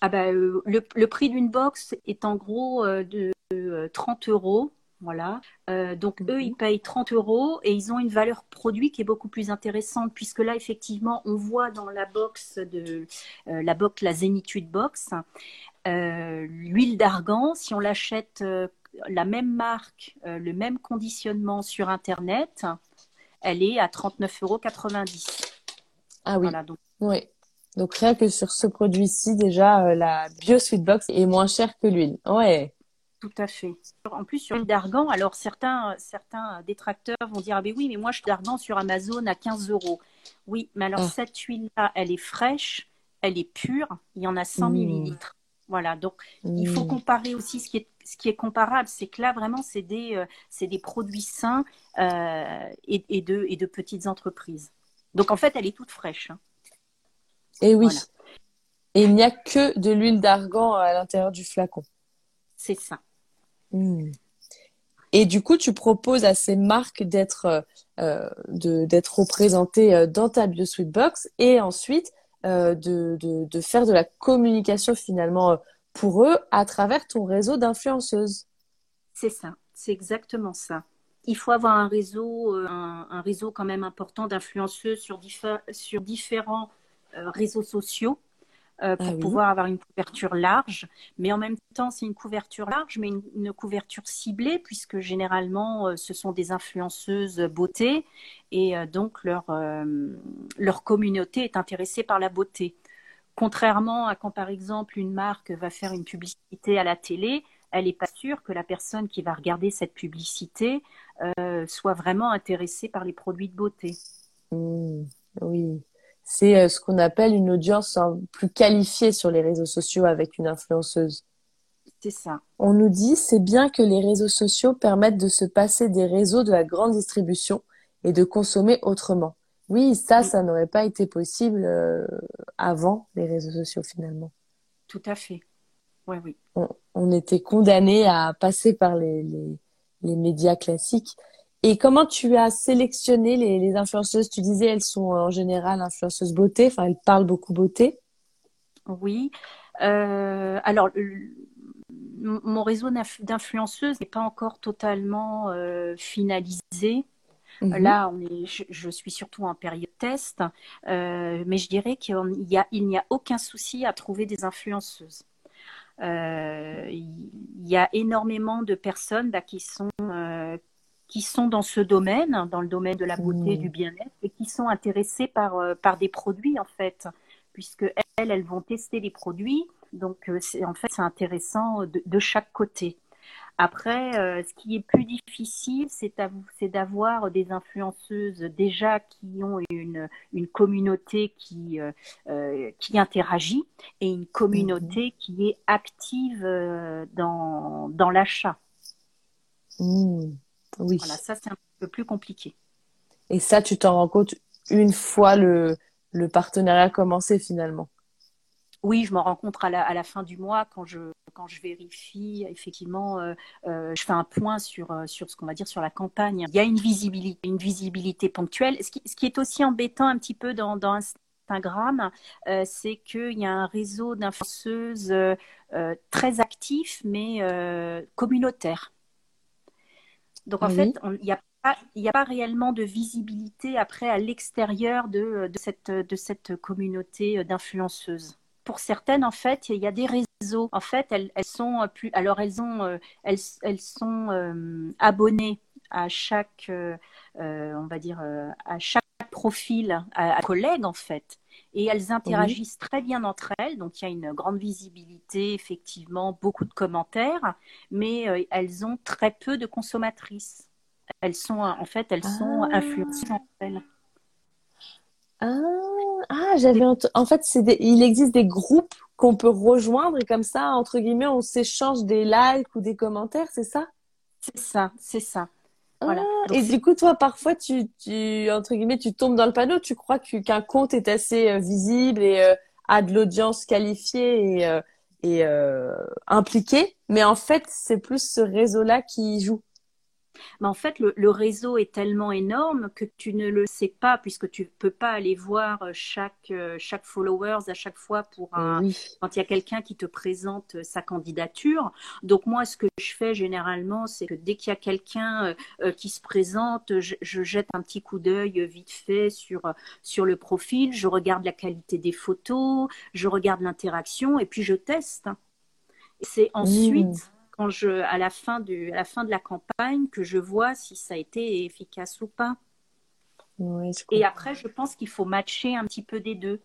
Ah 0.00 0.08
bah, 0.08 0.28
euh, 0.28 0.62
le, 0.64 0.82
le, 0.94 1.06
prix 1.06 1.28
d'une 1.28 1.50
box 1.50 1.94
est 2.06 2.24
en 2.24 2.36
gros 2.36 2.86
de 2.86 3.30
30 3.92 4.30
euros 4.30 4.72
voilà. 5.00 5.40
Euh, 5.70 5.96
donc 5.96 6.20
eux, 6.22 6.42
ils 6.42 6.50
mhm. 6.50 6.56
payent 6.56 6.80
30 6.80 7.12
euros 7.12 7.60
et 7.62 7.72
ils 7.72 7.92
ont 7.92 7.98
une 7.98 8.08
valeur 8.08 8.44
produit 8.44 8.90
qui 8.90 9.00
est 9.00 9.04
beaucoup 9.04 9.28
plus 9.28 9.50
intéressante 9.50 10.12
puisque 10.14 10.40
là, 10.40 10.54
effectivement, 10.54 11.22
on 11.24 11.36
voit 11.36 11.70
dans 11.70 11.88
la 11.88 12.04
box 12.04 12.58
de 12.58 13.06
euh, 13.48 13.62
la 13.62 13.74
box, 13.74 14.02
la 14.02 14.12
Zénitude 14.12 14.70
Box, 14.70 15.10
euh, 15.86 16.46
l'huile 16.48 16.98
d'argan. 16.98 17.54
Si 17.54 17.72
on 17.74 17.80
l'achète 17.80 18.44
la 19.08 19.24
même 19.24 19.54
marque, 19.54 20.16
le 20.24 20.52
même 20.52 20.78
conditionnement 20.78 21.62
sur 21.62 21.88
Internet, 21.88 22.66
elle 23.40 23.62
est 23.62 23.78
à 23.78 23.86
39,90 23.86 24.42
euros. 24.42 24.60
Ah 26.24 26.38
oui. 26.38 26.48
donc. 26.66 26.78
Oui. 27.00 27.28
Donc 27.76 27.94
rien 27.94 28.16
que 28.16 28.28
sur 28.28 28.50
ce 28.50 28.66
produit-ci, 28.66 29.36
déjà, 29.36 29.94
la 29.94 30.28
Bio 30.40 30.58
Sweet 30.58 30.82
Box 30.82 31.06
est 31.08 31.24
moins 31.24 31.46
chère 31.46 31.78
que 31.78 31.86
l'huile. 31.86 32.18
Ouais. 32.26 32.74
Tout 33.20 33.32
à 33.36 33.46
fait. 33.46 33.74
En 34.10 34.24
plus, 34.24 34.38
sur 34.38 34.56
l'huile 34.56 34.66
d'argan, 34.66 35.08
alors 35.08 35.34
certains, 35.34 35.94
certains 35.98 36.62
détracteurs 36.62 37.16
vont 37.30 37.40
dire 37.40 37.56
Ah, 37.56 37.62
ben 37.62 37.74
oui, 37.76 37.88
mais 37.88 37.96
moi, 37.96 38.12
je 38.12 38.22
d'argan 38.22 38.56
sur 38.56 38.78
Amazon 38.78 39.26
à 39.26 39.34
15 39.34 39.68
euros. 39.70 40.00
Oui, 40.46 40.70
mais 40.74 40.86
alors 40.86 41.02
ah. 41.02 41.08
cette 41.08 41.36
huile-là, 41.36 41.92
elle 41.94 42.10
est 42.10 42.16
fraîche, 42.16 42.90
elle 43.20 43.36
est 43.36 43.52
pure, 43.52 43.88
il 44.14 44.22
y 44.22 44.26
en 44.26 44.36
a 44.36 44.44
100 44.44 44.70
mmh. 44.70 44.72
millilitres. 44.72 45.36
Voilà, 45.68 45.94
donc 45.96 46.14
il 46.44 46.66
faut 46.66 46.84
mmh. 46.84 46.88
comparer 46.88 47.34
aussi 47.34 47.60
ce 47.60 47.68
qui 47.68 47.76
est, 47.76 47.86
ce 48.04 48.16
qui 48.16 48.28
est 48.28 48.34
comparable. 48.34 48.88
C'est 48.88 49.06
que 49.06 49.22
là, 49.22 49.32
vraiment, 49.32 49.62
c'est 49.62 49.82
des, 49.82 50.16
euh, 50.16 50.66
des 50.66 50.78
produits 50.78 51.20
sains 51.20 51.64
euh, 51.98 52.68
et, 52.88 53.04
et, 53.08 53.20
de, 53.20 53.44
et 53.48 53.56
de 53.56 53.66
petites 53.66 54.06
entreprises. 54.06 54.72
Donc 55.14 55.30
en 55.30 55.36
fait, 55.36 55.54
elle 55.56 55.66
est 55.66 55.76
toute 55.76 55.90
fraîche. 55.90 56.30
Hein. 56.30 56.38
Et 57.60 57.74
oui. 57.74 57.88
Et 58.94 59.04
il 59.04 59.14
n'y 59.14 59.22
a 59.22 59.30
que 59.30 59.78
de 59.78 59.92
l'huile 59.92 60.20
d'argan 60.20 60.72
à 60.72 60.92
l'intérieur 60.92 61.30
du 61.30 61.44
flacon. 61.44 61.82
C'est 62.56 62.74
ça. 62.74 63.00
Hmm. 63.72 64.10
Et 65.12 65.26
du 65.26 65.42
coup, 65.42 65.56
tu 65.56 65.72
proposes 65.72 66.24
à 66.24 66.34
ces 66.34 66.56
marques 66.56 67.02
d'être 67.02 67.64
euh, 68.00 68.30
d'être 68.48 69.18
représentées 69.18 69.94
euh, 69.94 70.06
dans 70.06 70.30
ta 70.30 70.46
BioSuite 70.46 70.90
Box 70.90 71.28
et 71.38 71.60
ensuite 71.60 72.12
euh, 72.46 72.74
de, 72.74 73.18
de, 73.20 73.44
de, 73.44 73.60
faire 73.60 73.84
de 73.84 73.92
la 73.92 74.04
communication 74.04 74.94
finalement 74.94 75.58
pour 75.92 76.24
eux 76.24 76.38
à 76.50 76.64
travers 76.64 77.06
ton 77.06 77.24
réseau 77.24 77.58
d'influenceuses. 77.58 78.46
C'est 79.12 79.28
ça, 79.28 79.54
c'est 79.74 79.92
exactement 79.92 80.54
ça. 80.54 80.84
Il 81.26 81.36
faut 81.36 81.50
avoir 81.50 81.76
un 81.76 81.88
réseau, 81.88 82.54
un, 82.54 83.06
un 83.10 83.20
réseau 83.20 83.50
quand 83.50 83.66
même 83.66 83.84
important 83.84 84.26
d'influenceuses 84.26 85.00
sur, 85.00 85.20
sur 85.70 86.00
différents 86.00 86.70
réseaux 87.12 87.62
sociaux 87.62 88.18
euh, 88.82 88.96
pour 88.96 89.08
ah 89.08 89.20
pouvoir 89.20 89.48
avoir 89.50 89.66
une 89.66 89.78
couverture 89.78 90.34
large. 90.34 90.88
Mais 91.18 91.32
en 91.32 91.38
même 91.38 91.56
temps, 91.74 91.90
c'est 91.90 92.06
une 92.06 92.14
couverture 92.14 92.68
large, 92.70 92.96
mais 92.98 93.08
une, 93.08 93.52
couverture 93.52 94.06
ciblée, 94.06 94.58
puisque 94.58 95.00
généralement, 95.00 95.88
euh, 95.88 95.96
ce 95.96 96.14
sont 96.14 96.32
des 96.32 96.50
influenceuses 96.50 97.40
beauté 97.40 98.06
et 98.52 98.76
euh, 98.76 98.86
donc 98.86 99.22
leur, 99.22 99.44
leur 100.56 100.82
communauté 100.82 101.44
est 101.44 101.56
intéressée 101.56 102.02
par 102.02 102.18
la 102.18 102.30
beauté. 102.30 102.74
Contrairement 103.34 104.06
à 104.06 104.16
quand, 104.16 104.30
par 104.30 104.48
exemple, 104.48 104.98
une 104.98 105.12
marque 105.12 105.50
va 105.50 105.68
faire 105.68 105.92
une 105.92 106.04
publicité 106.04 106.78
à 106.78 106.84
la 106.84 106.96
télé, 106.96 107.44
elle 107.72 107.84
n'est 107.84 107.92
pas 107.92 108.06
sûre 108.14 108.42
que 108.42 108.52
la 108.52 108.64
personne 108.64 109.08
qui 109.08 109.22
va 109.22 109.34
regarder 109.34 109.70
cette 109.70 109.94
publicité 109.94 110.82
soit 111.66 111.94
vraiment 111.94 112.30
intéressée 112.30 112.88
par 112.88 113.04
les 113.04 113.12
produits 113.12 113.48
de 113.48 113.54
beauté. 113.54 113.94
Mmh, 114.52 115.04
oui 115.42 115.82
c'est 116.24 116.56
euh, 116.56 116.68
ce 116.68 116.80
qu'on 116.80 116.98
appelle 116.98 117.34
une 117.34 117.50
audience 117.50 117.96
hein, 117.96 118.18
plus 118.32 118.48
qualifiée 118.48 119.12
sur 119.12 119.30
les 119.30 119.40
réseaux 119.40 119.66
sociaux 119.66 120.04
avec 120.04 120.38
une 120.38 120.46
influenceuse. 120.46 121.24
C'est 122.00 122.10
ça. 122.10 122.40
On 122.58 122.72
nous 122.72 122.88
dit 122.88 123.16
c'est 123.16 123.40
bien 123.40 123.68
que 123.68 123.82
les 123.82 124.00
réseaux 124.00 124.28
sociaux 124.28 124.72
permettent 124.72 125.18
de 125.18 125.28
se 125.28 125.44
passer 125.44 125.88
des 125.88 126.06
réseaux 126.06 126.42
de 126.42 126.50
la 126.50 126.64
grande 126.64 126.92
distribution 126.92 127.62
et 128.04 128.12
de 128.12 128.24
consommer 128.24 128.78
autrement. 128.82 129.36
Oui, 129.68 129.94
ça, 129.94 130.22
ça 130.22 130.42
n'aurait 130.42 130.66
pas 130.66 130.84
été 130.84 131.06
possible 131.06 131.64
euh, 131.64 132.06
avant 132.58 133.08
les 133.14 133.26
réseaux 133.26 133.52
sociaux 133.52 133.82
finalement. 133.82 134.32
Tout 134.88 135.02
à 135.06 135.14
fait. 135.14 135.40
Ouais, 136.06 136.20
oui. 136.24 136.36
On, 136.94 137.12
était 137.12 137.40
condamné 137.40 138.06
à 138.06 138.34
passer 138.38 138.72
par 138.72 138.96
les, 138.96 139.24
les 140.02 140.16
médias 140.16 140.56
classiques. 140.56 141.16
Et 141.62 141.76
comment 141.76 142.06
tu 142.06 142.36
as 142.36 142.50
sélectionné 142.50 143.36
les, 143.36 143.58
les, 143.58 143.76
influenceuses? 143.76 144.30
Tu 144.30 144.40
disais 144.40 144.66
elles 144.66 144.82
sont 144.82 145.10
en 145.10 145.30
général 145.30 145.82
influenceuses 145.82 146.32
beauté, 146.32 146.68
enfin 146.68 146.86
elles 146.86 146.98
parlent 147.04 147.26
beaucoup 147.26 147.52
beauté. 147.52 147.98
Oui. 148.86 149.30
Euh, 149.82 150.58
alors 150.64 150.90
mon 152.20 152.62
réseau 152.62 152.90
d'influenceuses 153.20 154.00
n'est 154.00 154.06
pas 154.06 154.20
encore 154.20 154.58
totalement 154.58 155.50
euh, 155.50 155.94
finalisé. 155.96 157.04
Mhm. 157.62 157.76
Là, 157.78 158.10
on 158.12 158.20
est, 158.20 158.46
je, 158.46 158.90
suis 158.90 159.10
surtout 159.10 159.44
en 159.44 159.54
période 159.54 159.90
test, 159.98 160.42
euh, 160.86 161.44
mais 161.46 161.58
je 161.58 161.68
dirais 161.68 161.96
qu'il 161.96 162.16
n'y 162.48 162.56
a, 162.56 162.66
il 162.72 162.86
n'y 162.86 162.96
a 162.96 163.04
aucun 163.10 163.38
souci 163.38 163.84
à 163.84 163.92
trouver 163.92 164.26
des 164.26 164.44
influenceuses. 164.44 165.22
Euh, 166.00 166.86
il 166.90 167.68
y 167.68 167.76
a 167.76 167.90
énormément 167.92 168.62
de 168.62 168.74
personnes 168.74 169.30
bah, 169.30 169.42
qui 169.42 169.60
sont 169.60 169.90
qui 171.10 171.22
sont 171.22 171.48
dans 171.48 171.62
ce 171.62 171.80
domaine, 171.80 172.48
dans 172.50 172.60
le 172.60 172.68
domaine 172.68 172.96
de 172.96 173.04
la 173.04 173.16
beauté, 173.16 173.56
du 173.56 173.68
bien-être, 173.68 174.12
et 174.22 174.30
qui 174.30 174.44
sont 174.44 174.68
intéressées 174.68 175.26
par, 175.26 175.56
euh, 175.56 175.74
par 175.74 175.98
des 175.98 176.08
produits, 176.08 176.58
en 176.58 176.64
fait, 176.64 177.08
puisque 177.52 177.82
elles, 178.16 178.30
elles 178.30 178.44
vont 178.44 178.60
tester 178.60 179.00
les 179.00 179.10
produits. 179.10 179.64
Donc, 179.92 180.28
euh, 180.28 180.38
c'est, 180.40 180.64
en 180.64 180.72
fait, 180.72 180.86
c'est 180.88 181.02
intéressant 181.02 181.84
de, 181.84 182.00
de, 182.06 182.18
chaque 182.20 182.52
côté. 182.52 182.96
Après, 183.58 184.16
euh, 184.20 184.40
ce 184.44 184.54
qui 184.54 184.76
est 184.76 184.86
plus 184.86 185.04
difficile, 185.04 185.88
c'est, 185.90 186.14
c'est 186.60 186.68
d'avoir 186.68 187.32
des 187.32 187.50
influenceuses 187.50 188.42
déjà 188.56 189.00
qui 189.00 189.42
ont 189.42 189.58
une, 189.68 190.08
une 190.32 190.46
communauté 190.46 191.34
qui, 191.36 191.80
qui 192.78 192.98
interagit 192.98 193.64
et 194.00 194.08
une 194.08 194.26
communauté 194.26 195.06
mhm. 195.06 195.12
qui 195.18 195.48
est 195.48 195.56
active 195.66 196.42
dans, 197.14 197.88
dans 197.88 198.10
l'achat. 198.10 198.58
Mmh. 199.80 200.36
Oui. 200.78 200.98
Voilà, 200.98 201.16
ça 201.16 201.34
c'est 201.34 201.50
un 201.50 201.56
peu 201.78 201.88
plus 201.88 202.04
compliqué. 202.04 202.54
Et 203.28 203.40
ça, 203.40 203.62
tu 203.62 203.78
t'en 203.78 203.94
rends 203.94 204.08
compte 204.08 204.34
une 204.70 204.92
fois 204.92 205.36
le, 205.36 205.76
le 206.12 206.28
partenariat 206.28 206.90
commencé 206.90 207.38
finalement 207.38 207.88
oui, 208.82 209.04
je 209.04 209.12
m'en 209.12 209.22
rends 209.22 209.36
compte 209.36 209.56
à 209.62 209.70
la, 209.70 209.82
à 209.82 209.92
la, 209.92 210.02
fin 210.02 210.22
du 210.22 210.38
mois 210.38 210.64
quand 210.64 210.86
je, 210.86 211.12
quand 211.34 211.46
je 211.48 211.60
vérifie. 211.60 212.46
Effectivement, 212.48 213.20
euh, 213.20 213.34
euh, 213.66 213.94
je 213.94 214.02
fais 214.04 214.12
un 214.12 214.24
point 214.24 214.58
sur, 214.58 214.90
euh, 214.90 215.06
sur 215.06 215.28
ce 215.30 215.36
qu'on 215.36 215.46
va 215.46 215.54
dire 215.54 215.68
sur 215.68 215.82
la 215.82 215.90
campagne. 215.90 216.46
Il 216.48 216.54
y 216.54 216.58
a 216.58 216.62
une 216.62 216.78
visibilité, 216.78 217.48
une 217.48 217.58
visibilité 217.58 218.28
ponctuelle. 218.28 218.82
Ce 218.82 218.90
qui, 218.90 219.02
ce 219.04 219.14
qui 219.16 219.26
est 219.26 219.38
aussi 219.38 219.64
embêtant 219.64 220.06
un 220.06 220.18
petit 220.18 220.34
peu 220.34 220.54
dans, 220.54 220.76
dans 220.76 220.94
Instagram, 220.94 222.10
euh, 222.48 222.62
c'est 222.64 222.96
qu'il 222.96 223.38
y 223.38 223.44
a 223.44 223.52
un 223.52 223.66
réseau 223.66 224.14
d'influenceuses 224.16 225.12
très 226.10 226.40
actif, 226.40 227.02
mais 227.04 227.40
communautaire. 228.16 228.92
Donc 230.50 230.62
en 230.62 230.68
fait, 230.68 230.92
il 231.04 231.24
n'y 231.24 231.32
a, 231.32 231.40
a, 231.62 232.12
pas 232.12 232.24
réellement 232.24 232.72
de 232.72 232.82
visibilité 232.82 233.78
après 233.78 234.08
à 234.08 234.18
l'extérieur 234.18 235.08
de, 235.08 235.48
de, 235.48 235.58
cette, 235.58 235.90
de 235.90 236.16
cette 236.16 236.56
communauté 236.56 237.44
d'influenceuses. 237.44 238.38
Pour 238.64 238.78
certaines, 238.78 239.24
en 239.24 239.30
fait, 239.30 239.68
il 239.68 239.76
y 239.76 239.86
a 239.86 239.92
des 239.92 240.06
réseaux. 240.06 240.68
En 240.72 240.80
fait, 240.80 241.06
elles, 241.10 241.32
elles 241.34 241.44
sont 241.44 241.88
plus. 241.94 242.10
Alors, 242.12 242.40
elles, 242.40 242.60
ont, 242.60 242.82
euh, 242.82 242.98
elles, 243.24 243.38
elles 243.62 243.80
sont 243.80 244.30
euh, 244.30 244.92
abonnées 244.98 245.60
à 245.90 246.08
chaque, 246.08 246.66
euh, 246.68 246.96
on 247.36 247.86
va 247.86 247.98
dire, 247.98 248.20
à 248.64 248.78
chaque 248.78 249.04
profil, 249.30 250.04
à, 250.12 250.36
à 250.36 250.42
collègue, 250.42 250.84
en 250.84 250.92
fait. 250.92 251.39
Et 251.74 251.86
elles 251.86 252.12
interagissent 252.12 252.78
très 252.78 253.02
bien 253.02 253.24
entre 253.24 253.52
elles. 253.58 253.78
Donc 253.78 254.00
il 254.00 254.04
y 254.04 254.08
a 254.08 254.10
une 254.10 254.32
grande 254.32 254.58
visibilité, 254.58 255.54
effectivement, 255.54 256.38
beaucoup 256.40 256.64
de 256.64 256.72
commentaires, 256.72 257.54
mais 257.90 258.28
euh, 258.28 258.42
elles 258.50 258.84
ont 258.84 258.98
très 259.04 259.30
peu 259.30 259.58
de 259.58 259.66
consommatrices. 259.66 260.68
Elles 261.20 261.34
sont, 261.34 261.60
en 261.60 261.84
fait, 261.84 262.12
elles 262.12 262.24
sont 262.24 262.62
Ah. 262.64 262.76
influencées 262.76 263.30
entre 263.32 263.44
elles. 263.58 263.82
Ah, 265.40 265.58
ah, 266.28 266.52
j'avais 266.56 266.84
en 266.84 267.24
fait, 267.26 267.42
des- 267.62 267.78
il 267.80 268.02
existe 268.02 268.32
des 268.32 268.44
groupes 268.44 268.94
qu'on 269.16 269.36
peut 269.36 269.48
rejoindre 269.48 270.18
et 270.18 270.24
comme 270.24 270.42
ça, 270.42 270.72
entre 270.72 270.98
guillemets, 270.98 271.26
on 271.26 271.40
s'échange 271.40 272.04
des 272.04 272.24
likes 272.24 272.74
ou 272.74 272.80
des 272.80 272.94
commentaires, 272.94 273.48
c'est 273.50 273.64
ça? 273.64 273.88
C'est 274.40 274.58
ça, 274.58 274.92
c'est 274.98 275.20
ça. 275.20 275.48
Voilà. 276.00 276.26
Ah, 276.42 276.46
Donc, 276.48 276.58
et 276.58 276.62
du 276.62 276.80
coup, 276.80 276.94
toi, 276.94 277.14
parfois, 277.14 277.54
tu, 277.54 277.88
tu, 277.98 278.50
entre 278.50 278.74
guillemets, 278.74 278.98
tu 278.98 279.12
tombes 279.14 279.36
dans 279.36 279.46
le 279.46 279.52
panneau, 279.52 279.78
tu 279.78 279.94
crois 279.94 280.18
qu'un 280.18 280.62
compte 280.62 280.94
est 280.94 281.08
assez 281.08 281.50
euh, 281.50 281.58
visible 281.58 282.22
et 282.22 282.40
euh, 282.40 282.54
a 282.88 283.02
de 283.02 283.12
l'audience 283.12 283.66
qualifiée 283.66 284.58
et, 284.60 284.66
euh, 284.66 284.80
et 285.22 285.44
euh, 285.44 285.92
impliquée, 286.26 286.96
mais 287.08 287.22
en 287.24 287.36
fait, 287.36 287.64
c'est 287.68 287.98
plus 287.98 288.22
ce 288.32 288.40
réseau-là 288.40 289.02
qui 289.02 289.40
joue. 289.40 289.62
Mais 290.60 290.68
en 290.68 290.74
fait, 290.74 290.98
le, 290.98 291.12
le 291.16 291.30
réseau 291.30 291.78
est 291.78 291.92
tellement 291.92 292.32
énorme 292.32 292.90
que 292.94 293.04
tu 293.16 293.34
ne 293.34 293.48
le 293.48 293.64
sais 293.66 293.88
pas, 294.00 294.18
puisque 294.18 294.50
tu 294.50 294.70
peux 294.78 294.90
pas 294.90 295.10
aller 295.10 295.34
voir 295.34 295.82
euh, 295.82 295.90
chaque, 295.92 296.50
euh, 296.50 296.76
chaque 296.78 297.04
followers 297.04 297.68
à 297.68 297.74
chaque 297.74 297.98
fois 297.98 298.22
pour 298.24 298.48
un, 298.52 298.82
Oui. 298.82 298.96
quand 299.20 299.36
il 299.36 299.38
y 299.38 299.42
a 299.42 299.44
quelqu'un 299.44 299.82
qui 299.82 299.96
te 299.96 300.06
présente 300.06 300.74
euh, 300.76 300.82
sa 300.82 301.02
candidature. 301.02 301.92
Donc 302.22 302.46
moi, 302.46 302.64
ce 302.64 302.76
que 302.76 302.86
je 302.98 303.14
fais 303.14 303.34
généralement, 303.34 304.06
c'est 304.06 304.26
que 304.26 304.34
dès 304.34 304.56
qu'il 304.56 304.70
y 304.70 304.72
a 304.72 304.76
quelqu'un 304.76 305.54
qui 305.96 306.08
se 306.08 306.20
présente, 306.20 307.00
je, 307.00 307.14
je 307.20 307.42
jette 307.42 307.66
un 307.74 307.82
petit 307.82 308.02
coup 308.02 308.18
d'œil 308.18 308.66
vite 308.66 308.90
fait 308.90 309.30
sur, 309.30 309.60
sur 310.02 310.24
le 310.24 310.36
profil, 310.36 310.92
je 310.92 311.06
regarde 311.08 311.44
la 311.44 311.52
qualité 311.52 311.98
des 311.98 312.12
photos, 312.12 312.88
je 313.14 313.28
regarde 313.28 313.60
l'interaction 313.62 314.38
et 314.38 314.46
puis 314.46 314.62
je 314.62 314.74
teste. 314.74 315.28
C'est 316.20 316.50
ensuite, 316.54 317.06
Mmh. 317.06 317.39
Quand 317.60 317.68
je, 317.68 317.90
à 317.90 318.16
la 318.16 318.30
fin 318.30 318.58
du, 318.58 318.90
à 318.90 318.96
la 318.96 319.04
fin 319.04 319.22
de 319.22 319.28
la 319.28 319.38
campagne, 319.38 320.08
que 320.08 320.22
je 320.22 320.38
vois 320.38 320.74
si 320.74 320.96
ça 320.96 321.12
a 321.12 321.18
été 321.18 321.66
efficace 321.66 322.22
ou 322.22 322.26
pas. 322.26 322.56
Et 324.10 324.24
après, 324.24 324.54
je 324.54 324.66
pense 324.66 324.96
qu'il 324.96 325.10
faut 325.10 325.26
matcher 325.26 325.76
un 325.76 325.84
petit 325.84 326.02
peu 326.02 326.20
des 326.20 326.34
deux. 326.34 326.62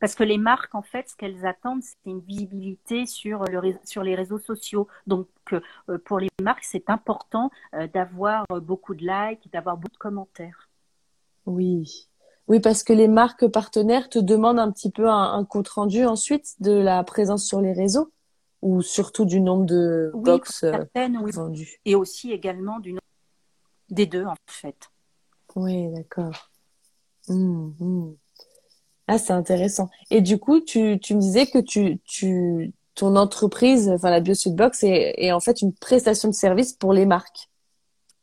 Parce 0.00 0.16
que 0.16 0.24
les 0.24 0.36
marques, 0.36 0.74
en 0.74 0.82
fait, 0.82 1.10
ce 1.10 1.14
qu'elles 1.14 1.46
attendent, 1.46 1.84
c'est 1.84 1.94
une 2.06 2.18
visibilité 2.18 3.06
sur, 3.06 3.44
le, 3.44 3.76
sur 3.84 4.02
les 4.02 4.16
réseaux 4.16 4.40
sociaux. 4.40 4.88
Donc, 5.06 5.28
euh, 5.52 5.98
pour 6.04 6.18
les 6.18 6.30
marques, 6.42 6.64
c'est 6.64 6.90
important 6.90 7.52
euh, 7.74 7.86
d'avoir 7.86 8.46
euh, 8.50 8.58
beaucoup 8.58 8.96
de 8.96 9.06
likes, 9.06 9.48
d'avoir 9.52 9.76
beaucoup 9.76 9.92
de 9.92 9.98
commentaires. 9.98 10.68
Oui. 11.46 12.08
Oui, 12.48 12.58
parce 12.58 12.82
que 12.82 12.92
les 12.92 13.06
marques 13.06 13.46
partenaires 13.46 14.08
te 14.08 14.18
demandent 14.18 14.58
un 14.58 14.72
petit 14.72 14.90
peu 14.90 15.08
un, 15.08 15.34
un 15.34 15.44
compte 15.44 15.68
rendu 15.68 16.04
ensuite 16.04 16.60
de 16.60 16.72
la 16.72 17.04
présence 17.04 17.46
sur 17.46 17.60
les 17.60 17.72
réseaux 17.72 18.10
ou 18.62 18.82
surtout 18.82 19.24
du 19.24 19.40
nombre 19.40 19.66
de 19.66 20.10
Oui, 20.14 20.22
box 20.24 20.64
oui. 20.64 21.32
vendues. 21.32 21.80
Et 21.84 21.94
aussi 21.94 22.32
également 22.32 22.78
du 22.80 22.92
nom 22.92 23.00
des 23.90 24.06
deux, 24.06 24.24
en 24.24 24.34
fait. 24.46 24.76
Oui, 25.56 25.88
d'accord. 25.92 26.50
Hmm, 27.28 27.70
hmm. 27.78 28.14
Ah, 29.08 29.18
c'est 29.18 29.32
intéressant. 29.32 29.90
Et 30.10 30.20
du 30.20 30.38
coup, 30.38 30.60
tu, 30.60 30.98
tu 31.00 31.14
me 31.14 31.20
disais 31.20 31.46
que 31.46 31.58
tu, 31.58 31.98
tu, 32.04 32.72
ton 32.94 33.16
entreprise, 33.16 33.88
enfin 33.88 34.10
la 34.10 34.20
BioSuitBox, 34.20 34.84
est, 34.84 35.14
est 35.18 35.32
en 35.32 35.40
fait 35.40 35.62
une 35.62 35.74
prestation 35.74 36.28
de 36.28 36.34
service 36.34 36.72
pour 36.72 36.92
les 36.92 37.06
marques 37.06 37.48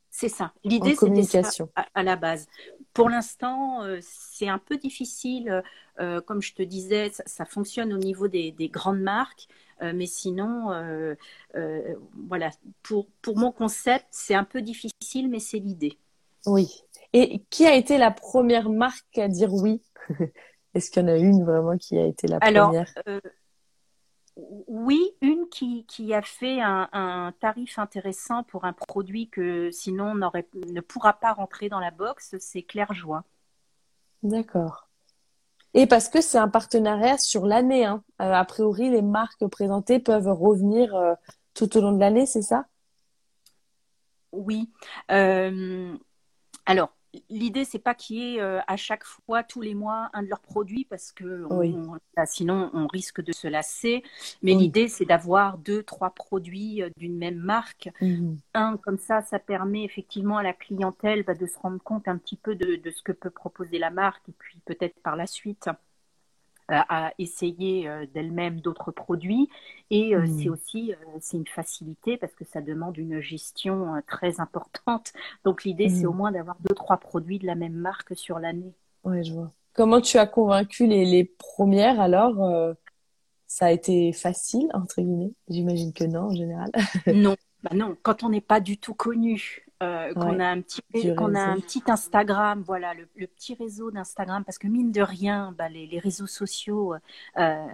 C'est 0.09 0.29
ça. 0.29 0.53
L'idée, 0.63 0.95
c'était 0.95 1.23
ça 1.23 1.41
à, 1.75 1.85
à 1.93 2.03
la 2.03 2.15
base. 2.15 2.47
Pour 2.93 3.09
l'instant, 3.09 3.83
euh, 3.83 3.99
c'est 4.01 4.47
un 4.47 4.57
peu 4.59 4.77
difficile. 4.77 5.61
euh, 5.99 6.21
comme 6.21 6.41
je 6.41 6.53
te 6.53 6.63
disais, 6.63 7.09
ça, 7.11 7.23
ça 7.25 7.45
fonctionne 7.45 7.93
au 7.93 7.97
niveau 7.97 8.27
des, 8.27 8.51
des 8.51 8.69
grandes 8.69 9.01
marques. 9.01 9.47
Euh, 9.81 9.93
mais 9.93 10.05
sinon, 10.05 10.71
euh, 10.71 11.15
euh, 11.55 11.95
voilà, 12.27 12.49
pour, 12.83 13.07
pour 13.21 13.37
mon 13.37 13.51
concept, 13.51 14.05
c'est 14.11 14.35
un 14.35 14.43
peu 14.43 14.61
difficile, 14.61 15.29
mais 15.29 15.39
c'est 15.39 15.59
l'idée. 15.59 15.97
Oui. 16.45 16.83
Et 17.13 17.43
qui 17.49 17.65
a 17.65 17.75
été 17.75 17.97
la 17.97 18.11
première 18.11 18.69
marque 18.69 19.17
à 19.17 19.27
dire 19.27 19.53
oui? 19.53 19.81
Est-ce 20.73 20.91
qu'il 20.91 21.01
y 21.01 21.05
en 21.05 21.09
a 21.09 21.17
une 21.17 21.43
vraiment 21.43 21.77
qui 21.77 21.97
a 21.97 22.05
été 22.05 22.27
la 22.27 22.39
Alors, 22.39 22.71
première? 22.71 22.93
euh, 23.07 23.19
oui, 24.67 25.01
une 25.21 25.47
qui, 25.49 25.85
qui 25.85 26.13
a 26.13 26.21
fait 26.21 26.61
un, 26.61 26.87
un 26.93 27.33
tarif 27.39 27.79
intéressant 27.79 28.43
pour 28.43 28.65
un 28.65 28.73
produit 28.73 29.29
que 29.29 29.71
sinon 29.71 30.13
n'aurait, 30.15 30.47
ne 30.53 30.81
pourra 30.81 31.13
pas 31.13 31.33
rentrer 31.33 31.69
dans 31.69 31.79
la 31.79 31.91
box, 31.91 32.35
c'est 32.39 32.61
Claire 32.63 32.93
Joie. 32.93 33.23
D'accord. 34.21 34.86
Et 35.77 35.85
parce 35.85 36.09
que 36.09 36.21
c'est 36.21 36.39
un 36.39 36.47
partenariat 36.47 37.19
sur 37.19 37.45
l'année, 37.45 37.85
hein. 37.85 38.03
Euh, 38.19 38.33
a 38.33 38.43
priori, 38.45 38.89
les 38.89 39.03
marques 39.03 39.45
présentées 39.45 39.99
peuvent 39.99 40.27
revenir 40.27 40.95
euh, 40.95 41.13
tout 41.53 41.77
au 41.77 41.81
long 41.81 41.91
de 41.91 41.99
l'année, 41.99 42.25
c'est 42.25 42.41
ça? 42.41 42.65
Oui. 44.31 44.71
Euh, 45.11 45.95
alors, 46.65 46.96
l'idée, 47.29 47.65
c'est 47.65 47.79
pas 47.79 47.93
qu'il 47.95 48.17
y 48.17 48.35
ait 48.35 48.41
euh, 48.41 48.59
à 48.67 48.77
chaque 48.77 49.03
fois, 49.03 49.43
tous 49.43 49.61
les 49.61 49.73
mois, 49.75 50.09
un 50.13 50.23
de 50.23 50.27
leurs 50.27 50.39
produits 50.41 50.85
parce 50.85 51.11
que 51.11 51.45
on- 51.49 51.59
Oui. 51.59 51.75
on- 51.75 51.95
là, 52.15 52.25
sinon 52.25 52.69
on 52.73 52.87
risque 52.87 53.21
de 53.21 53.31
se 53.31 53.47
lasser. 53.47 54.03
Mais 54.41 54.53
Oui. 54.53 54.63
l'idée, 54.63 54.87
c'est 54.87 55.05
d'avoir 55.05 55.57
deux, 55.57 55.83
trois 55.83 56.09
produits 56.11 56.81
euh, 56.83 56.89
d'une 56.97 57.17
même 57.17 57.37
marque. 57.37 57.89
Mhm. 58.01 58.37
Un, 58.53 58.77
comme 58.77 58.97
ça, 58.97 59.21
ça 59.21 59.39
permet 59.39 59.83
effectivement 59.83 60.37
à 60.37 60.43
la 60.43 60.53
clientèle 60.53 61.23
bah, 61.23 61.33
de 61.35 61.45
se 61.45 61.57
rendre 61.59 61.81
compte 61.81 62.07
un 62.07 62.17
petit 62.17 62.37
peu 62.37 62.55
de, 62.55 62.75
de 62.75 62.91
ce 62.91 63.01
que 63.03 63.11
peut 63.11 63.29
proposer 63.29 63.79
la 63.79 63.89
marque 63.89 64.27
et 64.29 64.33
puis 64.37 64.59
peut-être 64.65 64.99
par 65.01 65.15
la 65.15 65.27
suite 65.27 65.69
à 66.69 67.13
essayer 67.19 67.87
euh, 67.89 68.05
d'elle-même 68.13 68.61
d'autres 68.61 68.91
produits. 68.91 69.49
Et 69.89 70.15
euh, 70.15 70.25
Mhm. 70.25 70.27
c'est 70.27 70.49
aussi 70.49 70.93
euh, 70.93 71.17
c'est 71.21 71.37
une 71.37 71.47
facilité 71.47 72.17
parce 72.17 72.33
que 72.35 72.45
ça 72.45 72.61
demande 72.61 72.97
une 72.97 73.19
gestion 73.21 73.95
euh, 73.95 73.99
très 74.07 74.39
importante. 74.39 75.13
Donc 75.45 75.63
l'idée, 75.63 75.89
c'est 75.89 76.05
Mhm. 76.05 76.07
au 76.07 76.13
moins 76.13 76.31
d'avoir 76.31 76.57
deux, 76.61 76.75
trois 76.75 76.97
produits 76.97 77.39
de 77.39 77.45
la 77.47 77.55
même 77.55 77.73
marque 77.75 78.15
sur 78.17 78.39
l'année. 78.39 78.73
Ouais, 79.03 79.23
je 79.23 79.33
vois. 79.33 79.53
Comment 79.73 80.01
tu 80.01 80.17
as 80.17 80.27
convaincu 80.27 80.87
les, 80.87 81.05
les 81.05 81.23
premières 81.25 81.99
alors? 81.99 82.43
euh, 82.43 82.73
ça 83.47 83.67
a 83.67 83.71
été 83.71 84.13
facile, 84.13 84.69
entre 84.73 85.01
guillemets? 85.01 85.33
J'imagine 85.49 85.93
que 85.93 86.05
non, 86.05 86.23
en 86.27 86.35
général. 86.35 86.71
Non, 87.09 87.35
bah 87.63 87.71
non, 87.73 87.95
quand 88.03 88.23
on 88.23 88.29
n'est 88.29 88.41
pas 88.41 88.59
du 88.59 88.77
tout 88.77 88.93
connu, 88.93 89.65
euh, 89.83 90.13
qu'on 90.15 90.39
Ouais, 90.39 90.41
a 90.41 90.45
un 90.47 90.61
petit, 90.61 90.81
qu'on 91.15 91.35
a 91.35 91.41
un 91.41 91.59
petit 91.59 91.83
Instagram, 91.87 92.63
voilà, 92.65 92.93
le, 92.93 93.07
le 93.15 93.27
petit 93.27 93.53
réseau 93.55 93.91
d'Instagram, 93.91 94.43
parce 94.45 94.57
que 94.57 94.67
mine 94.67 94.91
de 94.91 95.01
rien, 95.01 95.53
bah, 95.57 95.69
les, 95.69 95.87
les 95.87 95.99
réseaux 95.99 96.27
sociaux, 96.27 96.95
euh, 97.37 97.67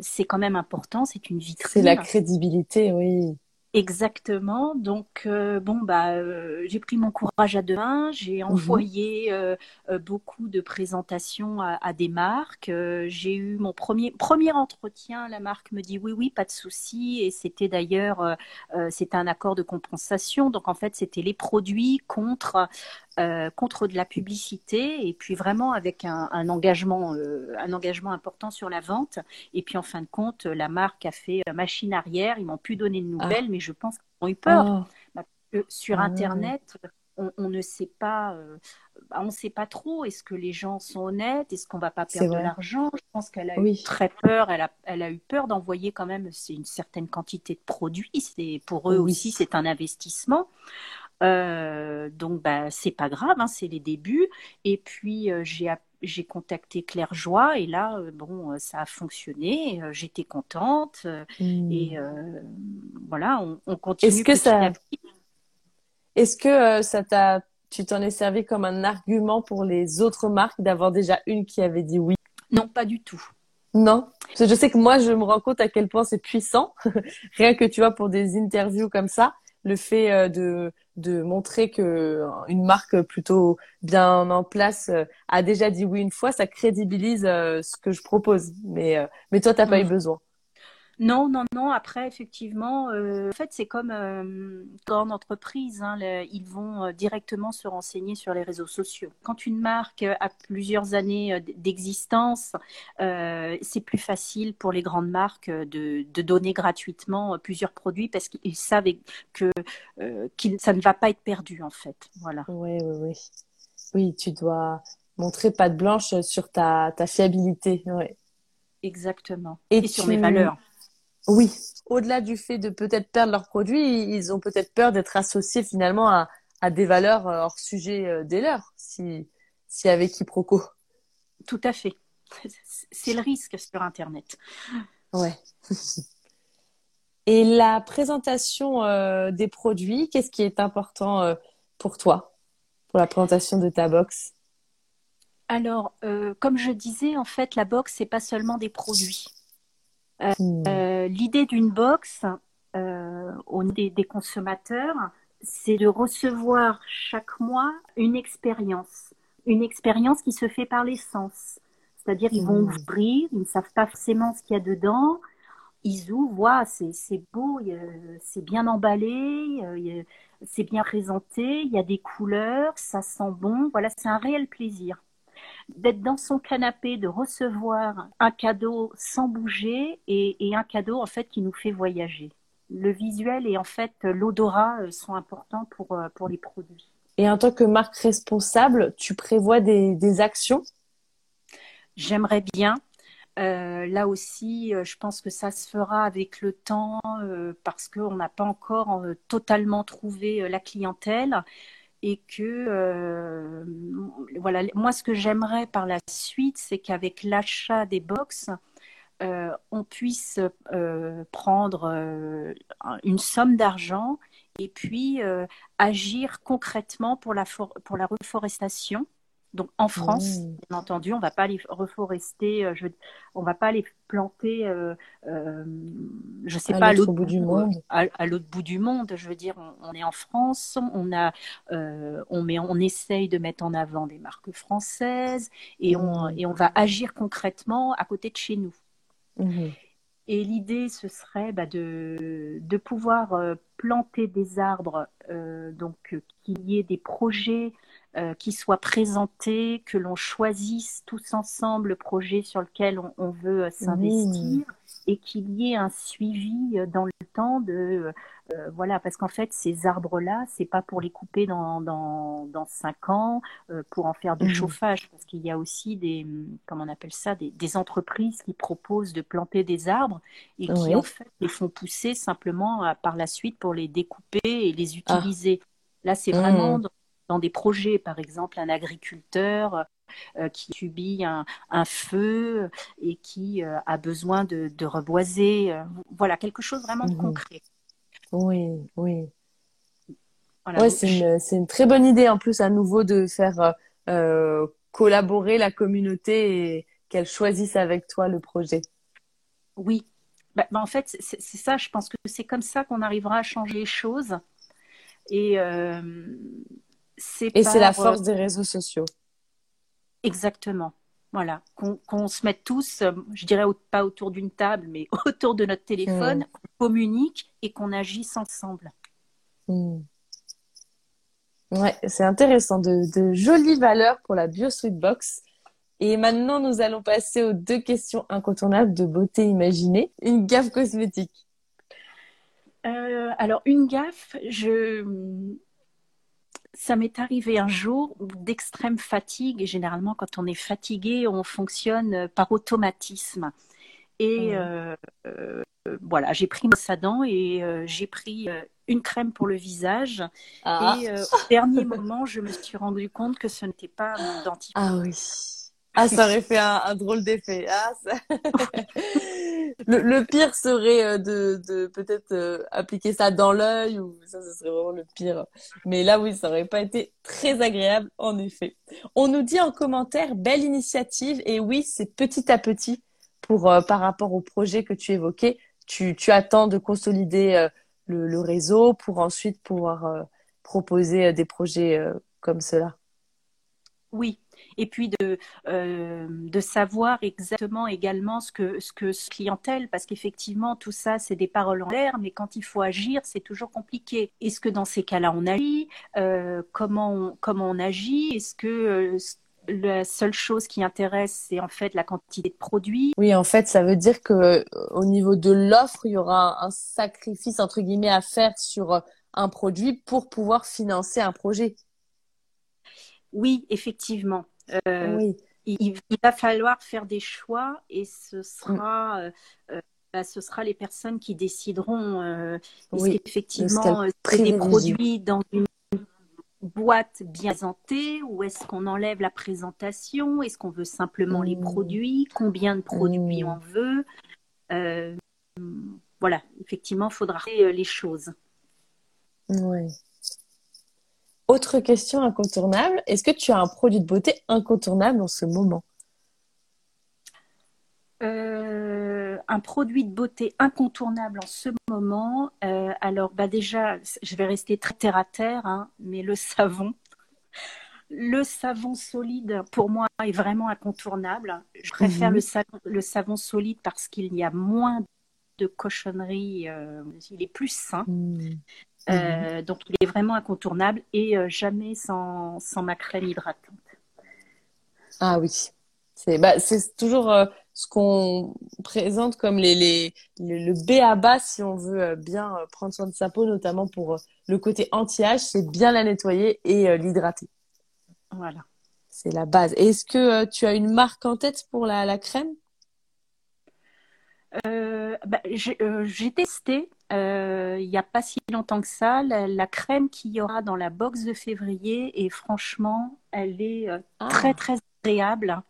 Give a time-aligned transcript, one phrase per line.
[0.00, 1.98] c'est quand même important, c'est une C'est la vitrine.
[1.98, 3.36] crédibilité, oui.
[3.74, 4.74] Exactement.
[4.74, 8.10] Donc, euh, bon, bah, euh, j'ai pris mon courage à deux mains.
[8.12, 8.48] J'ai Mhm.
[8.48, 9.56] envoyé euh,
[9.90, 12.70] euh, beaucoup de présentations à, à des marques.
[12.70, 15.28] Euh, j'ai eu mon premier premier entretien.
[15.28, 17.20] La marque me dit oui, oui, pas de souci.
[17.22, 18.22] Et c'était d'ailleurs,
[18.74, 20.48] euh, c'était un accord de compensation.
[20.48, 22.68] Donc, en fait, c'était les produits contre
[23.18, 28.12] euh, contre de la publicité et puis vraiment avec un, un engagement euh, un engagement
[28.12, 29.18] important sur la vente.
[29.54, 32.38] Et puis, en fin de compte, la marque a fait machine arrière.
[32.38, 33.24] Ils m'ont pu donner de Ah.
[33.24, 34.86] nouvelles, mais je pense qu'ils ont eu peur.
[35.54, 36.04] Oh, sur Ah.
[36.04, 36.76] Internet,
[37.16, 38.58] on, on ne sait pas, euh,
[39.10, 40.04] bah, on ne sait pas trop.
[40.04, 41.52] Est-ce que les gens sont honnêtes?
[41.52, 42.90] Est-ce qu'on va pas perdre de l'argent?
[42.94, 44.50] Je pense qu'elle a eu très peur.
[44.50, 48.10] Elle a, elle a eu peur d'envoyer quand même c'est une certaine quantité de produits.
[48.20, 49.10] C'est pour eux Oui.
[49.10, 50.46] aussi, c'est un investissement.
[51.22, 54.28] Euh, donc, bah, c'est pas grave, hein, c'est les débuts.
[54.64, 59.80] Et puis, euh, j'ai j'ai contacté Claire Joie et là, euh, bon, ça a fonctionné.
[59.90, 61.06] J'étais contente
[61.40, 61.72] Hmm.
[61.72, 62.40] et euh,
[63.08, 64.72] voilà, on, on continue Est-ce que ça-.
[66.14, 70.60] Est-ce que ça t'a, tu t'en es servi comme un argument pour les autres marques
[70.60, 72.14] d'avoir déjà une qui avait dit oui?
[72.50, 73.22] Non, pas du tout.
[73.74, 76.18] Non, parce que je sais que moi, je me rends compte à quel point c'est
[76.18, 76.74] puissant,
[77.36, 79.34] rien que tu vois pour des interviews comme ça.
[79.64, 84.90] Le fait de de montrer que une marque plutôt bien en place
[85.28, 88.52] a déjà dit oui une fois, ça crédibilise ce que je propose.
[88.64, 89.88] Mais mais toi, t'as pas eu mm.
[89.88, 90.20] besoin.
[91.00, 91.70] Non, non, non.
[91.70, 97.52] Après, effectivement, euh, en fait, c'est comme euh, dans entreprise, hein, ils vont euh, directement
[97.52, 99.10] se renseigner sur les réseaux sociaux.
[99.22, 102.52] Quand une marque a plusieurs années d'existence,
[102.98, 108.84] c'est plus facile pour les grandes marques de, donner gratuitement plusieurs produits parce qu'ils savent
[109.32, 109.50] que,
[110.58, 111.96] ça ne va pas être perdu, en fait.
[112.20, 112.44] Voilà.
[112.48, 113.12] Oui, oui, oui.
[113.94, 114.82] Oui, tu dois
[115.16, 117.82] montrer patte blanche sur ta, ta fiabilité.
[117.86, 118.16] Ouais.
[118.82, 119.58] Exactement.
[119.70, 120.56] Et, sur mes valeurs.
[121.28, 121.52] Oui.
[121.86, 126.08] Au-delà du fait de peut-être perdre leurs produits, ils ont peut-être peur d'être associés finalement
[126.08, 126.28] à,
[126.62, 129.28] à, des valeurs euh, hors sujet euh, des leurs, si,
[129.68, 130.62] si avec quiproquo.
[131.46, 131.94] Tout à fait.
[132.90, 134.38] C'est le risque sur Internet.
[135.12, 135.34] Ouais.
[137.26, 141.36] Et la présentation euh, des produits, qu'est-ce qui est important
[141.76, 142.34] pour toi,
[142.88, 144.32] pour la présentation de ta box?
[145.48, 145.94] Alors,
[146.40, 149.26] comme je disais, en fait, la box, c'est pas seulement des produits.
[150.20, 150.62] Hmm.
[150.66, 152.24] Euh, l'idée d'une box
[152.76, 154.96] euh, au des, des consommateurs,
[155.42, 159.14] c'est de recevoir chaque mois une expérience,
[159.46, 161.60] une expérience qui se fait par les sens.
[161.96, 162.68] C'est-à-dire, ils vont hmm.
[162.68, 165.20] ouvrir, ils ne savent pas forcément ce qu'il y a dedans.
[165.84, 167.60] Ils ouvrent, c'est beau,
[168.20, 169.62] c'est bien emballé,
[170.44, 173.68] c'est bien présenté, il y a des couleurs, ça sent bon.
[173.70, 175.00] Voilà, c'est un réel plaisir
[175.68, 181.24] d'être dans son canapé, de recevoir un cadeau sans bouger et, un cadeau en fait
[181.24, 182.30] qui nous fait voyager.
[182.70, 186.90] Le visuel et en fait l'odorat euh, sont importants pour, euh, pour les produits.
[187.16, 190.62] Et en tant que marque responsable, tu prévois des, actions?
[191.96, 192.76] J'aimerais bien.
[193.38, 197.00] Euh, là aussi, je pense que ça se fera avec le temps
[197.64, 201.42] parce qu'on n'a pas encore totalement trouvé la clientèle
[202.02, 203.64] et que euh,
[204.38, 208.50] voilà moi ce que j'aimerais par la suite c'est qu'avec l'achat des box
[209.20, 210.38] euh, on puisse
[210.72, 212.54] euh, prendre
[213.02, 214.18] une somme d'argent
[214.58, 215.20] et puis
[215.78, 217.44] agir concrètement pour la
[218.06, 219.06] reforestation
[219.54, 220.56] donc en France, mmh.
[220.68, 222.86] bien entendu, on va pas les reforester, euh, je,
[223.34, 224.94] on va pas les planter, euh,
[225.26, 225.64] euh,
[226.44, 227.72] je sais pas, à l'autre bout du monde.
[227.88, 231.32] À, l'autre bout du monde, je veux dire, on, est en France, on a,
[231.72, 236.46] euh, on met, on essaye de mettre en avant des marques françaises et on et
[236.46, 238.74] on va agir concrètement à côté de chez nous.
[239.38, 239.68] Mmh.
[240.30, 245.96] Et l'idée, ce serait bah, de, de pouvoir planter des arbres, donc
[246.42, 247.72] qu'il y ait des projets
[248.18, 253.64] euh, qui soit présenté, que l'on choisisse tous ensemble le projet sur lequel on, veut
[253.64, 254.64] euh, s'investir
[255.06, 258.12] et qu'il y ait un suivi euh, dans le temps de
[258.72, 262.64] voilà parce qu'en fait ces arbres là c'est pas pour les couper dans dans, dans
[262.64, 263.42] cinq ans
[263.90, 264.54] pour en faire du mmh.
[264.54, 266.26] chauffage parce qu'il y a aussi des
[266.64, 270.22] comment on appelle ça des, des, entreprises qui proposent de planter des arbres
[270.58, 274.72] et qui en fait les font pousser simplement par la suite pour les découper et
[274.72, 275.18] les ah.
[275.18, 275.60] utiliser
[276.04, 276.88] Là, c'est vraiment mmh
[277.28, 279.86] dans des projets, par exemple un agriculteur
[280.36, 285.72] euh, qui subit un, feu et qui euh, a besoin de, reboiser.
[285.72, 285.84] Euh,
[286.16, 287.18] voilà, quelque chose vraiment de mhm.
[287.18, 287.62] concret.
[288.32, 289.28] Oui, oui.
[290.64, 293.74] Voilà, c'est une, une, très bonne idée en plus à nouveau de faire
[294.90, 298.82] collaborer la communauté et qu'elle choisisse avec toi le projet.
[299.76, 300.06] Oui,
[300.54, 303.42] bah, bah, en fait, c'est ça, je pense que c'est comme ça qu'on arrivera à
[303.42, 304.38] changer les choses.
[305.30, 305.58] Et
[307.54, 309.04] et c'est la force des réseaux sociaux.
[310.22, 310.92] Exactement.
[311.32, 315.66] Voilà, qu'on se mette tous, euh, je dirais pas autour d'une table, mais autour de
[315.66, 316.46] notre téléphone, mm.
[316.52, 318.92] qu'on communique et qu'on agisse ensemble.
[319.68, 319.98] Mm.
[321.70, 325.42] Ouais, c'est intéressant, de, de, jolies valeurs pour la Bio Box.
[326.00, 330.12] Et maintenant, nous allons passer aux deux questions incontournables de beauté imaginée.
[330.22, 331.46] Une gaffe cosmétique.
[332.86, 335.04] Euh, alors, une gaffe, je,
[336.78, 342.28] ça m'est arrivé un jour d'extrême fatigue, et généralement quand on est fatigué, on fonctionne
[342.28, 343.50] par automatisme.
[344.20, 344.94] Et euh,
[345.26, 345.64] euh,
[346.02, 348.48] voilà, j'ai pris ma dent et euh, j'ai pris
[348.86, 350.22] une crème pour le visage.
[350.64, 350.96] Ah.
[351.00, 354.72] Et au dernier moment, je me suis rendu compte que ce n'était pas mon dentifrice.
[354.76, 355.14] Ah oui.
[356.00, 357.66] Ah, ça aurait fait un, drôle d'effet.
[357.68, 357.92] Ah,
[359.86, 364.52] le, pire serait euh, de, de peut-être euh, appliquer ça dans l'œil ou ça, ce
[364.52, 365.46] serait vraiment le pire.
[365.84, 368.76] Mais là, oui, ça aurait pas été très agréable, en effet.
[369.14, 371.42] On nous dit en commentaire, belle initiative.
[371.46, 373.02] Et oui, c'est petit à petit
[373.40, 375.58] pour, euh, par rapport au projet que tu évoquais.
[375.86, 377.68] Tu, tu attends de consolider
[378.06, 380.26] le, réseau pour ensuite pouvoir
[380.62, 381.98] proposer des projets
[382.40, 382.98] comme cela.
[384.12, 384.38] Oui,
[384.78, 390.06] et puis de, euh, de savoir exactement également ce que ce que ce clientèle, parce
[390.06, 393.70] qu'effectivement tout ça c'est des paroles en l'air, mais quand il faut agir c'est toujours
[393.70, 394.30] compliqué.
[394.40, 395.88] Est-ce que dans ces cas-là on agit?
[396.16, 398.36] Euh, Comment on, comment on agit?
[398.36, 399.18] Est-ce que euh,
[399.68, 403.12] la seule chose qui intéresse, c'est en fait la quantité de produits?
[403.18, 406.70] Oui, en fait, ça veut dire que au niveau de l'offre, il y aura un
[406.70, 409.02] sacrifice entre guillemets à faire sur
[409.34, 411.76] un produit pour pouvoir financer un projet.
[413.32, 414.46] Oui, effectivement.
[414.86, 415.32] Euh,
[415.66, 419.30] il, va falloir faire des choix et ce sera, euh,
[419.70, 419.80] euh,
[420.12, 422.22] bah, ce sera les personnes qui décideront
[422.92, 425.66] est-ce qu'effectivement c'est des produits dans une
[426.62, 430.42] boîte bien présentée ou est-ce qu'on enlève la présentation?
[430.42, 431.60] Est-ce qu'on veut simplement les mmh.
[431.60, 432.28] produits?
[432.34, 433.48] Combien de produits mmh.
[433.48, 434.04] on veut?
[436.20, 438.32] Voilà, effectivement, il faudra les choses.
[439.50, 439.88] Oui.
[441.48, 445.82] Autre question incontournable, est-ce que tu as un produit de beauté incontournable en ce moment?
[448.22, 452.50] Euh, un produit de beauté incontournable en ce moment.
[452.64, 456.92] Euh, alors, bah déjà, je vais rester très terre à terre, hein, mais le savon.
[458.10, 461.62] Le savon solide, pour moi, est vraiment incontournable.
[461.82, 462.40] Je préfère mhm.
[462.84, 465.02] le, savon, solide parce qu'il y a moins
[465.56, 466.68] de cochonneries.
[466.68, 468.04] Euh, il est plus sain.
[468.06, 468.58] Mhm.
[469.08, 469.62] Euh, mhm.
[469.62, 473.74] donc, il est vraiment incontournable et euh, jamais sans, sans, ma crème hydratante.
[475.20, 475.50] Ah oui,
[476.14, 476.54] c'est bah,
[476.96, 482.16] toujours euh, ce qu'on présente comme les, les, le B à bas si on veut
[482.16, 486.60] bien prendre soin de sa peau, notamment pour le côté anti-âge, c'est bien la nettoyer
[486.64, 487.48] et l'hydrater.
[488.32, 488.64] Voilà.
[489.08, 489.72] C'est la base.
[489.74, 492.54] Est-ce que tu as une marque en tête pour la, la crème?
[494.64, 500.32] Bah, J'ai testé euh, il n'y a pas si longtemps que ça, la, crème qu'il
[500.34, 504.28] y aura dans la box de février et franchement, elle est euh, ah.
[504.28, 505.62] très très agréable.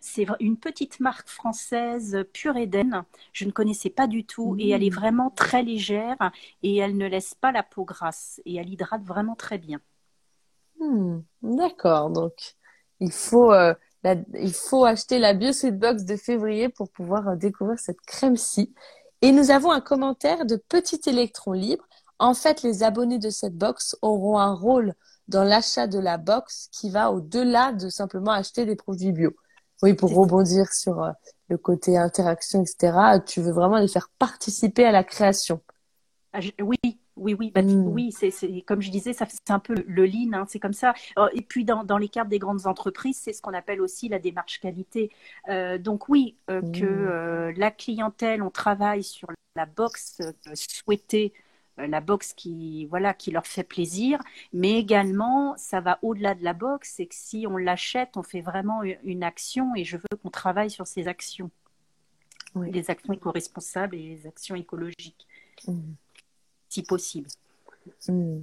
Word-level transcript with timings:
C'est 0.00 0.26
une 0.40 0.56
petite 0.56 1.00
marque 1.00 1.28
française 1.28 2.24
pure 2.32 2.56
Eden. 2.56 3.04
Je 3.34 3.44
ne 3.44 3.50
connaissais 3.50 3.90
pas 3.90 4.06
du 4.06 4.24
tout 4.24 4.56
et 4.58 4.70
elle 4.70 4.82
est 4.82 4.90
mmh. 4.90 4.94
vraiment 4.94 5.30
très 5.30 5.62
légère 5.62 6.16
et 6.62 6.76
elle 6.76 6.96
ne 6.96 7.06
laisse 7.06 7.34
pas 7.34 7.52
la 7.52 7.62
peau 7.62 7.84
grasse 7.84 8.40
et 8.46 8.56
elle 8.56 8.70
hydrate 8.70 9.02
vraiment 9.02 9.34
très 9.34 9.58
bien. 9.58 9.80
Mmh. 10.80 11.18
D'accord, 11.42 12.08
donc 12.08 12.54
il 13.00 13.12
faut, 13.12 13.52
euh, 13.52 13.74
il 14.34 14.54
faut 14.54 14.86
acheter 14.86 15.18
la 15.18 15.34
BioSweet 15.34 15.78
Box 15.78 16.04
de 16.04 16.16
février 16.16 16.70
pour 16.70 16.90
pouvoir 16.90 17.36
découvrir 17.36 17.78
cette 17.78 18.00
crème-ci. 18.00 18.72
Et 19.22 19.32
nous 19.32 19.50
avons 19.50 19.70
un 19.70 19.80
commentaire 19.80 20.44
de 20.46 20.56
Petit 20.56 21.00
Électron 21.06 21.52
Libre. 21.52 21.84
En 22.18 22.34
fait, 22.34 22.62
les 22.62 22.82
abonnés 22.82 23.18
de 23.18 23.30
cette 23.30 23.56
box 23.56 23.96
auront 24.02 24.38
un 24.38 24.54
rôle 24.54 24.94
dans 25.28 25.44
l'achat 25.44 25.86
de 25.86 25.98
la 25.98 26.18
box 26.18 26.68
qui 26.72 26.90
va 26.90 27.10
au-delà 27.10 27.72
de 27.72 27.88
simplement 27.88 28.30
acheter 28.30 28.64
des 28.64 28.76
produits 28.76 29.12
bio. 29.12 29.34
Oui, 29.82 29.94
pour 29.94 30.14
rebondir 30.14 30.72
sur 30.72 31.02
euh, 31.02 31.10
le 31.48 31.58
côté 31.58 31.98
interaction, 31.98 32.62
etc., 32.62 33.20
tu 33.26 33.42
veux 33.42 33.52
vraiment 33.52 33.78
les 33.78 33.88
faire 33.88 34.08
participer 34.18 34.84
à 34.84 34.92
la 34.92 35.04
création. 35.04 35.60
Ah, 36.32 36.40
oui, 36.60 36.78
oui, 37.16 37.34
oui, 37.38 37.50
bah, 37.50 37.62
hmm. 37.62 37.88
oui, 37.88 38.12
c'est 38.12 38.30
comme 38.66 38.82
je 38.82 38.90
disais, 38.90 39.12
c'est 39.12 39.50
un 39.50 39.58
peu 39.58 39.74
le 39.86 40.04
lean, 40.04 40.32
hein, 40.34 40.44
c'est 40.48 40.58
comme 40.58 40.74
ça. 40.74 40.94
Euh, 41.18 41.28
et 41.32 41.40
puis 41.40 41.64
dans, 41.64 41.82
dans 41.82 41.98
les 41.98 42.08
cartes 42.08 42.28
des 42.28 42.38
grandes 42.38 42.66
entreprises, 42.66 43.18
c'est 43.18 43.32
ce 43.32 43.40
qu'on 43.40 43.54
appelle 43.54 43.80
aussi 43.80 44.08
la 44.08 44.18
démarche 44.18 44.60
qualité. 44.60 45.10
Euh, 45.48 45.78
donc 45.78 46.08
oui, 46.08 46.36
euh, 46.50 46.60
que 46.60 47.50
hmm. 47.52 47.58
la 47.58 47.70
clientèle, 47.70 48.42
on 48.42 48.50
travaille 48.50 49.02
sur 49.02 49.28
la 49.56 49.66
box 49.66 50.20
souhaitée, 50.54 51.32
la 51.78 52.00
box 52.00 52.34
qui 52.34 52.86
voilà 52.86 53.14
qui 53.14 53.30
leur 53.30 53.46
fait 53.46 53.64
plaisir, 53.64 54.20
mais 54.52 54.78
également 54.78 55.54
ça 55.56 55.80
va 55.80 55.98
au-delà 56.02 56.34
de 56.34 56.44
la 56.44 56.52
box, 56.52 56.94
c'est 56.96 57.06
que 57.06 57.14
si 57.14 57.46
on 57.48 57.56
l'achète, 57.56 58.16
on 58.16 58.22
fait 58.22 58.42
vraiment 58.42 58.82
une 58.82 59.22
action 59.22 59.74
et 59.74 59.84
je 59.84 59.96
veux 59.96 60.16
qu'on 60.22 60.30
travaille 60.30 60.70
sur 60.70 60.86
ces 60.86 61.08
actions, 61.08 61.50
les 62.54 62.90
actions 62.90 63.14
éco-responsables 63.14 63.94
et 63.94 64.02
les 64.02 64.26
actions 64.26 64.54
écologiques. 64.54 65.26
Hmm 65.66 65.94
si 66.76 66.82
possible. 66.82 67.28
Hmm. 68.08 68.40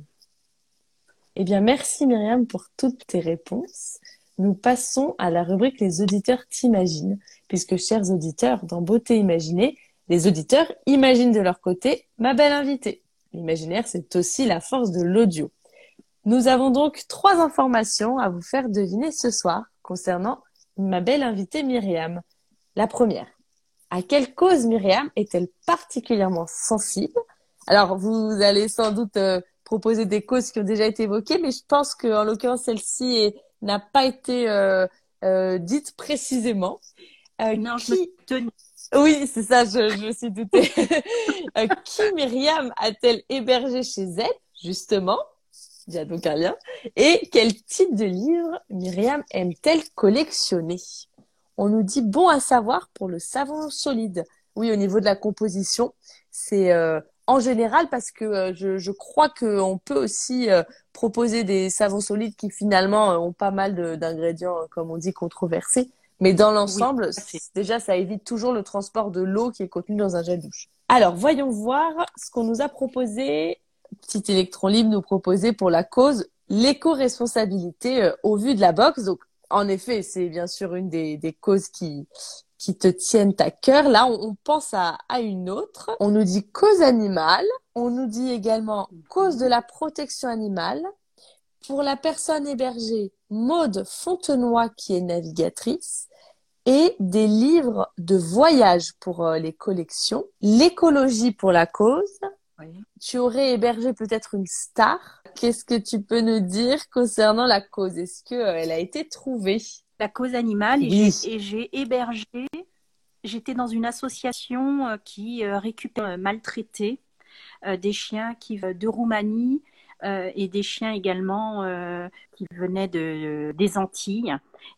Eh 1.35 1.43
bien, 1.43 1.61
merci 1.61 2.07
Myriam 2.07 2.47
pour 2.47 2.65
toutes 2.77 3.05
tes 3.05 3.19
réponses. 3.19 3.99
Nous 4.39 4.55
passons 4.55 5.15
à 5.19 5.29
la 5.29 5.43
rubrique 5.43 5.79
Les 5.79 6.01
auditeurs 6.01 6.47
t'imaginent, 6.49 7.19
puisque, 7.47 7.77
chers 7.77 8.09
auditeurs, 8.09 8.65
dans 8.65 8.81
Beauté 8.81 9.17
Imaginée, 9.17 9.77
les 10.09 10.27
auditeurs 10.27 10.71
imaginent 10.87 11.31
de 11.31 11.39
leur 11.39 11.61
côté 11.61 12.07
ma 12.17 12.33
belle 12.33 12.53
invitée. 12.53 13.03
L'imaginaire, 13.33 13.87
c'est 13.87 14.15
aussi 14.15 14.45
la 14.45 14.59
force 14.59 14.91
de 14.91 15.01
l'audio. 15.01 15.51
Nous 16.25 16.47
avons 16.47 16.71
donc 16.71 17.03
trois 17.07 17.39
informations 17.39 18.17
à 18.17 18.29
vous 18.29 18.41
faire 18.41 18.69
deviner 18.69 19.11
ce 19.11 19.29
soir 19.29 19.63
concernant 19.81 20.41
ma 20.77 21.01
belle 21.01 21.23
invitée 21.23 21.61
Myriam. 21.61 22.21
La 22.75 22.87
première, 22.87 23.27
à 23.91 24.01
quelle 24.01 24.33
cause 24.33 24.65
Myriam 24.65 25.11
est-elle 25.15 25.47
particulièrement 25.67 26.47
sensible? 26.47 27.19
Alors, 27.67 27.97
vous 27.97 28.41
allez 28.41 28.67
sans 28.67 28.91
doute 28.91 29.17
euh, 29.17 29.39
proposer 29.63 30.05
des 30.05 30.21
causes 30.21 30.51
qui 30.51 30.59
ont 30.59 30.63
déjà 30.63 30.85
été 30.85 31.03
évoquées, 31.03 31.37
mais 31.37 31.51
je 31.51 31.61
pense 31.67 31.95
qu'en 31.95 32.23
l'occurrence, 32.23 32.63
celle-ci 32.63 33.33
n'a 33.61 33.79
pas 33.79 34.05
été 34.05 34.49
euh, 34.49 34.87
euh, 35.23 35.57
dite 35.57 35.95
précisément. 35.95 36.79
non, 37.39 37.77
je 37.77 37.93
me 37.93 38.49
Oui, 38.95 39.27
c'est 39.31 39.43
ça, 39.43 39.63
je, 39.65 39.89
je 39.89 40.05
me 40.05 40.11
suis 40.11 40.31
doutée. 40.31 40.69
qui 41.85 42.13
Myriam 42.15 42.73
a-t-elle 42.77 43.23
hébergé 43.29 43.83
chez 43.83 44.03
elle, 44.17 44.33
justement? 44.61 45.19
Il 45.87 45.93
y 45.93 45.97
a 45.97 46.05
donc 46.05 46.25
un 46.25 46.35
lien. 46.35 46.55
Et 46.95 47.27
quel 47.31 47.53
type 47.63 47.95
de 47.95 48.05
livre 48.05 48.61
Myriam 48.69 49.23
aime-t-elle 49.31 49.83
collectionner? 49.95 50.79
On 51.57 51.69
nous 51.69 51.83
dit 51.83 52.01
bon 52.01 52.27
à 52.27 52.39
savoir 52.39 52.89
pour 52.93 53.07
le 53.07 53.19
savon 53.19 53.69
solide. 53.69 54.23
Oui, 54.55 54.71
au 54.71 54.75
niveau 54.75 54.99
de 54.99 55.05
la 55.05 55.15
composition, 55.15 55.93
c'est 56.31 56.71
en 57.27 57.39
général 57.39 57.87
parce 57.89 58.11
que 58.11 58.25
euh, 58.25 58.53
je, 58.53 58.77
je, 58.77 58.91
crois 58.91 59.29
qu'on 59.29 59.77
peut 59.77 60.03
aussi 60.03 60.49
euh, 60.49 60.63
proposer 60.91 61.43
des 61.43 61.69
savons 61.69 62.01
solides 62.01 62.35
qui 62.35 62.49
finalement 62.49 63.11
euh, 63.11 63.17
ont 63.17 63.33
pas 63.33 63.51
mal 63.51 63.97
d'ingrédients, 63.97 64.57
comme 64.71 64.91
on 64.91 64.97
dit, 64.97 65.13
controversés. 65.13 65.89
Mais 66.19 66.33
dans 66.33 66.51
l'ensemble, 66.51 67.09
déjà, 67.55 67.79
ça 67.79 67.97
évite 67.97 68.23
toujours 68.23 68.53
le 68.53 68.63
transport 68.63 69.11
de 69.11 69.21
l'eau 69.21 69.51
qui 69.51 69.63
est 69.63 69.67
contenue 69.67 69.97
dans 69.97 70.15
un 70.15 70.23
gel 70.23 70.39
douche. 70.39 70.69
Alors, 70.87 71.15
voyons 71.15 71.49
voir 71.49 71.91
ce 72.15 72.29
qu'on 72.29 72.43
nous 72.43 72.61
a 72.61 72.69
proposé. 72.69 73.59
Petit 74.01 74.31
électron 74.31 74.67
libre 74.67 74.89
nous 74.89 75.01
proposait 75.01 75.53
pour 75.53 75.69
la 75.69 75.83
cause 75.83 76.29
l'éco-responsabilité 76.49 78.11
au 78.21 78.37
vu 78.37 78.55
de 78.55 78.61
la 78.61 78.71
box. 78.71 79.03
Donc, 79.03 79.19
en 79.49 79.67
effet, 79.67 80.01
c'est 80.01 80.29
bien 80.29 80.47
sûr 80.47 80.75
une 80.75 80.89
des, 80.89 81.17
des 81.17 81.33
causes 81.33 81.67
qui, 81.67 82.07
qui 82.57 82.77
te 82.77 82.87
tiennent 82.87 83.35
à 83.39 83.51
cœur. 83.51 83.89
Là, 83.89 84.05
on, 84.05 84.35
pense 84.43 84.73
à, 84.73 84.97
à, 85.09 85.19
une 85.19 85.49
autre. 85.49 85.91
On 85.99 86.09
nous 86.09 86.23
dit 86.23 86.47
cause 86.49 86.81
animale. 86.81 87.45
On 87.75 87.89
nous 87.89 88.07
dit 88.07 88.31
également 88.31 88.87
cause 89.09 89.37
de 89.37 89.45
la 89.45 89.61
protection 89.61 90.29
animale. 90.29 90.83
Pour 91.67 91.81
la 91.81 91.95
personne 91.95 92.47
hébergée, 92.47 93.13
Maude 93.29 93.83
Fontenoy 93.85 94.69
qui 94.75 94.95
est 94.95 95.01
navigatrice 95.01 96.07
et 96.65 96.95
des 96.99 97.27
livres 97.27 97.91
de 97.97 98.15
voyage 98.15 98.93
pour 98.99 99.25
euh, 99.25 99.37
les 99.37 99.53
collections, 99.53 100.25
l'écologie 100.41 101.31
pour 101.31 101.51
la 101.51 101.65
cause, 101.65 102.19
tu 103.01 103.17
aurais 103.17 103.53
hébergé 103.53 103.93
peut-être 103.93 104.35
une 104.35 104.45
star. 104.45 105.23
Qu'est-ce 105.35 105.65
que 105.65 105.77
tu 105.77 106.01
peux 106.01 106.21
nous 106.21 106.39
dire 106.39 106.89
concernant 106.89 107.45
la 107.45 107.59
cause? 107.59 107.97
Est-ce 107.97 108.23
qu'elle 108.23 108.71
a 108.71 108.79
été 108.79 109.07
trouvée? 109.07 109.61
La 109.99 110.07
cause 110.07 110.35
animale, 110.35 110.83
et 110.83 111.11
j'ai 111.39 111.69
hébergé, 111.77 112.25
j'étais 113.23 113.53
dans 113.53 113.67
une 113.67 113.85
association 113.85 114.97
qui 115.05 115.45
récupère 115.45 116.17
maltraités 116.17 116.99
des 117.77 117.93
chiens 117.93 118.35
qui 118.35 118.57
de 118.57 118.87
Roumanie 118.87 119.61
euh, 120.03 120.31
et 120.35 120.49
des 120.49 120.63
chiens 120.63 120.91
également 120.91 121.63
euh, 121.63 122.09
qui 122.35 122.45
venaient 122.51 122.89
de, 122.89 123.53
des 123.57 123.77
Antilles. 123.77 124.35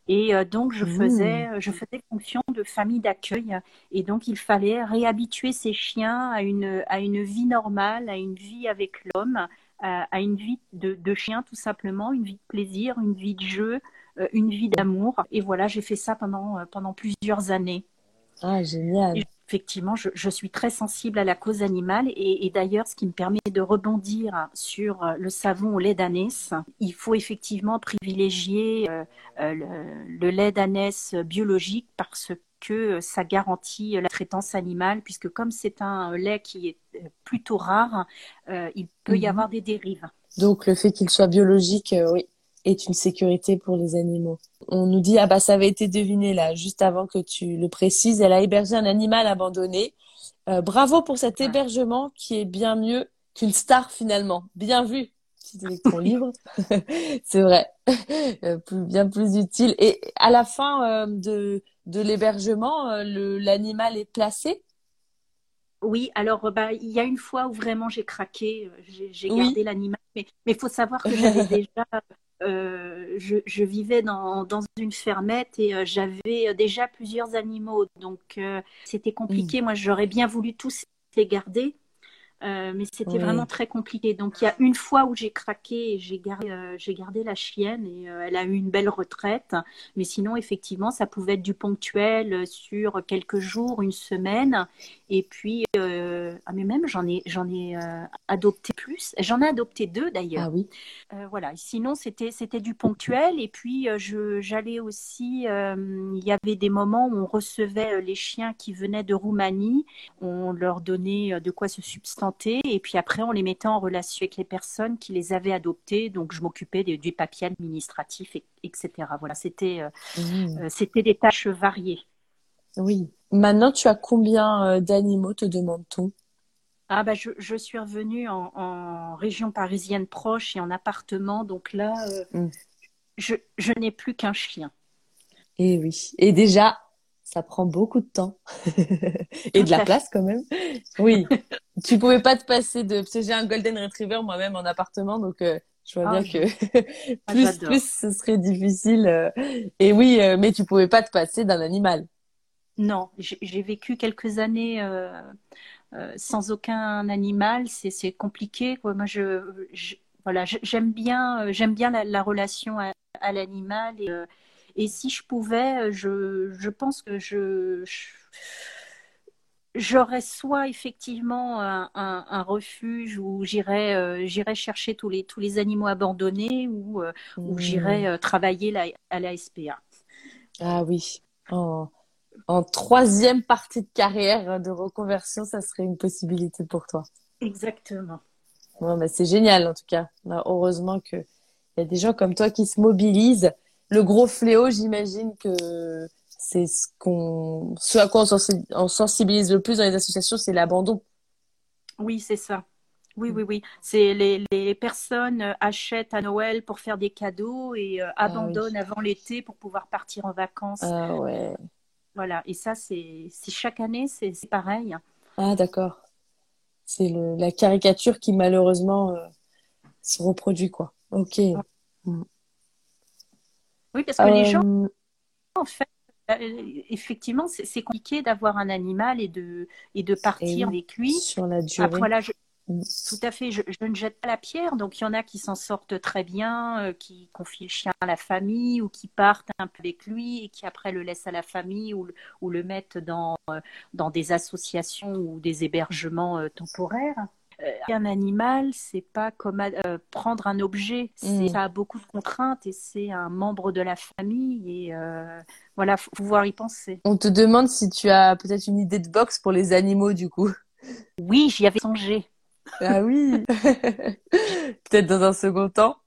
Et 0.08 0.36
euh, 0.36 0.46
donc, 0.46 0.72
je 0.72 0.86
faisais, 0.86 1.50
je 1.60 1.72
faisais 1.72 2.00
fonction 2.10 2.42
de 2.54 2.64
famille 2.64 3.00
d'accueil. 3.00 3.58
Et 3.92 4.04
donc, 4.04 4.28
il 4.28 4.38
fallait 4.38 4.84
réhabituer 4.84 5.52
ces 5.52 5.74
chiens 5.74 6.30
à 6.30 6.44
une, 6.44 6.84
à 6.88 7.00
une 7.00 7.24
vie 7.24 7.48
normale, 7.48 8.08
à 8.08 8.18
une 8.18 8.36
vie 8.36 8.68
avec 8.68 9.04
l'homme, 9.16 9.48
à, 9.80 10.22
une 10.22 10.36
vie 10.36 10.60
de, 10.74 10.94
de, 10.94 11.16
chien 11.16 11.44
tout 11.44 11.56
simplement, 11.56 12.14
une 12.14 12.24
vie 12.24 12.34
de 12.34 12.48
plaisir, 12.48 12.96
une 13.00 13.14
vie 13.14 13.36
de 13.36 13.44
jeu, 13.44 13.80
une 14.34 14.50
vie 14.50 14.70
d'amour. 14.70 15.16
Et 15.32 15.42
voilà, 15.42 15.68
j'ai 15.68 15.82
fait 15.82 15.96
ça 15.96 16.16
pendant, 16.16 16.58
pendant 16.72 16.94
plusieurs 16.94 17.52
années. 17.52 17.86
Ah, 18.42 18.64
génial 18.64 19.24
effectivement, 19.48 19.96
je, 19.96 20.30
suis 20.30 20.50
très 20.50 20.70
sensible 20.70 21.20
à 21.20 21.24
la 21.24 21.36
cause 21.36 21.62
animale 21.62 22.12
et, 22.16 22.50
d'ailleurs, 22.54 22.88
ce 22.88 22.96
qui 22.96 23.06
me 23.06 23.12
permet 23.12 23.40
de 23.52 23.62
rebondir 23.62 24.50
sur 24.54 25.04
euh, 25.04 25.14
le 25.20 25.30
savon 25.30 25.76
au 25.76 25.80
lait 25.80 25.94
d'ânesse, 25.94 26.54
il 26.80 26.94
faut 26.94 27.14
effectivement 27.14 27.80
privilégier 27.80 28.90
euh, 28.90 29.04
euh, 29.40 29.54
le, 30.20 30.30
lait 30.32 30.52
d'ânesse 30.52 31.14
biologique 31.14 31.88
parce 31.96 32.32
que 32.60 33.00
ça 33.02 33.24
garantit 33.24 33.92
la 34.02 34.10
traitance 34.10 34.56
animale, 34.56 35.02
puisque 35.02 35.30
comme 35.30 35.52
c'est 35.52 35.82
un 35.82 36.18
lait 36.18 36.40
qui 36.40 36.70
est 36.70 36.78
plutôt 37.24 37.58
rare, 37.58 38.08
il 38.48 38.88
peut 39.04 39.18
y 39.18 39.24
mhm. 39.24 39.30
avoir 39.30 39.50
des 39.50 39.62
dérives. 39.62 40.08
Donc 40.38 40.66
le 40.66 40.74
fait 40.74 40.92
qu'il 40.92 41.10
soit 41.10 41.28
biologique, 41.28 41.94
oui, 42.12 42.28
est 42.66 42.88
une 42.88 42.94
sécurité 42.94 43.58
pour 43.58 43.78
les 43.78 43.96
animaux. 43.96 44.40
On 44.68 44.88
nous 44.88 45.00
dit, 45.00 45.18
ah 45.20 45.28
bah 45.28 45.40
ça 45.40 45.54
avait 45.54 45.68
été 45.68 45.88
deviné 45.88 46.34
là, 46.34 46.56
juste 46.56 46.82
avant 46.82 47.08
que 47.08 47.20
tu 47.20 47.58
le 47.58 47.70
précises, 47.70 48.22
elle 48.22 48.34
a 48.34 48.42
hébergé 48.42 48.76
un 48.76 48.86
animal 48.86 49.28
abandonné. 49.28 49.94
Euh, 50.50 50.62
bravo 50.62 51.02
pour 51.02 51.18
cet 51.18 51.42
hébergement 51.42 52.12
qui 52.16 52.40
est 52.40 52.46
bien 52.46 52.76
mieux 52.76 53.10
qu'une 53.36 53.52
star 53.52 53.92
finalement. 53.92 54.44
Bien 54.56 54.84
vu, 54.84 55.12
petit. 55.40 55.60
C'est 57.24 57.42
vrai, 57.42 57.68
euh, 58.44 58.58
bien 58.72 59.08
plus 59.08 59.38
utile. 59.38 59.76
Et 59.78 60.02
à 60.16 60.32
la 60.32 60.44
fin 60.44 61.06
euh, 61.06 61.06
de, 61.08 61.64
de 61.86 62.02
l'hébergement, 62.02 62.92
l'animal 63.04 63.98
est 63.98 64.12
placé? 64.12 64.64
Oui, 65.82 66.10
alors 66.16 66.52
bah, 66.52 66.74
il 66.74 66.90
y 66.90 67.00
a 67.00 67.04
une 67.04 67.18
fois 67.18 67.48
où 67.48 67.54
vraiment 67.54 67.90
j'ai 67.90 68.04
craqué, 68.04 68.72
j'ai 69.12 69.30
gardé 69.30 69.62
l'animal, 69.62 70.00
mais 70.16 70.26
il 70.48 70.56
faut 70.56 70.70
savoir 70.70 71.04
que 71.04 71.16
j'avais 71.16 71.46
déjà 71.46 71.86
euh, 72.44 73.18
je, 73.18 73.64
vivais 73.64 74.02
dans, 74.02 74.46
une 74.78 74.92
fermette 74.92 75.58
et 75.58 75.74
euh, 75.74 75.86
j'avais 75.86 76.54
déjà 76.56 76.88
plusieurs 76.88 77.36
animaux. 77.36 77.86
Donc, 78.00 78.20
euh, 78.38 78.62
c'était 78.84 79.14
compliqué. 79.14 79.62
Moi, 79.62 79.74
j'aurais 79.74 80.08
bien 80.08 80.28
voulu 80.28 80.54
tous 80.54 80.86
les 81.16 81.26
garder. 81.26 81.76
Euh, 82.46 82.74
mais 82.76 82.86
c'était 82.92 83.18
vraiment 83.18 83.46
très 83.46 83.66
compliqué. 83.66 84.14
Donc 84.14 84.42
il 84.42 84.46
y 84.46 84.48
a 84.48 84.56
une 84.60 84.76
fois 84.76 85.06
où 85.06 85.16
j'ai 85.16 85.32
craqué 85.32 85.94
et 85.94 86.00
j'ai 86.00 86.20
gardé, 86.20 86.50
euh, 86.52 86.76
j'ai 86.78 86.94
gardé 86.94 87.24
la 87.24 87.34
chienne 87.34 87.88
et 87.88 88.10
euh, 88.10 88.26
elle 88.28 88.36
a 88.36 88.44
eu 88.44 88.54
une 88.54 88.70
belle 88.70 88.90
retraite. 88.90 89.56
Mais 89.96 90.04
sinon, 90.04 90.36
effectivement, 90.36 90.92
ça 90.92 91.08
pouvait 91.08 91.34
être 91.34 91.42
du 91.42 91.56
ponctuel 91.56 92.46
sur 92.46 93.04
quelques 93.08 93.40
jours, 93.40 93.82
une 93.82 93.92
semaine. 93.92 94.68
Et 95.10 95.24
puis, 95.24 95.66
ah, 95.76 96.54
mais 96.54 96.64
même 96.64 96.88
j'en 96.88 97.08
ai, 97.08 97.22
j'en 97.26 97.48
ai 97.50 97.78
adopté 98.28 98.74
plus. 98.74 99.16
J'en 99.20 99.42
ai 99.42 99.48
adopté 99.48 99.88
deux 99.88 100.12
d'ailleurs. 100.12 100.46
Ah 100.46 100.50
oui. 100.50 100.68
voilà. 101.30 101.52
Sinon, 101.56 101.96
c'était, 101.96 102.32
c'était 102.32 102.60
du 102.60 102.74
ponctuel. 102.74 103.40
Et 103.40 103.48
puis, 103.48 103.88
je, 103.98 104.42
j'allais 104.42 104.80
aussi. 104.80 105.44
il 105.44 106.24
y 106.24 106.32
avait 106.32 106.56
des 106.56 106.70
moments 106.70 107.08
où 107.08 107.18
on 107.18 107.26
recevait 107.26 108.02
les 108.02 108.16
chiens 108.16 108.54
qui 108.54 108.74
venaient 108.74 109.04
de 109.04 109.14
Roumanie. 109.14 109.86
On 110.22 110.52
leur 110.54 110.82
donnait 110.82 111.40
de 111.40 111.52
quoi 111.52 111.68
se 111.68 111.82
et 112.46 112.80
puis 112.80 112.98
après 112.98 113.22
on 113.24 113.32
les 113.32 113.44
mettait 113.44 113.68
en 113.68 113.80
relation 113.80 114.24
avec 114.24 114.38
les 114.38 114.44
personnes 114.44 114.98
qui 114.98 115.14
les 115.14 115.34
avaient 115.34 115.54
adoptés. 115.54 116.10
Donc 116.10 116.34
je 116.34 116.42
m'occupais 116.42 116.84
du 116.84 117.12
papier 117.12 117.48
administratif, 117.48 118.36
etc. 118.64 118.92
Voilà, 119.20 119.36
c'était 119.36 119.82
euh, 119.82 119.90
mmh. 120.18 120.58
euh, 120.60 120.68
c'était 120.70 121.04
des 121.04 121.16
tâches 121.16 121.48
variées. 121.48 122.00
Oui. 122.78 123.10
Maintenant, 123.32 123.72
tu 123.72 123.88
as 123.88 123.96
combien 123.96 124.66
euh, 124.66 124.80
d'animaux, 124.80 125.34
te 125.34 125.46
demande-t-on? 125.46 126.12
Ah 126.88 127.04
bah 127.04 127.14
je, 127.16 127.56
suis 127.56 127.80
revenue 127.80 128.30
en, 128.30 129.16
région 129.16 129.52
parisienne 129.52 130.06
proche 130.06 130.56
et 130.56 130.60
en 130.60 130.70
appartement, 130.70 131.44
donc 131.44 131.74
là, 131.74 131.94
mmh. 132.32 132.48
je, 133.18 133.36
je 133.58 133.74
n'ai 133.80 133.90
plus 133.90 134.14
qu'un 134.14 134.34
chien. 134.34 134.72
Et 135.58 135.74
eh 135.74 135.78
oui. 135.80 136.12
Et 136.20 136.32
déjà, 136.32 136.78
ça 137.26 137.42
prend 137.42 137.66
beaucoup 137.66 138.00
de 138.00 138.06
temps. 138.06 138.38
Et 139.54 139.64
de 139.64 139.70
la 139.70 139.84
place 139.84 140.08
quand 140.14 140.22
même. 140.22 140.44
Oui, 141.00 141.26
tu 141.84 141.98
pouvais 141.98 142.22
pas 142.22 142.38
te 142.38 142.46
passer 142.46 142.84
de 142.84 143.00
parce 143.00 143.12
que 143.12 143.22
j'ai 143.22 143.34
un 143.34 143.46
golden 143.46 143.78
retriever 143.78 144.22
moi-même 144.24 144.56
en 144.56 144.64
appartement 144.64 145.20
donc 145.20 145.42
euh, 145.42 145.60
je 145.84 146.00
vois 146.00 146.12
bien 146.12 146.24
ah, 146.24 146.32
que 146.32 147.18
ah, 147.28 147.34
plus 147.34 147.58
plus 147.58 147.84
ce 147.84 148.12
serait 148.12 148.38
difficile 148.38 149.08
euh. 149.08 149.30
et 149.80 149.92
oui 149.92 150.20
euh, 150.22 150.38
mais 150.38 150.52
tu 150.52 150.64
pouvais 150.64 150.88
pas 150.88 151.02
te 151.02 151.12
passer 151.12 151.44
d'un 151.44 151.60
animal. 151.60 152.08
Non, 152.78 153.10
j'ai 153.18 153.62
vécu 153.62 153.96
quelques 153.96 154.38
années 154.38 154.86
sans 156.18 156.52
aucun 156.52 157.08
animal, 157.08 157.68
c'est 157.70 158.12
compliqué 158.12 158.78
Moi 158.84 159.06
je, 159.06 159.42
voilà, 160.26 160.44
j'aime 160.46 160.92
bien 160.92 161.52
j'aime 161.52 161.74
bien 161.74 161.90
la, 161.90 162.22
relation 162.22 162.78
à, 162.78 162.92
à 163.22 163.32
l'animal 163.32 163.96
et 164.00 164.10
et 164.76 164.88
si 164.88 165.10
je 165.10 165.24
pouvais, 165.24 165.92
je, 165.92 166.52
je 166.52 166.70
pense 166.70 167.02
que 167.02 167.18
je, 167.18 167.84
j'aurais 169.76 170.22
soit 170.22 170.68
effectivement 170.68 171.62
un, 171.62 171.90
un, 171.94 172.44
refuge 172.44 173.20
où 173.20 173.44
j'irais 173.44 173.96
euh, 173.96 174.26
j'irais 174.26 174.56
chercher 174.56 174.96
tous 174.96 175.10
les 175.10 175.24
tous 175.24 175.40
les 175.40 175.60
animaux 175.60 175.88
abandonnés 175.88 176.68
ou 176.68 177.04
euh, 177.04 177.12
où 177.38 177.58
j'irais 177.60 178.08
euh, 178.08 178.18
travailler 178.18 178.72
la, 178.72 178.86
à 179.10 179.20
la 179.20 179.36
SPA. 179.38 179.80
Ah 180.60 180.84
oui. 180.84 181.22
En, 181.52 181.90
en 182.48 182.64
troisième 182.64 183.44
partie 183.44 183.82
de 183.82 183.90
carrière 183.94 184.60
de 184.60 184.72
reconversion, 184.72 185.46
ça 185.46 185.62
serait 185.62 185.84
une 185.84 185.98
possibilité 185.98 186.64
pour 186.64 186.88
toi. 186.88 187.04
Exactement. 187.42 188.20
Bon, 188.82 188.98
bah, 188.98 189.08
c'est 189.08 189.26
génial 189.26 189.68
en 189.68 189.74
tout 189.74 189.86
cas. 189.88 190.10
Bah, 190.24 190.44
heureusement 190.46 191.00
que 191.00 191.18
il 191.18 191.82
y 191.82 191.84
a 191.84 191.86
des 191.86 191.98
gens 191.98 192.14
comme 192.14 192.36
toi 192.36 192.50
qui 192.50 192.66
se 192.66 192.80
mobilisent 192.80 193.52
le 193.90 194.04
gros 194.04 194.28
fléau, 194.28 194.70
j'imagine 194.70 195.36
que 195.38 196.08
c'est 196.28 196.68
ce 196.68 196.88
qu'on, 197.00 197.76
ce 197.80 197.98
à 197.98 198.08
quoi 198.08 198.26
on, 198.72 198.88
sensibilise 198.88 199.52
le 199.52 199.62
plus 199.62 199.78
dans 199.78 199.84
les 199.84 199.96
associations, 199.96 200.38
c'est 200.38 200.54
l'abandon. 200.54 201.02
Oui, 201.98 202.20
c'est 202.20 202.36
ça. 202.36 202.64
Oui, 203.18 203.32
oui, 203.32 203.44
oui. 203.44 203.62
C'est 203.82 204.14
les, 204.14 204.44
les, 204.52 204.76
personnes 204.76 205.56
achètent 205.62 206.14
à 206.14 206.22
Noël 206.22 206.64
pour 206.64 206.80
faire 206.80 206.98
des 206.98 207.10
cadeaux 207.10 207.74
et 207.74 208.02
euh, 208.02 208.10
ah 208.18 208.26
abandonnent 208.26 208.76
avant 208.76 209.00
l'été 209.00 209.42
pour 209.42 209.56
pouvoir 209.56 209.88
partir 209.88 210.26
en 210.26 210.34
vacances. 210.34 210.84
Ah 210.84 211.16
ouais. 211.16 211.56
Voilà. 212.14 212.44
Et 212.46 212.54
ça, 212.54 212.76
c'est 212.76 213.30
chaque 213.48 213.80
année, 213.80 214.08
c'est 214.08 214.34
pareil. 214.50 214.96
Ah 215.38 215.56
d'accord. 215.56 216.02
C'est 216.86 217.10
la 217.10 217.52
caricature 217.52 218.20
qui 218.20 218.34
malheureusement 218.34 219.12
euh, 219.12 219.26
se 220.02 220.22
reproduit, 220.22 220.70
quoi. 220.70 220.94
Ok. 221.12 221.40
Mm. 222.04 222.24
Oui, 223.96 224.04
parce 224.04 224.18
que 224.18 224.24
les 224.24 224.46
gens, 224.46 224.62
euh, 224.62 224.88
en 225.56 225.64
fait, 225.64 225.88
euh, 226.30 226.36
effectivement, 226.90 227.48
c'est 227.48 227.82
compliqué 227.82 228.22
d'avoir 228.22 228.58
un 228.58 228.70
animal 228.70 229.22
et 229.22 229.30
de, 229.30 229.68
et 229.96 230.04
de 230.04 230.16
partir 230.16 230.68
avec 230.68 230.98
lui. 230.98 231.14
Sur 231.14 231.48
la 231.48 231.62
durée. 231.62 231.86
Après, 231.86 232.10
là, 232.10 232.20
mm. 232.68 232.82
Tout 233.08 233.20
à 233.22 233.32
fait, 233.32 233.52
je, 233.52 233.62
ne 233.82 233.96
jette 233.96 234.20
pas 234.20 234.28
la 234.28 234.38
pierre. 234.38 234.76
Donc, 234.76 235.00
il 235.00 235.06
y 235.06 235.08
en 235.08 235.14
a 235.14 235.24
qui 235.24 235.38
s'en 235.38 235.56
sortent 235.56 236.02
très 236.02 236.26
bien, 236.26 236.80
euh, 236.84 236.94
qui 236.94 237.30
confient 237.32 237.66
le 237.66 237.70
chien 237.70 237.94
à 238.02 238.06
la 238.06 238.18
famille 238.18 238.82
ou 238.82 238.90
qui 238.90 239.08
partent 239.08 239.50
un 239.60 239.68
peu 239.68 239.80
avec 239.80 240.08
lui 240.08 240.44
et 240.44 240.50
qui 240.50 240.66
après 240.66 240.92
le 240.92 241.02
laissent 241.02 241.28
à 241.28 241.32
la 241.32 241.44
famille 241.44 241.94
ou, 241.94 242.08
ou 242.42 242.50
le 242.50 242.64
mettent 242.64 242.98
dans, 242.98 243.38
dans 243.94 244.10
des 244.10 244.34
associations 244.34 245.14
ou 245.14 245.40
des 245.40 245.64
hébergements 245.64 246.50
temporaires. 246.50 247.28
Euh, 247.64 247.72
un 247.90 248.06
animal, 248.06 248.70
c'est 248.74 249.06
pas 249.14 249.32
comme 249.32 249.62
euh, 249.62 249.98
prendre 250.12 250.48
un 250.48 250.60
objet. 250.60 251.12
Mm. 251.24 251.48
Ça 251.50 251.64
a 251.64 251.70
beaucoup 251.70 252.00
de 252.00 252.06
contraintes 252.06 252.66
et 252.68 252.72
c'est 252.72 253.12
un 253.12 253.30
membre 253.30 253.72
de 253.72 253.82
la 253.82 253.96
famille. 253.96 254.88
Et 254.88 254.96
euh, 254.96 255.42
voilà, 255.76 255.98
faut 255.98 256.12
pouvoir 256.12 256.46
y 256.46 256.52
penser. 256.52 257.02
On 257.06 257.18
te 257.18 257.28
demande 257.28 257.68
si 257.68 257.90
tu 257.90 258.10
as 258.10 258.36
peut-être 258.36 258.68
une 258.68 258.80
idée 258.80 259.00
de 259.00 259.10
box 259.10 259.40
pour 259.40 259.52
les 259.52 259.74
animaux, 259.74 260.14
du 260.14 260.30
coup. 260.30 260.52
Oui, 261.20 261.50
j'y 261.50 261.66
avais 261.66 261.80
songé. 261.80 262.30
Ah 262.82 263.02
oui. 263.02 263.44
peut-être 263.48 265.08
dans 265.08 265.24
un 265.24 265.34
second 265.34 265.70
temps. 265.70 265.98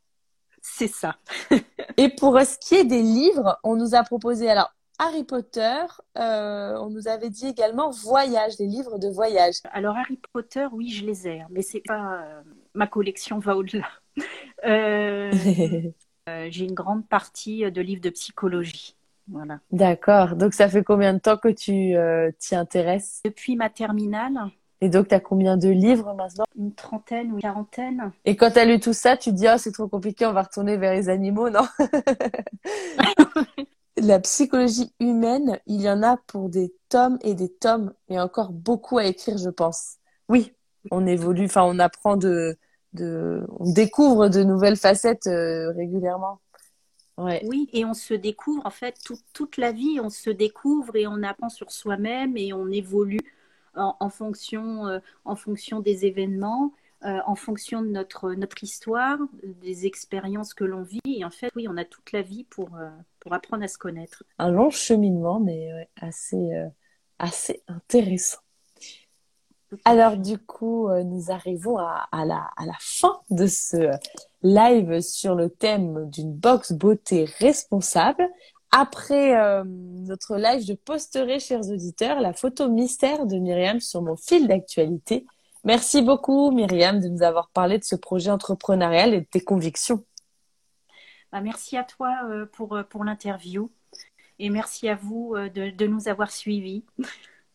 C'est 0.60 0.88
ça. 0.88 1.16
et 1.96 2.08
pour 2.10 2.38
ce 2.40 2.58
qui 2.58 2.74
est 2.74 2.84
des 2.84 3.02
livres, 3.02 3.58
on 3.62 3.76
nous 3.76 3.94
a 3.94 4.02
proposé 4.02 4.50
alors 4.50 4.72
Harry 5.00 5.22
Potter, 5.22 5.84
euh, 6.18 6.76
on 6.80 6.90
nous 6.90 7.06
avait 7.06 7.30
dit 7.30 7.46
également 7.46 7.90
voyage, 7.90 8.56
des 8.56 8.66
livres 8.66 8.98
de 8.98 9.08
voyage. 9.08 9.54
Alors 9.72 9.96
Harry 9.96 10.18
Potter, 10.32 10.66
oui, 10.72 10.90
je 10.90 11.06
les 11.06 11.28
ai, 11.28 11.42
mais 11.50 11.62
c'est 11.62 11.82
pas 11.86 12.22
euh, 12.22 12.42
ma 12.74 12.88
collection 12.88 13.38
va 13.38 13.56
au-delà. 13.56 13.88
Euh, 14.66 15.30
j'ai 16.50 16.64
une 16.64 16.74
grande 16.74 17.06
partie 17.08 17.70
de 17.70 17.80
livres 17.80 18.02
de 18.02 18.10
psychologie. 18.10 18.96
Voilà. 19.28 19.60
D'accord. 19.70 20.34
Donc 20.34 20.52
ça 20.52 20.68
fait 20.68 20.82
combien 20.82 21.14
de 21.14 21.20
temps 21.20 21.36
que 21.36 21.48
tu 21.48 21.94
t'y 22.38 22.54
intéresses? 22.56 23.20
Depuis 23.24 23.54
ma 23.54 23.70
terminale. 23.70 24.50
Et 24.80 24.88
donc, 24.88 25.08
tu 25.08 25.14
as 25.14 25.18
combien 25.18 25.56
de 25.56 25.68
livres 25.68 26.14
maintenant? 26.14 26.44
Une 26.56 26.72
trentaine 26.72 27.32
ou 27.32 27.34
une 27.34 27.40
quarantaine. 27.40 28.12
Et 28.24 28.36
quand 28.36 28.52
tu 28.52 28.60
as 28.60 28.64
lu 28.64 28.78
tout 28.78 28.92
ça, 28.92 29.16
tu 29.16 29.30
te 29.30 29.34
dis, 29.34 29.46
oh, 29.52 29.58
c'est 29.58 29.72
trop 29.72 29.88
compliqué, 29.88 30.24
on 30.24 30.32
va 30.32 30.42
retourner 30.42 30.76
vers 30.76 30.92
les 30.92 31.08
animaux, 31.08 31.50
non? 31.50 31.66
La 34.00 34.20
psychologie 34.20 34.92
humaine, 35.00 35.58
il 35.66 35.80
y 35.80 35.90
en 35.90 36.02
a 36.02 36.16
pour 36.16 36.48
des 36.48 36.74
tomes 36.88 37.18
et 37.22 37.34
des 37.34 37.48
tomes, 37.48 37.92
et 38.08 38.18
encore 38.18 38.52
beaucoup 38.52 38.98
à 38.98 39.04
écrire, 39.04 39.38
je 39.38 39.50
pense. 39.50 39.96
Oui, 40.28 40.52
on 40.90 41.06
évolue, 41.06 41.46
enfin, 41.46 41.62
on 41.64 41.78
apprend 41.78 42.16
de, 42.16 42.56
de, 42.92 43.46
on 43.58 43.72
découvre 43.72 44.28
de 44.28 44.42
nouvelles 44.42 44.76
facettes 44.76 45.26
euh, 45.26 45.72
régulièrement. 45.72 46.40
Ouais. 47.16 47.42
Oui, 47.44 47.68
et 47.72 47.84
on 47.84 47.94
se 47.94 48.14
découvre, 48.14 48.64
en 48.64 48.70
fait, 48.70 48.96
toute 49.32 49.56
la 49.56 49.72
vie, 49.72 49.98
on 50.00 50.10
se 50.10 50.30
découvre 50.30 50.94
et 50.94 51.06
on 51.06 51.22
apprend 51.22 51.48
sur 51.48 51.72
soi-même 51.72 52.36
et 52.36 52.52
on 52.52 52.68
évolue 52.68 53.20
en, 53.74 54.08
fonction, 54.08 54.86
euh, 54.86 54.98
en 55.24 55.36
fonction 55.36 55.80
des 55.80 56.06
événements. 56.06 56.72
Euh, 57.04 57.18
en 57.26 57.36
fonction 57.36 57.80
de 57.80 57.88
notre, 57.88 58.32
notre 58.32 58.64
histoire, 58.64 59.18
des 59.62 59.86
expériences 59.86 60.52
que 60.52 60.64
l'on 60.64 60.82
vit. 60.82 61.00
Et 61.04 61.24
en 61.24 61.30
fait, 61.30 61.50
oui, 61.54 61.68
on 61.68 61.76
a 61.76 61.84
toute 61.84 62.10
la 62.10 62.22
vie 62.22 62.44
pour, 62.44 62.74
euh, 62.74 62.90
pour 63.20 63.32
apprendre 63.32 63.62
à 63.62 63.68
se 63.68 63.78
connaître. 63.78 64.24
Un 64.38 64.50
long 64.50 64.70
cheminement, 64.70 65.38
mais 65.38 65.88
assez, 66.00 66.50
assez 67.18 67.62
intéressant. 67.68 68.38
Alors 69.84 70.16
du 70.16 70.38
coup, 70.38 70.88
nous 71.04 71.30
arrivons 71.30 71.76
à, 71.78 72.08
à, 72.10 72.24
la, 72.24 72.48
à 72.56 72.66
la 72.66 72.76
fin 72.80 73.20
de 73.30 73.46
ce 73.46 73.90
live 74.42 75.00
sur 75.00 75.34
le 75.34 75.50
thème 75.50 76.08
d'une 76.10 76.32
box 76.32 76.72
beauté 76.72 77.26
responsable. 77.38 78.28
Après 78.70 79.36
euh, 79.36 79.64
notre 79.64 80.36
live, 80.36 80.62
je 80.66 80.74
posterai, 80.74 81.40
chers 81.40 81.68
auditeurs, 81.70 82.20
la 82.20 82.32
photo 82.32 82.68
mystère 82.68 83.26
de 83.26 83.38
Myriam 83.38 83.80
sur 83.80 84.02
mon 84.02 84.16
fil 84.16 84.46
d'actualité. 84.46 85.26
Merci 85.64 86.02
beaucoup, 86.02 86.50
Myriam, 86.50 87.00
de 87.00 87.08
nous 87.08 87.22
avoir 87.22 87.50
parlé 87.50 87.78
de 87.78 87.84
ce 87.84 87.96
projet 87.96 88.30
entrepreneurial 88.30 89.14
et 89.14 89.20
de 89.20 89.26
tes 89.26 89.40
convictions. 89.40 90.04
Bah, 91.32 91.40
merci 91.40 91.76
à 91.76 91.84
toi 91.84 92.14
euh, 92.30 92.46
pour, 92.46 92.76
euh, 92.76 92.82
pour 92.82 93.04
l'interview 93.04 93.70
et 94.38 94.50
merci 94.50 94.88
à 94.88 94.94
vous 94.94 95.34
de, 95.36 95.70
de 95.70 95.86
nous 95.88 96.08
avoir 96.08 96.30
suivis. 96.30 96.84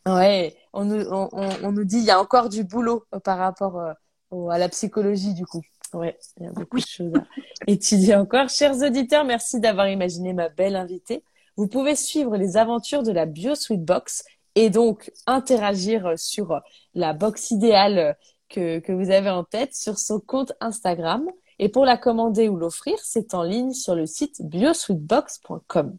Ouais, 0.06 0.54
on 0.74 0.84
nous, 0.84 1.02
on, 1.10 1.28
on, 1.32 1.72
nous 1.72 1.84
dit 1.84 1.96
il 1.96 2.04
y 2.04 2.10
a 2.10 2.20
encore 2.20 2.50
du 2.50 2.62
boulot 2.62 3.06
par 3.24 3.38
rapport 3.38 3.80
à 3.80 4.58
la 4.58 4.68
psychologie 4.68 5.32
du 5.32 5.46
coup. 5.46 5.62
Ouais, 5.94 6.18
il 6.38 6.44
y 6.44 6.46
a 6.46 6.52
beaucoup 6.52 6.78
de 6.78 6.84
choses 6.84 7.14
à 7.14 7.22
étudier 7.68 8.16
encore. 8.16 8.48
Chers 8.48 8.82
auditeurs, 8.82 9.24
merci 9.24 9.60
d'avoir 9.60 9.88
imaginé 9.88 10.32
ma 10.32 10.48
belle 10.48 10.76
invitée. 10.76 11.22
Vous 11.56 11.68
pouvez 11.68 11.94
suivre 11.94 12.36
les 12.36 12.56
aventures 12.56 13.04
de 13.04 13.12
la 13.12 13.26
Bio 13.26 13.54
Box 13.70 14.24
et 14.54 14.70
donc 14.70 15.12
interagir 15.26 16.14
sur 16.16 16.60
la 16.94 17.12
box 17.12 17.50
idéale 17.50 18.16
que, 18.48 18.78
que 18.78 18.92
vous 18.92 19.10
avez 19.10 19.30
en 19.30 19.44
tête 19.44 19.74
sur 19.74 19.98
son 19.98 20.20
compte 20.20 20.52
Instagram. 20.60 21.28
Et 21.58 21.68
pour 21.68 21.84
la 21.84 21.96
commander 21.96 22.48
ou 22.48 22.56
l'offrir, 22.56 22.96
c'est 23.02 23.34
en 23.34 23.42
ligne 23.42 23.72
sur 23.72 23.94
le 23.94 24.06
site 24.06 24.42
biosweetbox.com. 24.42 25.96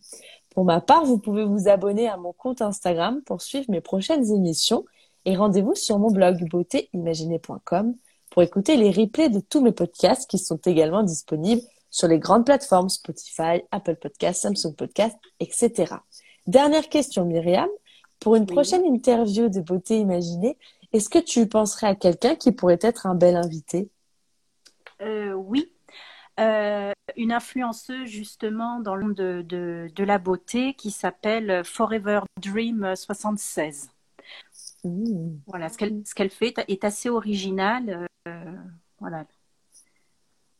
Pour 0.49 0.65
ma 0.65 0.81
part, 0.81 1.05
vous 1.05 1.17
pouvez 1.17 1.43
vous 1.43 1.67
abonner 1.67 2.07
à 2.07 2.17
mon 2.17 2.33
compte 2.33 2.61
Instagram 2.61 3.21
pour 3.25 3.41
suivre 3.41 3.65
mes 3.69 3.81
prochaines 3.81 4.31
émissions 4.31 4.85
et 5.25 5.35
rendez-vous 5.35 5.75
sur 5.75 5.99
mon 5.99 6.11
blog 6.11 6.47
beautéimaginée.com 6.49 7.95
pour 8.29 8.41
écouter 8.41 8.77
les 8.77 8.91
replays 8.91 9.29
de 9.29 9.39
tous 9.39 9.61
mes 9.61 9.71
podcasts 9.71 10.29
qui 10.29 10.37
sont 10.37 10.59
également 10.65 11.03
disponibles 11.03 11.61
sur 11.89 12.07
les 12.07 12.19
grandes 12.19 12.45
plateformes 12.45 12.89
Spotify, 12.89 13.63
Apple 13.71 13.95
Podcasts, 13.95 14.41
Samsung 14.41 14.75
Podcasts, 14.75 15.17
etc. 15.39 15.95
Dernière 16.45 16.89
question, 16.89 17.25
Myriam. 17.25 17.69
Pour 18.19 18.35
une 18.35 18.45
prochaine 18.45 18.85
interview 18.85 19.49
de 19.49 19.61
Beauté 19.61 19.99
Imaginée, 19.99 20.57
est-ce 20.93 21.09
que 21.09 21.19
tu 21.19 21.47
penserais 21.47 21.87
à 21.87 21.95
quelqu'un 21.95 22.35
qui 22.35 22.51
pourrait 22.51 22.79
être 22.81 23.05
un 23.05 23.15
bel 23.15 23.35
invité? 23.35 23.89
Euh, 25.01 25.33
Oui. 25.33 25.71
Euh, 26.37 26.91
une 27.15 27.31
influenceuse 27.31 28.09
justement 28.09 28.81
dans 28.81 28.95
le 28.95 29.05
monde 29.05 29.15
de, 29.15 29.87
de 29.93 30.03
la 30.03 30.17
beauté 30.17 30.73
qui 30.73 30.91
s'appelle 30.91 31.63
Forever 31.63 32.21
Dream 32.41 32.93
76. 32.93 33.89
Voilà, 35.47 35.69
ce 35.69 35.77
qu'elle 35.77 36.01
ce 36.05 36.13
qu'elle 36.13 36.29
fait 36.29 36.53
est 36.67 36.83
assez 36.83 37.09
original. 37.09 38.07
Euh, 38.27 38.53
voilà. 38.99 39.25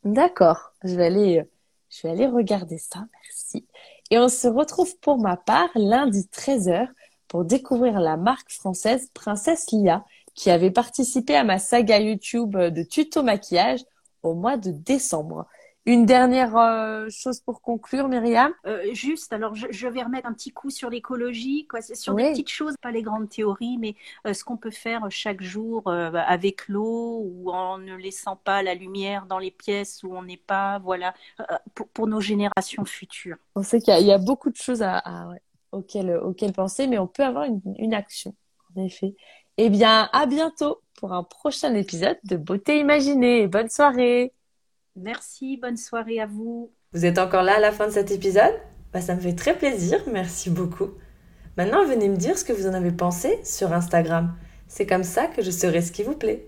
D'accord, 0.03 0.73
je 0.83 0.95
vais 0.95 1.05
aller 1.05 1.43
je 1.89 2.03
vais 2.03 2.13
aller 2.13 2.27
regarder 2.27 2.77
ça. 2.77 3.05
Merci. 3.23 3.65
Et 4.11 4.17
on 4.17 4.29
se 4.29 4.47
retrouve 4.47 4.97
pour 4.99 5.17
ma 5.17 5.37
part 5.37 5.69
lundi 5.75 6.27
13h 6.31 6.87
pour 7.35 7.43
découvrir 7.43 7.99
la 7.99 8.15
marque 8.15 8.49
française 8.49 9.09
Princesse 9.13 9.69
Lia 9.73 10.05
qui 10.35 10.49
avait 10.51 10.71
participé 10.71 11.35
à 11.35 11.43
ma 11.43 11.59
saga 11.59 11.99
YouTube 11.99 12.55
de 12.55 12.81
tuto 12.81 13.23
maquillage 13.23 13.81
au 14.23 14.35
mois 14.35 14.55
de 14.55 14.71
décembre. 14.71 15.45
Une 15.85 16.05
dernière 16.05 16.55
euh, 16.55 17.07
chose 17.09 17.41
pour 17.41 17.61
conclure, 17.61 18.07
Myriam? 18.07 18.53
Euh, 18.65 18.85
Juste, 18.93 19.33
alors 19.33 19.53
je, 19.53 19.87
vais 19.89 20.03
remettre 20.03 20.29
un 20.29 20.31
petit 20.31 20.51
coup 20.51 20.69
sur 20.69 20.89
l'écologie, 20.89 21.67
quoi. 21.67 21.81
sur 21.81 22.15
des 22.15 22.31
petites 22.31 22.49
choses, 22.49 22.75
pas 22.81 22.91
les 22.91 23.01
grandes 23.01 23.27
théories, 23.27 23.77
mais 23.79 23.95
euh, 24.25 24.33
ce 24.33 24.45
qu'on 24.45 24.55
peut 24.55 24.71
faire 24.71 25.05
chaque 25.09 25.41
jour 25.41 25.83
avec 25.87 26.69
l'eau 26.69 27.21
ou 27.21 27.51
en 27.51 27.79
ne 27.79 27.95
laissant 27.97 28.37
pas 28.37 28.63
la 28.63 28.75
lumière 28.75 29.25
dans 29.25 29.39
les 29.39 29.51
pièces 29.51 30.03
où 30.03 30.15
on 30.15 30.23
n'est 30.23 30.37
pas, 30.37 30.79
voilà, 30.79 31.13
pour, 31.93 32.07
nos 32.07 32.21
générations 32.21 32.85
futures. 32.85 33.35
On 33.57 33.61
sait 33.61 33.81
qu'il 33.81 34.05
y, 34.05 34.13
a 34.13 34.17
beaucoup 34.19 34.49
de 34.49 34.55
choses 34.55 34.81
à, 34.81 35.03
auxquelles, 35.75 36.53
penser, 36.53 36.87
mais 36.87 36.97
on 36.97 37.07
peut 37.07 37.23
avoir 37.23 37.45
une, 37.45 37.61
une 37.77 37.93
action, 37.93 38.35
en 38.75 38.83
effet. 38.83 39.15
Eh 39.57 39.69
bien, 39.69 40.09
à 40.11 40.25
bientôt 40.25 40.81
pour 40.95 41.13
un 41.13 41.23
prochain 41.23 41.73
épisode 41.75 42.17
de 42.23 42.37
Beauté 42.37 42.79
Imaginée. 42.79 43.47
Bonne 43.47 43.69
soirée 43.69 44.33
Merci, 44.95 45.57
bonne 45.57 45.75
soirée 45.77 46.21
à 46.21 46.25
vous. 46.25 46.71
Vous 46.93 47.05
êtes 47.05 47.19
encore 47.19 47.43
là 47.43 47.57
à 47.57 47.59
la 47.59 47.73
fin 47.73 47.87
de 47.87 47.91
cet 47.91 48.11
épisode? 48.11 48.53
Bah, 48.93 49.01
Ça 49.01 49.13
me 49.13 49.19
fait 49.19 49.35
très 49.35 49.57
plaisir, 49.57 50.01
merci 50.07 50.49
beaucoup. 50.49 50.91
Maintenant, 51.57 51.85
venez 51.85 52.07
me 52.07 52.15
dire 52.15 52.37
ce 52.37 52.45
que 52.45 52.53
vous 52.53 52.67
en 52.67 52.73
avez 52.73 52.91
pensé 52.91 53.39
sur 53.43 53.73
Instagram. 53.73 54.35
C'est 54.67 54.85
comme 54.85 55.03
ça 55.03 55.27
que 55.27 55.41
je 55.41 55.51
saurai 55.51 55.81
ce 55.81 55.91
qui 55.91 56.03
vous 56.03 56.15
plaît. 56.15 56.47